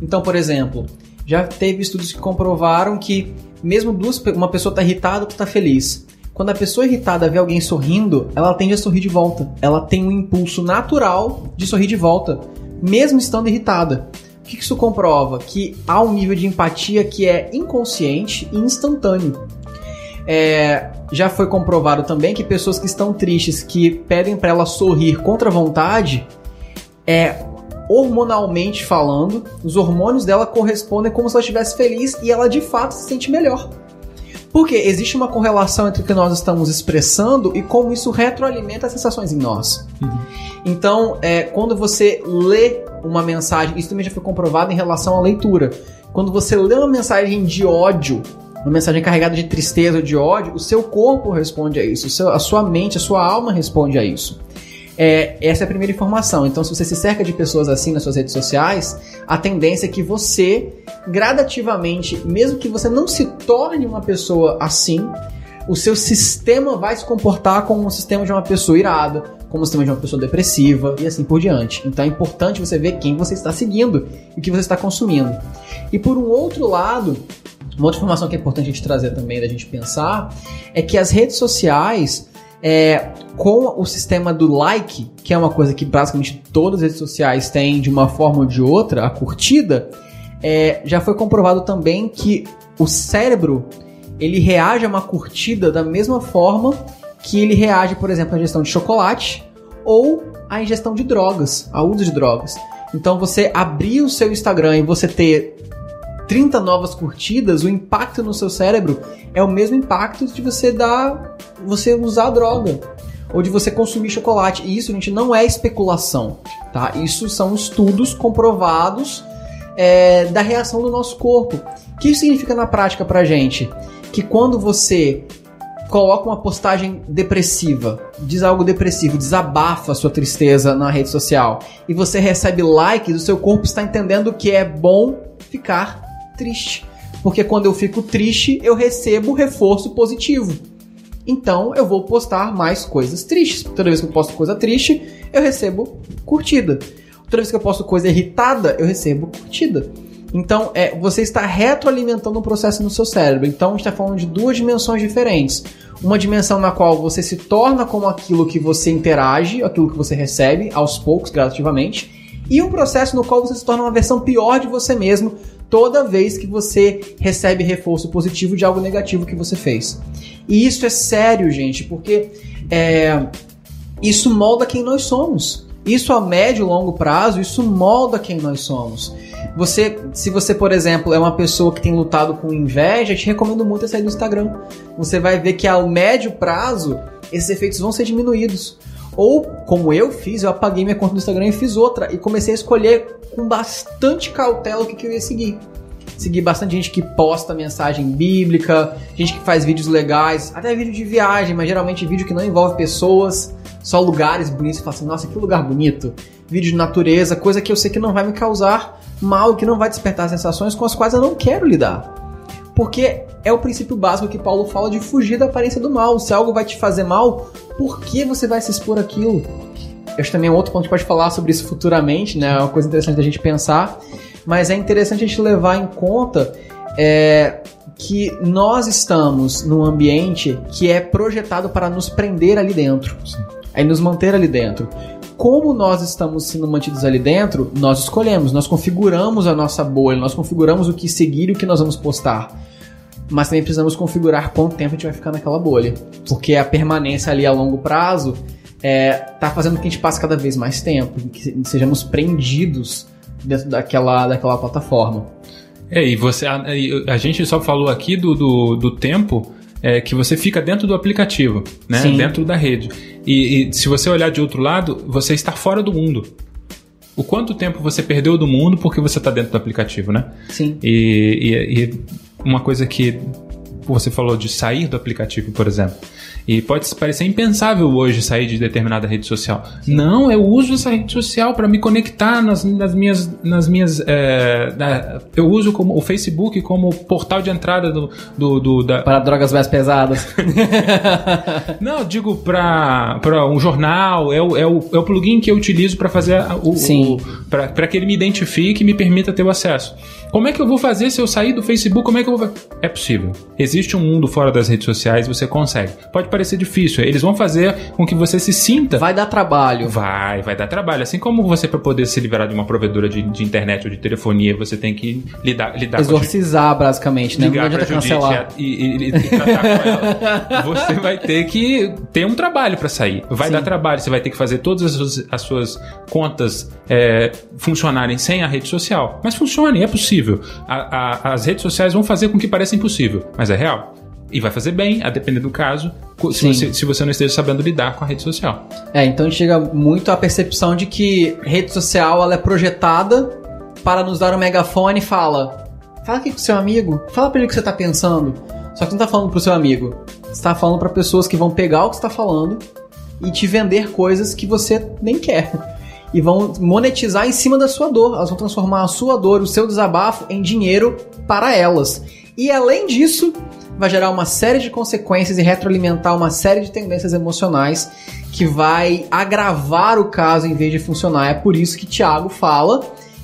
Então, 0.00 0.20
por 0.20 0.36
exemplo, 0.36 0.86
já 1.26 1.44
teve 1.44 1.82
estudos 1.82 2.12
que 2.12 2.18
comprovaram 2.18 2.98
que 2.98 3.34
mesmo 3.62 3.92
duas, 3.92 4.18
uma 4.18 4.50
pessoa 4.50 4.74
tá 4.74 4.82
irritada, 4.82 5.24
ou 5.24 5.26
tá 5.26 5.46
feliz. 5.46 6.06
Quando 6.32 6.50
a 6.50 6.54
pessoa 6.54 6.86
irritada 6.86 7.30
vê 7.30 7.38
alguém 7.38 7.60
sorrindo, 7.60 8.28
ela 8.34 8.52
tende 8.52 8.74
a 8.74 8.78
sorrir 8.78 9.00
de 9.00 9.08
volta. 9.08 9.50
Ela 9.62 9.80
tem 9.80 10.04
um 10.04 10.10
impulso 10.10 10.62
natural 10.62 11.44
de 11.56 11.66
sorrir 11.66 11.86
de 11.86 11.96
volta, 11.96 12.40
mesmo 12.82 13.18
estando 13.18 13.48
irritada. 13.48 14.08
O 14.40 14.48
que 14.48 14.58
isso 14.58 14.76
comprova? 14.76 15.38
Que 15.38 15.74
há 15.88 16.00
um 16.02 16.12
nível 16.12 16.36
de 16.36 16.46
empatia 16.46 17.02
que 17.04 17.26
é 17.26 17.50
inconsciente 17.54 18.48
e 18.52 18.58
instantâneo. 18.58 19.46
É, 20.26 20.90
já 21.10 21.28
foi 21.28 21.46
comprovado 21.46 22.02
também 22.02 22.34
que 22.34 22.44
pessoas 22.44 22.78
que 22.78 22.86
estão 22.86 23.12
tristes, 23.12 23.62
que 23.62 23.90
pedem 23.90 24.36
para 24.36 24.50
ela 24.50 24.66
sorrir 24.66 25.22
contra 25.22 25.48
a 25.48 25.52
vontade, 25.52 26.26
é, 27.06 27.46
hormonalmente 27.88 28.84
falando, 28.84 29.44
os 29.62 29.76
hormônios 29.76 30.24
dela 30.24 30.46
correspondem 30.46 31.12
como 31.12 31.28
se 31.28 31.36
ela 31.36 31.40
estivesse 31.40 31.76
feliz 31.76 32.16
e 32.22 32.30
ela 32.30 32.48
de 32.48 32.60
fato 32.60 32.92
se 32.92 33.08
sente 33.08 33.30
melhor. 33.30 33.68
Porque 34.52 34.74
existe 34.74 35.16
uma 35.16 35.28
correlação 35.28 35.86
entre 35.86 36.02
o 36.02 36.04
que 36.04 36.14
nós 36.14 36.32
estamos 36.32 36.70
expressando 36.70 37.54
e 37.54 37.62
como 37.62 37.92
isso 37.92 38.10
retroalimenta 38.10 38.86
as 38.86 38.92
sensações 38.92 39.32
em 39.32 39.36
nós. 39.36 39.86
Uhum. 40.00 40.18
Então, 40.64 41.18
é, 41.20 41.42
quando 41.42 41.76
você 41.76 42.22
lê 42.24 42.80
uma 43.04 43.22
mensagem, 43.22 43.78
isso 43.78 43.90
também 43.90 44.04
já 44.04 44.10
foi 44.10 44.22
comprovado 44.22 44.72
em 44.72 44.74
relação 44.74 45.16
à 45.16 45.20
leitura. 45.20 45.70
Quando 46.12 46.32
você 46.32 46.56
lê 46.56 46.74
uma 46.74 46.88
mensagem 46.88 47.44
de 47.44 47.66
ódio, 47.66 48.22
uma 48.62 48.70
mensagem 48.70 49.02
carregada 49.02 49.36
de 49.36 49.44
tristeza 49.44 49.98
ou 49.98 50.02
de 50.02 50.16
ódio, 50.16 50.54
o 50.54 50.58
seu 50.58 50.82
corpo 50.82 51.30
responde 51.30 51.78
a 51.78 51.84
isso, 51.84 52.06
a 52.30 52.38
sua 52.38 52.62
mente, 52.62 52.96
a 52.96 53.00
sua 53.00 53.24
alma 53.24 53.52
responde 53.52 53.98
a 53.98 54.04
isso. 54.04 54.40
É, 54.98 55.36
essa 55.40 55.62
é 55.62 55.64
a 55.64 55.68
primeira 55.68 55.92
informação. 55.92 56.46
Então, 56.46 56.64
se 56.64 56.74
você 56.74 56.84
se 56.84 56.96
cerca 56.96 57.22
de 57.22 57.32
pessoas 57.32 57.68
assim 57.68 57.92
nas 57.92 58.02
suas 58.02 58.16
redes 58.16 58.32
sociais, 58.32 58.96
a 59.26 59.36
tendência 59.36 59.86
é 59.86 59.88
que 59.88 60.02
você, 60.02 60.72
gradativamente, 61.08 62.16
mesmo 62.24 62.58
que 62.58 62.68
você 62.68 62.88
não 62.88 63.06
se 63.06 63.26
torne 63.26 63.84
uma 63.84 64.00
pessoa 64.00 64.56
assim, 64.60 65.06
o 65.68 65.74
seu 65.74 65.96
sistema 65.96 66.76
vai 66.76 66.96
se 66.96 67.04
comportar 67.04 67.66
como 67.66 67.84
um 67.84 67.90
sistema 67.90 68.24
de 68.24 68.32
uma 68.32 68.42
pessoa 68.42 68.78
irada, 68.78 69.22
como 69.50 69.62
um 69.62 69.66
sistema 69.66 69.84
de 69.84 69.90
uma 69.90 69.96
pessoa 69.96 70.20
depressiva 70.20 70.96
e 71.00 71.06
assim 71.06 71.24
por 71.24 71.40
diante. 71.40 71.82
Então 71.84 72.04
é 72.04 72.08
importante 72.08 72.60
você 72.60 72.78
ver 72.78 72.98
quem 72.98 73.16
você 73.16 73.34
está 73.34 73.52
seguindo 73.52 74.06
e 74.36 74.40
o 74.40 74.42
que 74.42 74.50
você 74.50 74.60
está 74.60 74.76
consumindo. 74.76 75.36
E 75.92 75.98
por 75.98 76.16
um 76.16 76.28
outro 76.28 76.68
lado, 76.68 77.16
uma 77.76 77.86
outra 77.86 77.98
informação 77.98 78.28
que 78.28 78.36
é 78.36 78.38
importante 78.38 78.64
a 78.64 78.72
gente 78.72 78.82
trazer 78.82 79.10
também, 79.10 79.40
da 79.40 79.48
gente 79.48 79.66
pensar, 79.66 80.32
é 80.72 80.80
que 80.80 80.96
as 80.96 81.10
redes 81.10 81.36
sociais, 81.36 82.28
é, 82.62 83.10
com 83.36 83.80
o 83.80 83.84
sistema 83.84 84.32
do 84.32 84.52
like, 84.52 85.10
que 85.22 85.34
é 85.34 85.38
uma 85.38 85.50
coisa 85.50 85.74
que 85.74 85.84
basicamente 85.84 86.42
todas 86.52 86.80
as 86.80 86.82
redes 86.82 86.98
sociais 86.98 87.50
têm 87.50 87.80
de 87.80 87.90
uma 87.90 88.08
forma 88.08 88.38
ou 88.38 88.46
de 88.46 88.62
outra, 88.62 89.04
a 89.04 89.10
curtida, 89.10 89.90
é, 90.42 90.80
já 90.84 91.00
foi 91.00 91.14
comprovado 91.14 91.62
também 91.62 92.08
que 92.08 92.44
o 92.78 92.86
cérebro 92.86 93.64
ele 94.18 94.38
reage 94.38 94.84
a 94.84 94.88
uma 94.88 95.02
curtida 95.02 95.70
da 95.70 95.82
mesma 95.82 96.20
forma 96.20 96.74
que 97.22 97.40
ele 97.40 97.54
reage, 97.54 97.96
por 97.96 98.10
exemplo, 98.10 98.34
à 98.34 98.38
ingestão 98.38 98.62
de 98.62 98.68
chocolate 98.68 99.44
ou 99.84 100.22
à 100.48 100.62
ingestão 100.62 100.94
de 100.94 101.02
drogas, 101.02 101.68
ao 101.72 101.90
uso 101.90 102.04
de 102.04 102.12
drogas. 102.12 102.54
Então 102.94 103.18
você 103.18 103.50
abrir 103.52 104.00
o 104.02 104.08
seu 104.08 104.32
Instagram 104.32 104.78
e 104.78 104.82
você 104.82 105.08
ter 105.08 105.56
30 106.28 106.60
novas 106.60 106.94
curtidas, 106.94 107.62
o 107.62 107.68
impacto 107.68 108.22
no 108.22 108.34
seu 108.34 108.50
cérebro 108.50 109.00
é 109.32 109.42
o 109.42 109.48
mesmo 109.48 109.76
impacto 109.76 110.26
de 110.26 110.42
você 110.42 110.72
dar, 110.72 111.36
você 111.64 111.94
usar 111.94 112.30
droga 112.30 112.80
ou 113.32 113.42
de 113.42 113.50
você 113.50 113.70
consumir 113.70 114.10
chocolate. 114.10 114.62
E 114.64 114.76
isso, 114.76 114.92
gente, 114.92 115.10
não 115.10 115.34
é 115.34 115.44
especulação, 115.44 116.38
tá? 116.72 116.92
Isso 116.96 117.28
são 117.28 117.54
estudos 117.54 118.14
comprovados 118.14 119.24
é, 119.76 120.26
da 120.26 120.42
reação 120.42 120.82
do 120.82 120.90
nosso 120.90 121.16
corpo. 121.16 121.56
O 121.94 121.98
que 121.98 122.10
isso 122.10 122.20
significa 122.20 122.54
na 122.54 122.66
prática 122.66 123.04
pra 123.04 123.24
gente? 123.24 123.70
Que 124.12 124.22
quando 124.22 124.58
você 124.58 125.24
coloca 125.88 126.28
uma 126.28 126.40
postagem 126.40 127.02
depressiva, 127.06 128.00
diz 128.18 128.42
algo 128.42 128.64
depressivo, 128.64 129.16
desabafa 129.16 129.92
a 129.92 129.94
sua 129.94 130.10
tristeza 130.10 130.74
na 130.74 130.90
rede 130.90 131.08
social 131.08 131.60
e 131.88 131.94
você 131.94 132.18
recebe 132.18 132.62
likes, 132.62 133.14
o 133.14 133.24
seu 133.24 133.36
corpo 133.36 133.64
está 133.64 133.82
entendendo 133.82 134.32
que 134.32 134.50
é 134.50 134.64
bom 134.64 135.16
ficar 135.38 136.05
triste. 136.36 136.84
Porque 137.22 137.42
quando 137.42 137.66
eu 137.66 137.74
fico 137.74 138.02
triste, 138.02 138.60
eu 138.62 138.74
recebo 138.74 139.32
reforço 139.32 139.90
positivo. 139.90 140.56
Então 141.26 141.74
eu 141.74 141.86
vou 141.86 142.04
postar 142.04 142.54
mais 142.54 142.84
coisas 142.84 143.24
tristes. 143.24 143.64
Toda 143.64 143.84
vez 143.84 144.00
que 144.00 144.06
eu 144.06 144.12
posto 144.12 144.34
coisa 144.34 144.54
triste, 144.54 145.02
eu 145.32 145.42
recebo 145.42 145.98
curtida. 146.24 146.78
Toda 147.24 147.38
vez 147.38 147.50
que 147.50 147.56
eu 147.56 147.60
posto 147.60 147.82
coisa 147.82 148.08
irritada, 148.08 148.76
eu 148.78 148.86
recebo 148.86 149.26
curtida. 149.26 149.90
Então, 150.32 150.70
é, 150.74 150.96
você 150.98 151.22
está 151.22 151.40
retroalimentando 151.46 152.38
um 152.38 152.42
processo 152.42 152.82
no 152.82 152.90
seu 152.90 153.04
cérebro. 153.04 153.46
Então, 153.46 153.70
a 153.70 153.72
gente 153.72 153.80
está 153.80 153.92
falando 153.92 154.18
de 154.18 154.26
duas 154.26 154.56
dimensões 154.56 155.00
diferentes. 155.00 155.64
Uma 156.02 156.18
dimensão 156.18 156.60
na 156.60 156.70
qual 156.70 157.00
você 157.00 157.22
se 157.22 157.36
torna 157.36 157.86
como 157.86 158.06
aquilo 158.06 158.46
que 158.46 158.58
você 158.58 158.90
interage, 158.90 159.62
aquilo 159.62 159.90
que 159.90 159.96
você 159.96 160.14
recebe, 160.14 160.70
aos 160.74 160.98
poucos, 160.98 161.30
gradativamente. 161.30 162.42
E 162.50 162.60
um 162.62 162.70
processo 162.70 163.16
no 163.16 163.24
qual 163.24 163.40
você 163.40 163.54
se 163.54 163.64
torna 163.64 163.82
uma 163.82 163.90
versão 163.90 164.20
pior 164.20 164.60
de 164.60 164.66
você 164.66 164.94
mesmo, 164.94 165.34
toda 165.68 166.04
vez 166.04 166.38
que 166.38 166.46
você 166.46 167.00
recebe 167.18 167.64
reforço 167.64 168.08
positivo 168.08 168.56
de 168.56 168.64
algo 168.64 168.80
negativo 168.80 169.26
que 169.26 169.34
você 169.34 169.56
fez. 169.56 170.00
E 170.48 170.66
isso 170.66 170.86
é 170.86 170.90
sério, 170.90 171.50
gente, 171.50 171.84
porque 171.84 172.30
é, 172.70 173.26
isso 174.02 174.32
molda 174.32 174.66
quem 174.66 174.82
nós 174.82 175.02
somos. 175.02 175.66
Isso 175.84 176.12
a 176.12 176.20
médio 176.20 176.64
e 176.64 176.68
longo 176.68 176.94
prazo, 176.94 177.40
isso 177.40 177.62
molda 177.62 178.18
quem 178.18 178.38
nós 178.38 178.60
somos. 178.60 179.14
Você, 179.56 179.98
se 180.12 180.30
você, 180.30 180.54
por 180.54 180.72
exemplo, 180.72 181.14
é 181.14 181.18
uma 181.18 181.36
pessoa 181.36 181.72
que 181.72 181.80
tem 181.80 181.94
lutado 181.94 182.34
com 182.34 182.52
inveja, 182.52 183.14
te 183.14 183.26
recomendo 183.26 183.64
muito 183.64 183.86
sair 183.86 184.02
do 184.02 184.08
Instagram. 184.08 184.52
Você 184.98 185.20
vai 185.20 185.38
ver 185.40 185.52
que 185.52 185.68
a 185.68 185.80
médio 185.82 186.32
prazo 186.32 186.98
esses 187.32 187.48
efeitos 187.50 187.78
vão 187.78 187.92
ser 187.92 188.04
diminuídos. 188.04 188.76
Ou, 189.16 189.42
como 189.66 189.92
eu 189.92 190.12
fiz, 190.12 190.42
eu 190.42 190.50
apaguei 190.50 190.84
minha 190.84 190.96
conta 190.96 191.14
do 191.14 191.18
Instagram 191.18 191.46
e 191.46 191.52
fiz 191.52 191.76
outra. 191.76 192.12
E 192.12 192.18
comecei 192.18 192.52
a 192.52 192.54
escolher 192.54 193.16
com 193.34 193.48
bastante 193.48 194.30
cautela 194.30 194.82
o 194.82 194.86
que, 194.86 194.94
que 194.94 195.06
eu 195.06 195.12
ia 195.12 195.20
seguir. 195.20 195.58
Segui 196.16 196.40
bastante 196.40 196.72
gente 196.72 196.90
que 196.90 197.02
posta 197.02 197.52
mensagem 197.52 198.10
bíblica, 198.10 198.96
gente 199.14 199.34
que 199.34 199.40
faz 199.40 199.64
vídeos 199.64 199.86
legais, 199.86 200.52
até 200.54 200.74
vídeo 200.74 200.92
de 200.92 201.04
viagem, 201.04 201.54
mas 201.54 201.68
geralmente 201.68 202.06
vídeo 202.06 202.26
que 202.26 202.32
não 202.32 202.44
envolve 202.44 202.76
pessoas, 202.76 203.54
só 203.82 204.00
lugares 204.00 204.48
bonitos. 204.48 204.78
Você 204.78 204.84
fala 204.84 204.96
assim, 204.96 205.06
nossa, 205.06 205.26
que 205.26 205.38
lugar 205.38 205.62
bonito. 205.62 206.14
Vídeo 206.48 206.70
de 206.70 206.76
natureza, 206.76 207.36
coisa 207.36 207.60
que 207.60 207.70
eu 207.70 207.76
sei 207.76 207.90
que 207.90 207.98
não 207.98 208.12
vai 208.12 208.24
me 208.24 208.32
causar 208.32 209.00
mal 209.20 209.56
que 209.56 209.64
não 209.64 209.78
vai 209.78 209.88
despertar 209.88 210.28
sensações 210.28 210.74
com 210.74 210.84
as 210.84 210.94
quais 210.94 211.14
eu 211.14 211.20
não 211.20 211.34
quero 211.34 211.66
lidar. 211.66 212.25
Porque 212.76 213.22
é 213.42 213.50
o 213.50 213.58
princípio 213.58 213.96
básico 213.96 214.28
que 214.28 214.38
Paulo 214.38 214.66
fala 214.66 214.90
de 214.90 215.00
fugir 215.00 215.38
da 215.38 215.46
aparência 215.46 215.80
do 215.80 215.90
mal. 215.90 216.20
Se 216.20 216.34
algo 216.34 216.52
vai 216.52 216.64
te 216.64 216.76
fazer 216.76 217.04
mal, 217.04 217.50
por 217.78 218.00
que 218.00 218.22
você 218.22 218.46
vai 218.46 218.60
se 218.60 218.70
expor 218.70 218.98
aquilo? 218.98 219.42
Acho 220.18 220.30
também 220.30 220.48
é 220.48 220.52
um 220.52 220.54
outro 220.54 220.72
ponto 220.72 220.84
que 220.84 220.90
pode 220.90 221.04
falar 221.04 221.30
sobre 221.30 221.52
isso 221.52 221.66
futuramente, 221.66 222.38
né? 222.38 222.52
É 222.52 222.58
uma 222.58 222.68
coisa 222.68 222.86
interessante 222.86 223.16
da 223.16 223.22
gente 223.22 223.38
pensar. 223.38 223.98
Mas 224.44 224.68
é 224.68 224.74
interessante 224.74 225.24
a 225.24 225.26
gente 225.26 225.40
levar 225.40 225.76
em 225.76 225.86
conta 225.86 226.54
é, 226.98 227.60
que 227.96 228.30
nós 228.42 228.86
estamos 228.86 229.64
num 229.64 229.84
ambiente 229.84 230.58
que 230.70 230.90
é 230.90 231.00
projetado 231.00 231.70
para 231.70 231.88
nos 231.88 232.10
prender 232.10 232.58
ali 232.58 232.74
dentro. 232.74 233.16
Sim. 233.24 233.42
Aí 233.72 233.84
nos 233.84 234.00
manter 234.00 234.34
ali 234.34 234.48
dentro. 234.48 234.88
Como 235.36 235.72
nós 235.74 236.02
estamos 236.02 236.44
sendo 236.44 236.66
mantidos 236.66 237.04
ali 237.04 237.18
dentro, 237.18 237.70
nós 237.78 238.00
escolhemos, 238.00 238.52
nós 238.52 238.66
configuramos 238.66 239.46
a 239.46 239.54
nossa 239.54 239.84
bolha, 239.84 240.18
nós 240.18 240.34
configuramos 240.34 240.88
o 240.88 240.94
que 240.94 241.08
seguir 241.08 241.50
e 241.50 241.52
o 241.52 241.54
que 241.56 241.66
nós 241.66 241.80
vamos 241.80 241.96
postar 241.96 242.66
mas 243.30 243.48
também 243.48 243.62
precisamos 243.62 243.96
configurar 243.96 244.52
quanto 244.52 244.76
tempo 244.76 244.90
a 244.90 244.96
gente 244.96 245.04
vai 245.04 245.12
ficar 245.12 245.32
naquela 245.32 245.58
bolha. 245.58 245.94
Porque 246.28 246.54
a 246.54 246.64
permanência 246.64 247.32
ali 247.32 247.44
a 247.44 247.52
longo 247.52 247.78
prazo 247.78 248.36
é, 248.82 249.12
tá 249.12 249.50
fazendo 249.50 249.76
com 249.76 249.82
que 249.82 249.88
a 249.88 249.90
gente 249.90 250.00
passe 250.00 250.20
cada 250.20 250.36
vez 250.36 250.56
mais 250.56 250.80
tempo, 250.80 251.28
que 251.28 251.56
sejamos 251.64 252.02
prendidos 252.02 253.06
dentro 253.42 253.68
daquela, 253.68 254.28
daquela 254.28 254.56
plataforma. 254.58 255.26
É, 255.90 256.04
e 256.04 256.16
você, 256.16 256.46
a, 256.46 256.64
a 257.08 257.16
gente 257.16 257.44
só 257.46 257.60
falou 257.60 257.88
aqui 257.88 258.16
do, 258.16 258.34
do, 258.34 258.76
do 258.76 258.90
tempo 258.92 259.52
é, 259.86 260.00
que 260.00 260.16
você 260.16 260.36
fica 260.36 260.60
dentro 260.60 260.84
do 260.84 260.94
aplicativo, 260.94 261.62
né? 261.88 262.00
Sim. 262.00 262.16
dentro 262.16 262.44
da 262.44 262.56
rede. 262.56 262.88
E, 263.24 263.68
e 263.68 263.72
se 263.72 263.88
você 263.88 264.10
olhar 264.10 264.32
de 264.32 264.40
outro 264.40 264.60
lado, 264.60 265.04
você 265.06 265.32
está 265.32 265.52
fora 265.52 265.80
do 265.80 265.92
mundo 265.92 266.26
o 267.14 267.22
quanto 267.24 267.54
tempo 267.54 267.80
você 267.80 268.02
perdeu 268.02 268.36
do 268.36 268.46
mundo 268.46 268.76
porque 268.76 269.00
você 269.00 269.18
está 269.18 269.30
dentro 269.30 269.52
do 269.52 269.56
aplicativo, 269.56 270.12
né? 270.12 270.26
Sim. 270.50 270.76
E, 270.82 270.90
e, 271.40 271.84
e, 271.84 272.00
uma 272.44 272.60
coisa 272.60 272.84
que 272.84 273.18
você 273.84 274.10
falou 274.10 274.36
de 274.36 274.48
sair 274.48 274.88
do 274.88 274.96
aplicativo, 274.96 275.52
por 275.52 275.66
exemplo. 275.68 275.96
E 276.46 276.62
pode 276.62 276.94
parecer 276.94 277.24
impensável 277.24 277.88
hoje 277.88 278.22
sair 278.22 278.46
de 278.46 278.56
determinada 278.56 279.06
rede 279.06 279.26
social. 279.26 279.64
Sim. 279.82 279.94
Não, 279.94 280.30
eu 280.30 280.44
uso 280.44 280.74
essa 280.74 280.90
rede 280.90 281.12
social 281.12 281.54
para 281.54 281.66
me 281.66 281.80
conectar 281.80 282.40
nas, 282.40 282.62
nas 282.64 282.94
minhas. 282.94 283.30
Nas 283.42 283.68
minhas 283.68 284.00
é, 284.06 284.70
da, 284.70 285.20
eu 285.34 285.48
uso 285.48 285.72
como 285.72 285.96
o 285.96 286.00
Facebook 286.00 286.60
como 286.62 286.94
portal 286.94 287.42
de 287.42 287.50
entrada 287.50 287.90
do. 287.90 288.10
do, 288.38 288.60
do 288.60 288.82
da... 288.84 289.02
Para 289.02 289.18
drogas 289.18 289.52
mais 289.52 289.66
pesadas. 289.66 290.34
Não, 291.80 292.04
digo 292.04 292.36
para 292.36 293.46
um 293.50 293.58
jornal, 293.58 294.32
é 294.32 294.40
o, 294.40 294.56
é, 294.56 294.66
o, 294.66 294.84
é 294.92 294.98
o 294.98 295.02
plugin 295.02 295.40
que 295.40 295.50
eu 295.50 295.56
utilizo 295.56 295.96
para 295.96 296.08
fazer 296.08 296.44
o. 296.62 296.76
Sim. 296.76 297.16
Para 297.50 297.88
que 297.88 297.96
ele 297.96 298.06
me 298.06 298.14
identifique 298.14 298.84
e 298.84 298.86
me 298.86 298.94
permita 298.94 299.32
ter 299.32 299.42
o 299.42 299.50
acesso. 299.50 299.96
Como 300.30 300.48
é 300.48 300.52
que 300.52 300.60
eu 300.60 300.66
vou 300.66 300.78
fazer 300.78 301.10
se 301.10 301.20
eu 301.20 301.26
sair 301.26 301.52
do 301.52 301.62
Facebook? 301.62 302.04
Como 302.04 302.18
é 302.18 302.24
que 302.24 302.28
eu 302.28 302.36
vou. 302.36 302.52
É 302.82 302.88
possível. 302.88 303.32
Existe 303.58 303.96
um 303.96 304.00
mundo 304.00 304.26
fora 304.26 304.50
das 304.52 304.68
redes 304.68 304.84
sociais, 304.84 305.26
você 305.26 305.46
consegue. 305.46 305.92
Pode 306.12 306.28
parecer 306.28 306.56
difícil. 306.56 307.04
Eles 307.04 307.22
vão 307.22 307.34
fazer 307.34 307.74
com 307.96 308.04
que 308.04 308.14
você 308.14 308.38
se 308.38 308.52
sinta. 308.52 308.98
Vai 308.98 309.14
dar 309.14 309.26
trabalho. 309.26 309.88
Vai, 309.88 310.42
vai 310.42 310.56
dar 310.56 310.66
trabalho. 310.66 311.02
Assim 311.02 311.18
como 311.18 311.42
você, 311.42 311.66
para 311.66 311.78
poder 311.78 312.06
se 312.06 312.20
livrar 312.20 312.48
de 312.48 312.54
uma 312.54 312.64
provedora 312.64 313.08
de, 313.08 313.22
de, 313.22 313.42
internet 313.42 313.84
ou 313.84 313.90
de 313.90 313.96
telefonia, 313.96 314.56
você 314.56 314.76
tem 314.76 314.94
que 314.94 315.24
lidar, 315.42 315.78
lidar 315.78 316.00
Exorcizar, 316.00 316.76
com 316.76 316.82
a, 316.82 316.86
basicamente, 316.86 317.40
né? 317.40 317.48
Não 317.48 317.62
adianta 317.62 317.86
cancelar. 317.86 318.48
E, 318.58 318.64
e, 318.64 319.08
e, 319.08 319.12
tratar 319.12 319.60
com 319.60 319.88
ela. 319.88 320.62
Você 320.76 320.94
vai 320.94 321.18
ter 321.18 321.44
que 321.44 321.94
ter 322.12 322.26
um 322.26 322.34
trabalho 322.34 322.76
para 322.76 322.88
sair. 322.88 323.22
Vai 323.30 323.48
Sim. 323.48 323.52
dar 323.54 323.62
trabalho. 323.62 324.00
Você 324.00 324.10
vai 324.10 324.20
ter 324.20 324.30
que 324.30 324.36
fazer 324.36 324.58
todas 324.58 324.82
as 324.82 324.92
suas, 324.92 325.26
as 325.30 325.42
suas 325.42 325.80
contas 326.10 326.70
é, 326.88 327.32
funcionarem 327.56 328.18
sem 328.18 328.42
a 328.42 328.46
rede 328.46 328.68
social. 328.68 329.20
Mas 329.22 329.34
funcione, 329.34 329.82
é 329.82 329.86
possível. 329.86 330.15
A, 330.66 331.30
a, 331.30 331.34
as 331.34 331.44
redes 331.46 331.62
sociais 331.62 331.92
vão 331.92 332.02
fazer 332.02 332.28
com 332.28 332.38
que 332.38 332.48
pareça 332.48 332.74
impossível, 332.74 333.24
mas 333.36 333.50
é 333.50 333.56
real. 333.56 333.94
e 334.30 334.40
vai 334.40 334.50
fazer 334.50 334.72
bem, 334.72 335.02
a 335.02 335.10
depender 335.10 335.40
do 335.40 335.50
caso, 335.50 335.92
se 336.32 336.46
você, 336.46 336.74
se 336.74 336.84
você 336.84 337.04
não 337.04 337.10
esteja 337.10 337.32
sabendo 337.32 337.62
lidar 337.62 337.94
com 337.96 338.04
a 338.04 338.06
rede 338.08 338.22
social. 338.22 338.68
É, 338.92 339.04
então 339.04 339.30
chega 339.30 339.58
muito 339.58 340.10
a 340.10 340.16
percepção 340.16 340.74
de 340.74 340.86
que 340.86 341.36
rede 341.42 341.72
social 341.72 342.22
ela 342.22 342.34
é 342.34 342.38
projetada 342.38 343.30
para 343.84 344.02
nos 344.02 344.18
dar 344.18 344.34
um 344.34 344.38
megafone 344.38 344.98
e 344.98 345.02
fala: 345.02 345.68
fala 346.04 346.18
aqui 346.18 346.32
com 346.32 346.38
seu 346.38 346.56
amigo, 346.56 347.00
fala 347.12 347.30
pra 347.30 347.38
ele 347.38 347.46
o 347.46 347.48
que 347.48 347.54
você 347.54 347.62
tá 347.62 347.72
pensando. 347.72 348.34
Só 348.74 348.84
que 348.84 348.90
você 348.90 348.96
não 348.98 349.06
tá 349.06 349.08
falando 349.08 349.30
pro 349.30 349.40
seu 349.40 349.52
amigo, 349.52 349.94
você 350.22 350.42
tá 350.42 350.54
falando 350.54 350.78
pra 350.78 350.88
pessoas 350.88 351.26
que 351.26 351.36
vão 351.36 351.50
pegar 351.50 351.84
o 351.84 351.90
que 351.90 351.96
você 351.96 352.02
tá 352.02 352.10
falando 352.10 352.58
e 353.22 353.30
te 353.30 353.46
vender 353.46 353.90
coisas 353.92 354.34
que 354.34 354.46
você 354.46 354.84
nem 355.00 355.18
quer. 355.18 355.50
E 356.14 356.20
vão 356.20 356.52
monetizar 356.60 357.26
em 357.26 357.32
cima 357.32 357.58
da 357.58 357.68
sua 357.68 357.90
dor. 357.90 358.14
Elas 358.14 358.28
vão 358.28 358.38
transformar 358.38 358.84
a 358.84 358.88
sua 358.88 359.16
dor, 359.16 359.42
o 359.42 359.46
seu 359.46 359.66
desabafo, 359.66 360.24
em 360.30 360.40
dinheiro 360.40 360.96
para 361.26 361.54
elas. 361.54 362.02
E 362.36 362.50
além 362.50 362.86
disso, 362.86 363.32
vai 363.78 363.90
gerar 363.90 364.10
uma 364.10 364.24
série 364.24 364.58
de 364.58 364.70
consequências 364.70 365.38
e 365.38 365.42
retroalimentar 365.42 366.16
uma 366.16 366.30
série 366.30 366.60
de 366.60 366.70
tendências 366.70 367.12
emocionais 367.12 367.90
que 368.32 368.46
vai 368.46 369.06
agravar 369.10 369.98
o 369.98 370.06
caso 370.06 370.46
em 370.46 370.54
vez 370.54 370.72
de 370.72 370.78
funcionar. 370.78 371.30
É 371.30 371.34
por 371.34 371.56
isso 371.56 371.76
que 371.76 371.86
Tiago 371.86 372.28
fala 372.28 372.80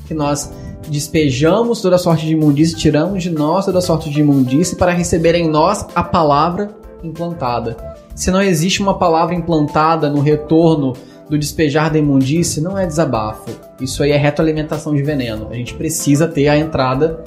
que 0.07 0.15
nós 0.15 0.51
despejamos 0.89 1.81
toda 1.81 1.99
sorte 1.99 2.27
de 2.27 2.33
imundície, 2.33 2.77
tiramos 2.77 3.23
de 3.23 3.31
nós 3.31 3.67
toda 3.67 3.81
sorte 3.81 4.11
de 4.11 4.21
imundície 4.21 4.77
para 4.77 4.93
receber 4.93 5.35
em 5.35 5.49
nós 5.49 5.87
a 5.95 6.03
palavra 6.03 6.75
implantada. 7.03 7.77
Se 8.15 8.31
não 8.31 8.43
existe 8.43 8.83
uma 8.83 8.99
palavra 8.99 9.35
implantada 9.35 10.11
no 10.11 10.21
retorno 10.21 10.95
do 11.33 11.39
despejar 11.39 11.91
da 11.91 11.99
imundície, 11.99 12.61
não 12.61 12.77
é 12.77 12.87
desabafo. 12.87 13.49
Isso 13.81 14.03
aí 14.03 14.11
é 14.11 14.19
retroalimentação 14.19 14.95
de 14.95 15.03
veneno. 15.03 15.49
A 15.51 15.55
gente 15.55 15.73
precisa 15.73 16.29
ter 16.29 16.47
a 16.47 16.59
entrada 16.59 17.25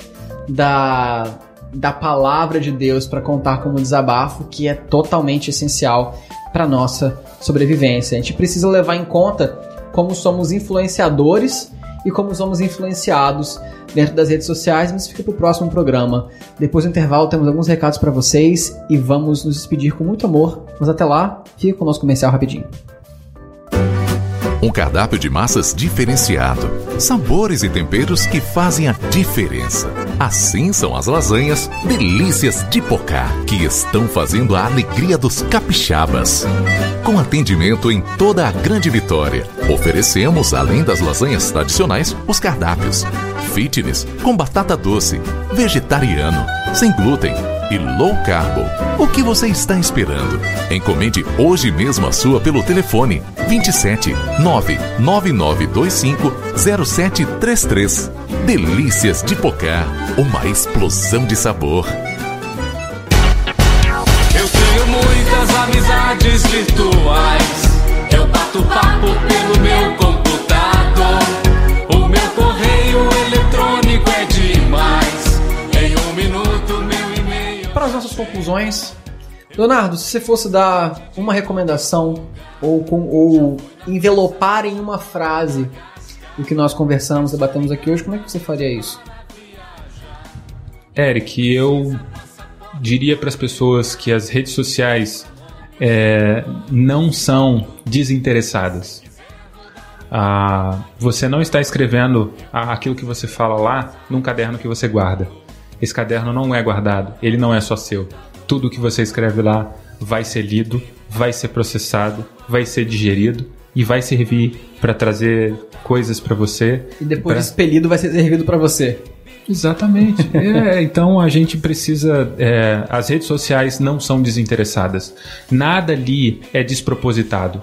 da, 0.48 1.40
da 1.74 1.92
palavra 1.92 2.60
de 2.60 2.72
Deus 2.72 3.08
para 3.08 3.20
contar 3.20 3.64
como 3.64 3.78
desabafo, 3.78 4.44
que 4.44 4.68
é 4.68 4.76
totalmente 4.76 5.50
essencial 5.50 6.20
para 6.54 6.68
nossa 6.68 7.20
sobrevivência. 7.42 8.16
A 8.16 8.22
gente 8.22 8.34
precisa 8.34 8.70
levar 8.70 8.96
em 8.96 9.06
conta 9.06 9.60
como 9.92 10.14
somos 10.14 10.52
influenciadores 10.52 11.72
e 12.06 12.12
como 12.12 12.36
somos 12.36 12.60
influenciados 12.60 13.60
dentro 13.96 14.14
das 14.14 14.30
redes 14.30 14.46
sociais, 14.46 14.92
mas 14.92 15.08
fica 15.08 15.24
para 15.24 15.32
o 15.32 15.36
próximo 15.36 15.72
programa. 15.72 16.28
Depois 16.60 16.86
do 16.86 16.90
intervalo 16.90 17.28
temos 17.28 17.48
alguns 17.48 17.68
recados 17.68 17.98
para 17.98 18.12
vocês 18.12 18.80
e 18.88 18.98
vamos 18.98 19.44
nos 19.44 19.56
despedir 19.56 19.96
com 19.96 20.04
muito 20.04 20.28
amor. 20.28 20.64
Mas 20.80 20.90
até 20.90 21.04
lá, 21.04 21.44
fica 21.58 21.76
com 21.76 21.86
o 21.86 21.88
nosso 21.88 22.02
comercial 22.02 22.32
rapidinho. 22.32 22.66
Um 24.66 24.72
cardápio 24.72 25.20
de 25.20 25.30
massas 25.30 25.76
diferenciado, 25.76 26.68
sabores 27.00 27.62
e 27.62 27.70
temperos 27.70 28.26
que 28.26 28.42
fazem 28.42 28.88
a 28.88 28.94
diferença. 29.12 29.88
Assim 30.20 30.72
são 30.72 30.96
as 30.96 31.08
lasanhas 31.08 31.70
Delícias 31.84 32.66
de 32.70 32.82
Pocá, 32.82 33.28
que 33.46 33.64
estão 33.64 34.08
fazendo 34.08 34.56
a 34.56 34.66
alegria 34.66 35.18
dos 35.18 35.42
capixabas. 35.44 36.46
Com 37.04 37.20
atendimento 37.20 37.92
em 37.92 38.02
toda 38.18 38.48
a 38.48 38.52
Grande 38.52 38.90
Vitória, 38.90 39.48
oferecemos, 39.70 40.54
além 40.54 40.84
das 40.84 41.02
lasanhas 41.02 41.52
tradicionais, 41.52 42.16
os 42.28 42.40
cardápios 42.40 43.06
fitness 43.56 44.06
com 44.22 44.36
batata 44.36 44.76
doce, 44.76 45.20
vegetariano, 45.54 46.46
sem 46.76 46.92
glúten 46.92 47.34
e 47.72 47.78
low 47.78 48.14
carbo. 48.26 48.62
O 49.02 49.08
que 49.08 49.24
você 49.24 49.48
está 49.48 49.80
esperando? 49.80 50.40
Encomende 50.70 51.26
hoje 51.38 51.72
mesmo 51.72 52.06
a 52.06 52.12
sua 52.12 52.42
pelo 52.42 52.62
telefone 52.62 53.24
27 53.48 54.14
99925 54.42 56.34
0733. 56.58 58.12
Delícias 58.44 59.24
de 59.24 59.36
Pocá, 59.36 59.86
uma 60.18 60.46
explosão 60.46 61.26
de 61.26 61.36
sabor. 61.36 61.88
Eu 64.38 64.50
tenho 64.50 64.88
muitas 64.88 65.56
amizades 65.56 66.46
virtuais. 66.48 67.64
Eu 68.12 68.28
bato 68.28 68.62
papo 68.64 69.08
pelo 69.28 69.60
meu 69.62 69.96
computador. 69.98 71.20
O 71.96 72.08
meu 72.08 72.30
correio 72.36 73.00
eletrônico 73.26 74.10
é 74.12 74.26
demais. 74.26 75.40
Em 75.82 75.96
um 75.98 76.14
minuto, 76.14 76.84
meu 76.84 77.16
e-mail. 77.16 77.70
Para 77.70 77.86
as 77.86 77.94
nossas 77.94 78.14
conclusões, 78.14 78.94
Leonardo, 79.58 79.98
se 79.98 80.12
você 80.12 80.20
fosse 80.20 80.50
dar 80.50 81.10
uma 81.16 81.34
recomendação 81.34 82.26
ou, 82.62 82.84
com, 82.84 83.08
ou 83.08 83.58
envelopar 83.88 84.66
em 84.66 84.80
uma 84.80 85.00
frase 85.00 85.70
o 86.38 86.44
que 86.44 86.54
nós 86.54 86.74
conversamos, 86.74 87.32
debatemos 87.32 87.72
aqui 87.72 87.90
hoje, 87.90 88.04
como 88.04 88.16
é 88.16 88.20
que 88.20 88.30
você 88.32 88.40
faria 88.40 88.72
isso? 88.72 89.00
Eric, 90.98 91.54
eu 91.54 91.98
diria 92.80 93.18
para 93.18 93.30
as 93.30 93.36
pessoas 93.36 93.96
que 93.96 94.12
as 94.12 94.30
redes 94.30 94.54
sociais 94.54 95.26
é, 95.80 96.44
não 96.72 97.12
são 97.12 97.68
desinteressadas. 97.86 99.04
Ah, 100.10 100.84
você 100.98 101.28
não 101.28 101.42
está 101.42 101.60
escrevendo 101.60 102.34
a- 102.54 102.72
aquilo 102.72 102.96
que 102.96 103.04
você 103.04 103.28
fala 103.28 103.56
lá 103.60 103.94
num 104.10 104.22
caderno 104.22 104.58
que 104.58 104.68
você 104.68 104.88
guarda. 104.88 105.28
Esse 105.82 105.94
caderno 105.94 106.32
não 106.32 106.56
é 106.56 106.62
guardado, 106.64 107.14
ele 107.22 107.36
não 107.38 107.54
é 107.54 107.60
só 107.60 107.76
seu. 107.76 108.08
Tudo 108.48 108.70
que 108.70 108.80
você 108.80 109.02
escreve 109.02 109.42
lá 109.42 109.74
vai 110.00 110.24
ser 110.24 110.44
lido, 110.44 110.82
vai 111.10 111.34
ser 111.34 111.50
processado, 111.50 112.24
vai 112.48 112.66
ser 112.66 112.86
digerido 112.86 113.46
e 113.76 113.84
vai 113.84 114.02
servir 114.02 114.56
para 114.80 114.94
trazer 114.94 115.54
coisas 115.84 116.20
para 116.20 116.34
você. 116.36 116.82
E 117.02 117.06
depois 117.06 117.36
pra- 117.36 117.42
expelido 117.42 117.90
vai 117.90 117.98
ser 117.98 118.12
servido 118.12 118.44
para 118.46 118.58
você. 118.58 119.00
Exatamente. 119.48 120.28
É, 120.34 120.82
então 120.82 121.20
a 121.20 121.30
gente 121.30 121.58
precisa. 121.58 122.34
é, 122.40 122.84
as 122.90 123.10
redes 123.10 123.28
sociais 123.28 123.80
não 123.80 124.00
são 124.00 124.20
desinteressadas. 124.22 125.14
Nada 125.52 125.94
ali 125.94 126.42
é 126.52 126.64
despropositado. 126.64 127.62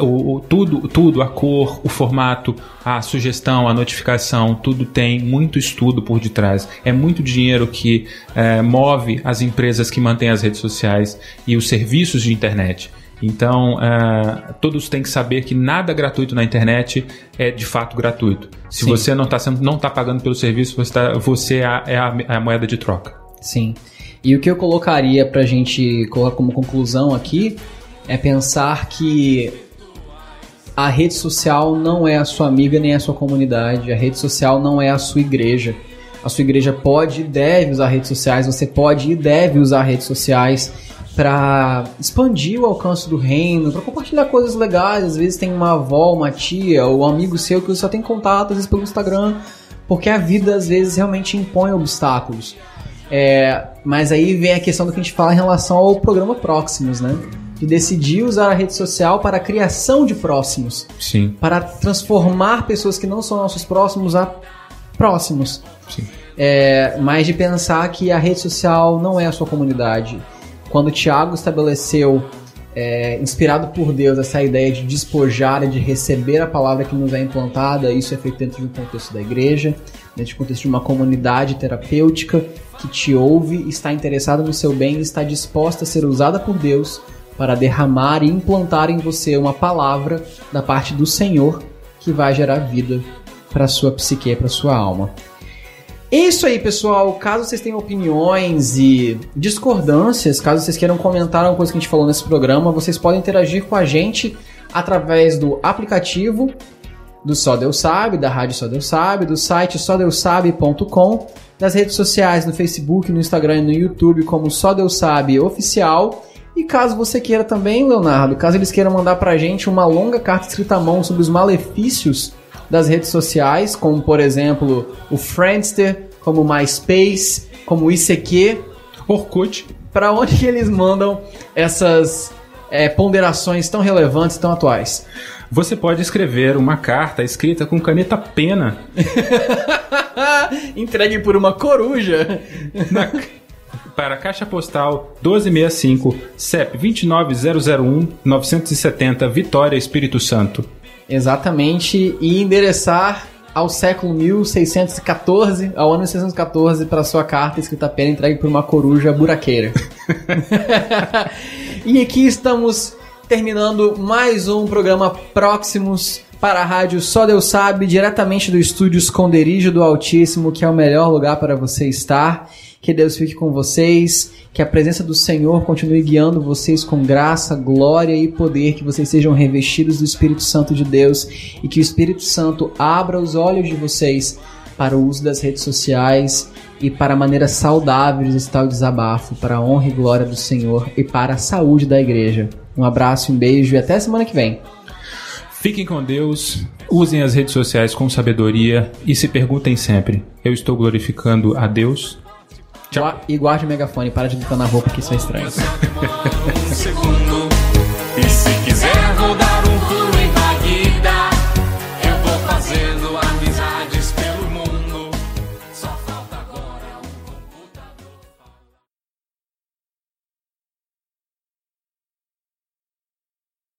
O, 0.00 0.34
o- 0.36 0.40
tudo, 0.40 0.88
tudo, 0.88 1.22
a 1.22 1.28
cor, 1.28 1.80
o 1.84 1.88
formato, 1.88 2.56
a 2.84 3.00
sugestão, 3.02 3.68
a 3.68 3.74
notificação, 3.74 4.54
tudo 4.56 4.84
tem 4.84 5.20
muito 5.20 5.58
estudo 5.60 6.02
por 6.02 6.18
detrás. 6.18 6.68
É 6.84 6.90
muito 6.92 7.22
dinheiro 7.22 7.68
que 7.68 8.06
é, 8.34 8.60
move 8.60 9.20
as 9.22 9.40
empresas 9.40 9.88
que 9.90 10.00
mantêm 10.00 10.30
as 10.30 10.42
redes 10.42 10.58
sociais 10.60 11.18
e 11.46 11.56
os 11.56 11.68
serviços 11.68 12.22
de 12.22 12.32
internet. 12.32 12.90
Então, 13.22 13.80
é, 13.82 14.52
todos 14.60 14.88
têm 14.88 15.02
que 15.02 15.08
saber 15.08 15.42
que 15.42 15.54
nada 15.54 15.92
gratuito 15.94 16.34
na 16.34 16.44
internet 16.44 17.06
é 17.38 17.50
de 17.50 17.64
fato 17.64 17.96
gratuito. 17.96 18.50
Se 18.68 18.84
Sim. 18.84 18.90
você 18.90 19.14
não 19.14 19.24
está 19.24 19.38
não 19.60 19.78
tá 19.78 19.88
pagando 19.88 20.22
pelo 20.22 20.34
serviço, 20.34 20.76
você, 20.76 20.92
tá- 20.92 21.12
você 21.14 21.56
é, 21.56 21.64
a, 21.66 21.84
é 21.86 21.96
a- 21.96 22.16
é 22.28 22.36
a 22.36 22.40
moeda 22.40 22.66
de 22.66 22.76
troca. 22.76 23.14
Sim. 23.40 23.74
E 24.22 24.34
o 24.36 24.40
que 24.40 24.50
eu 24.50 24.56
colocaria 24.56 25.24
pra 25.24 25.42
gente 25.44 26.06
colocar 26.08 26.36
como 26.36 26.52
conclusão 26.52 27.14
aqui 27.14 27.56
é 28.08 28.16
pensar 28.18 28.86
que 28.88 29.52
a 30.76 30.88
rede 30.88 31.14
social 31.14 31.74
não 31.74 32.06
é 32.06 32.16
a 32.18 32.24
sua 32.24 32.48
amiga 32.48 32.78
nem 32.78 32.94
a 32.94 33.00
sua 33.00 33.14
comunidade, 33.14 33.90
a 33.92 33.96
rede 33.96 34.18
social 34.18 34.60
não 34.60 34.80
é 34.82 34.90
a 34.90 34.98
sua 34.98 35.20
igreja. 35.22 35.74
A 36.22 36.28
sua 36.28 36.42
igreja 36.42 36.72
pode 36.72 37.20
e 37.22 37.24
deve 37.24 37.70
usar 37.70 37.86
redes 37.88 38.08
sociais, 38.08 38.46
você 38.46 38.66
pode 38.66 39.10
e 39.12 39.16
deve 39.16 39.58
usar 39.58 39.82
redes 39.84 40.06
sociais 40.06 40.72
para 41.16 41.84
expandir 41.98 42.60
o 42.60 42.66
alcance 42.66 43.08
do 43.08 43.16
reino, 43.16 43.72
para 43.72 43.80
compartilhar 43.80 44.26
coisas 44.26 44.54
legais. 44.54 45.02
Às 45.02 45.16
vezes 45.16 45.38
tem 45.38 45.50
uma 45.50 45.72
avó, 45.72 46.12
uma 46.12 46.30
tia 46.30 46.84
ou 46.84 47.00
um 47.00 47.06
amigo 47.06 47.38
seu 47.38 47.62
que 47.62 47.68
você 47.68 47.80
só 47.80 47.88
tem 47.88 48.02
contato, 48.02 48.50
às 48.50 48.56
vezes 48.56 48.66
pelo 48.66 48.82
Instagram, 48.82 49.36
porque 49.88 50.10
a 50.10 50.18
vida 50.18 50.54
às 50.54 50.68
vezes 50.68 50.96
realmente 50.96 51.36
impõe 51.36 51.72
obstáculos. 51.72 52.54
É, 53.10 53.68
mas 53.82 54.12
aí 54.12 54.36
vem 54.36 54.52
a 54.52 54.60
questão 54.60 54.84
do 54.84 54.92
que 54.92 55.00
a 55.00 55.02
gente 55.02 55.14
fala 55.14 55.32
em 55.32 55.36
relação 55.36 55.76
ao 55.78 56.00
programa 56.00 56.34
Próximos, 56.34 57.00
né? 57.00 57.16
De 57.54 57.64
decidir 57.64 58.22
usar 58.22 58.50
a 58.50 58.54
rede 58.54 58.74
social 58.74 59.20
para 59.20 59.38
a 59.38 59.40
criação 59.40 60.04
de 60.04 60.14
próximos, 60.14 60.86
Sim, 61.00 61.34
para 61.40 61.62
transformar 61.62 62.66
pessoas 62.66 62.98
que 62.98 63.06
não 63.06 63.22
são 63.22 63.38
nossos 63.38 63.64
próximos 63.64 64.14
a 64.14 64.30
próximos. 64.98 65.62
sim. 65.88 66.06
É, 66.38 66.98
mas 67.00 67.26
de 67.26 67.32
pensar 67.32 67.88
que 67.90 68.12
a 68.12 68.18
rede 68.18 68.40
social 68.40 69.00
não 69.00 69.18
é 69.18 69.24
a 69.24 69.32
sua 69.32 69.46
comunidade. 69.46 70.20
Quando 70.68 70.90
Tiago 70.90 71.34
estabeleceu, 71.34 72.22
é, 72.74 73.18
inspirado 73.20 73.68
por 73.68 73.92
Deus, 73.92 74.18
essa 74.18 74.42
ideia 74.42 74.70
de 74.70 74.82
despojar 74.82 75.62
e 75.62 75.68
de 75.68 75.78
receber 75.78 76.40
a 76.40 76.46
palavra 76.46 76.84
que 76.84 76.94
nos 76.94 77.12
é 77.12 77.20
implantada, 77.20 77.90
isso 77.92 78.12
é 78.12 78.16
feito 78.16 78.36
dentro 78.36 78.58
de 78.58 78.66
um 78.66 78.68
contexto 78.68 79.14
da 79.14 79.20
igreja, 79.20 79.74
dentro 80.14 80.34
do 80.34 80.38
contexto 80.38 80.62
de 80.62 80.68
uma 80.68 80.80
comunidade 80.80 81.54
terapêutica 81.54 82.44
que 82.78 82.88
te 82.88 83.14
ouve, 83.14 83.66
está 83.68 83.92
interessada 83.92 84.42
no 84.42 84.52
seu 84.52 84.74
bem 84.74 84.98
está 84.98 85.22
disposta 85.22 85.84
a 85.84 85.86
ser 85.86 86.04
usada 86.04 86.38
por 86.38 86.58
Deus 86.58 87.00
para 87.36 87.54
derramar 87.54 88.22
e 88.22 88.30
implantar 88.30 88.90
em 88.90 88.98
você 88.98 89.36
uma 89.36 89.52
palavra 89.52 90.22
da 90.52 90.62
parte 90.62 90.94
do 90.94 91.06
Senhor 91.06 91.62
que 92.00 92.12
vai 92.12 92.34
gerar 92.34 92.58
vida 92.60 93.00
para 93.50 93.68
sua 93.68 93.90
psique, 93.92 94.34
para 94.36 94.48
sua 94.48 94.76
alma. 94.76 95.10
É 96.10 96.16
Isso 96.16 96.46
aí, 96.46 96.58
pessoal. 96.58 97.14
Caso 97.14 97.44
vocês 97.44 97.60
tenham 97.60 97.78
opiniões 97.78 98.78
e 98.78 99.18
discordâncias, 99.34 100.40
caso 100.40 100.64
vocês 100.64 100.76
queiram 100.76 100.96
comentar 100.96 101.42
alguma 101.42 101.56
coisa 101.56 101.72
que 101.72 101.78
a 101.78 101.80
gente 101.80 101.90
falou 101.90 102.06
nesse 102.06 102.22
programa, 102.22 102.70
vocês 102.70 102.96
podem 102.96 103.18
interagir 103.18 103.64
com 103.64 103.74
a 103.74 103.84
gente 103.84 104.36
através 104.72 105.38
do 105.38 105.58
aplicativo 105.62 106.50
do 107.24 107.34
Só 107.34 107.56
Deus 107.56 107.80
Sabe, 107.80 108.16
da 108.16 108.28
Rádio 108.28 108.54
Só 108.54 108.68
Deus 108.68 108.86
Sabe, 108.86 109.26
do 109.26 109.36
site 109.36 109.80
sódeusabe.com, 109.80 111.26
das 111.58 111.74
redes 111.74 111.96
sociais, 111.96 112.46
no 112.46 112.52
Facebook, 112.52 113.10
no 113.10 113.18
Instagram 113.18 113.58
e 113.58 113.62
no 113.62 113.72
YouTube, 113.72 114.22
como 114.22 114.48
Só 114.48 114.72
Deus 114.72 114.96
Sabe 114.96 115.40
Oficial. 115.40 116.24
E 116.54 116.62
caso 116.62 116.96
você 116.96 117.20
queira 117.20 117.42
também, 117.42 117.86
Leonardo, 117.86 118.36
caso 118.36 118.56
eles 118.56 118.70
queiram 118.70 118.92
mandar 118.92 119.16
pra 119.16 119.36
gente 119.36 119.68
uma 119.68 119.84
longa 119.84 120.20
carta 120.20 120.46
escrita 120.46 120.76
à 120.76 120.80
mão 120.80 121.02
sobre 121.02 121.20
os 121.20 121.28
malefícios 121.28 122.32
das 122.70 122.88
redes 122.88 123.08
sociais, 123.08 123.74
como 123.76 124.02
por 124.02 124.20
exemplo 124.20 124.94
o 125.10 125.16
Friendster, 125.16 126.08
como 126.20 126.40
o 126.42 126.44
MySpace, 126.48 127.48
como 127.64 127.86
o 127.86 127.90
ICQ, 127.92 128.58
Orkut. 129.08 129.66
para 129.92 130.12
onde 130.12 130.44
eles 130.46 130.68
mandam 130.68 131.20
essas 131.54 132.32
é, 132.70 132.88
ponderações 132.88 133.68
tão 133.68 133.80
relevantes, 133.80 134.36
tão 134.36 134.50
atuais? 134.52 135.06
Você 135.50 135.76
pode 135.76 136.02
escrever 136.02 136.56
uma 136.56 136.76
carta 136.76 137.22
escrita 137.22 137.64
com 137.64 137.78
caneta 137.80 138.16
pena 138.18 138.78
Entregue 140.76 141.18
por 141.20 141.36
uma 141.36 141.52
coruja. 141.52 142.40
na- 142.90 143.10
para 143.94 144.14
a 144.14 144.18
Caixa 144.18 144.44
Postal 144.44 145.16
1265, 145.22 146.14
CEP 146.36 146.76
29001 146.76 148.08
970, 148.24 149.26
Vitória, 149.28 149.76
Espírito 149.76 150.20
Santo. 150.20 150.62
Exatamente, 151.08 152.16
e 152.20 152.42
endereçar 152.42 153.28
ao 153.54 153.68
século 153.68 154.12
1614, 154.12 155.72
ao 155.76 155.90
ano 155.90 156.00
1614, 156.00 156.84
para 156.86 157.04
sua 157.04 157.24
carta 157.24 157.60
escrita 157.60 157.86
a 157.86 157.88
pena 157.88 158.10
entregue 158.10 158.40
por 158.40 158.48
uma 158.48 158.62
coruja 158.62 159.12
buraqueira. 159.12 159.72
e 161.86 162.00
aqui 162.00 162.26
estamos 162.26 162.94
terminando 163.28 163.96
mais 163.98 164.48
um 164.48 164.66
programa 164.66 165.10
Próximos 165.32 166.20
para 166.40 166.60
a 166.60 166.64
rádio 166.64 167.00
Só 167.00 167.24
Deus 167.24 167.46
Sabe, 167.46 167.86
diretamente 167.86 168.50
do 168.50 168.58
estúdio 168.58 168.98
Esconderijo 168.98 169.72
do 169.72 169.82
Altíssimo, 169.82 170.52
que 170.52 170.64
é 170.64 170.68
o 170.68 170.74
melhor 170.74 171.08
lugar 171.08 171.36
para 171.36 171.56
você 171.56 171.88
estar. 171.88 172.50
Que 172.86 172.94
Deus 172.94 173.16
fique 173.16 173.34
com 173.34 173.50
vocês, 173.50 174.30
que 174.52 174.62
a 174.62 174.64
presença 174.64 175.02
do 175.02 175.12
Senhor 175.12 175.64
continue 175.64 176.00
guiando 176.00 176.40
vocês 176.40 176.84
com 176.84 177.02
graça, 177.02 177.56
glória 177.56 178.14
e 178.14 178.28
poder, 178.28 178.74
que 178.74 178.84
vocês 178.84 179.08
sejam 179.08 179.32
revestidos 179.32 179.98
do 179.98 180.04
Espírito 180.04 180.44
Santo 180.44 180.72
de 180.72 180.84
Deus 180.84 181.28
e 181.64 181.66
que 181.66 181.80
o 181.80 181.82
Espírito 181.82 182.22
Santo 182.22 182.70
abra 182.78 183.18
os 183.18 183.34
olhos 183.34 183.68
de 183.68 183.74
vocês 183.74 184.38
para 184.78 184.96
o 184.96 185.04
uso 185.04 185.24
das 185.24 185.40
redes 185.40 185.64
sociais 185.64 186.48
e 186.80 186.88
para 186.88 187.16
maneiras 187.16 187.50
saudáveis 187.50 188.32
desse 188.32 188.50
tal 188.50 188.68
desabafo, 188.68 189.34
para 189.34 189.56
a 189.56 189.60
honra 189.60 189.88
e 189.88 189.90
glória 189.90 190.24
do 190.24 190.36
Senhor 190.36 190.88
e 190.96 191.02
para 191.02 191.34
a 191.34 191.38
saúde 191.38 191.86
da 191.86 192.00
igreja. 192.00 192.48
Um 192.76 192.84
abraço, 192.84 193.32
um 193.32 193.36
beijo 193.36 193.74
e 193.74 193.78
até 193.78 193.98
semana 193.98 194.24
que 194.24 194.32
vem. 194.32 194.60
Fiquem 195.60 195.84
com 195.84 196.04
Deus, 196.04 196.64
usem 196.88 197.20
as 197.20 197.34
redes 197.34 197.52
sociais 197.52 197.96
com 197.96 198.08
sabedoria 198.08 198.92
e 199.04 199.16
se 199.16 199.26
perguntem 199.26 199.74
sempre: 199.74 200.22
eu 200.44 200.52
estou 200.52 200.76
glorificando 200.76 201.58
a 201.58 201.66
Deus? 201.66 202.24
Gua- 202.94 203.20
E 203.28 203.36
guarde 203.36 203.64
o 203.64 203.68
megafone, 203.68 204.10
para 204.10 204.28
de 204.28 204.36
gritar 204.36 204.56
na 204.56 204.64
roupa 204.66 204.90
que 204.90 205.00
isso 205.00 205.12
é 205.12 205.16
estranho. 205.16 205.46
um 205.46 205.50
segundo. 206.74 207.48
E 208.16 208.28
se 208.28 208.50
quiser 208.64 208.95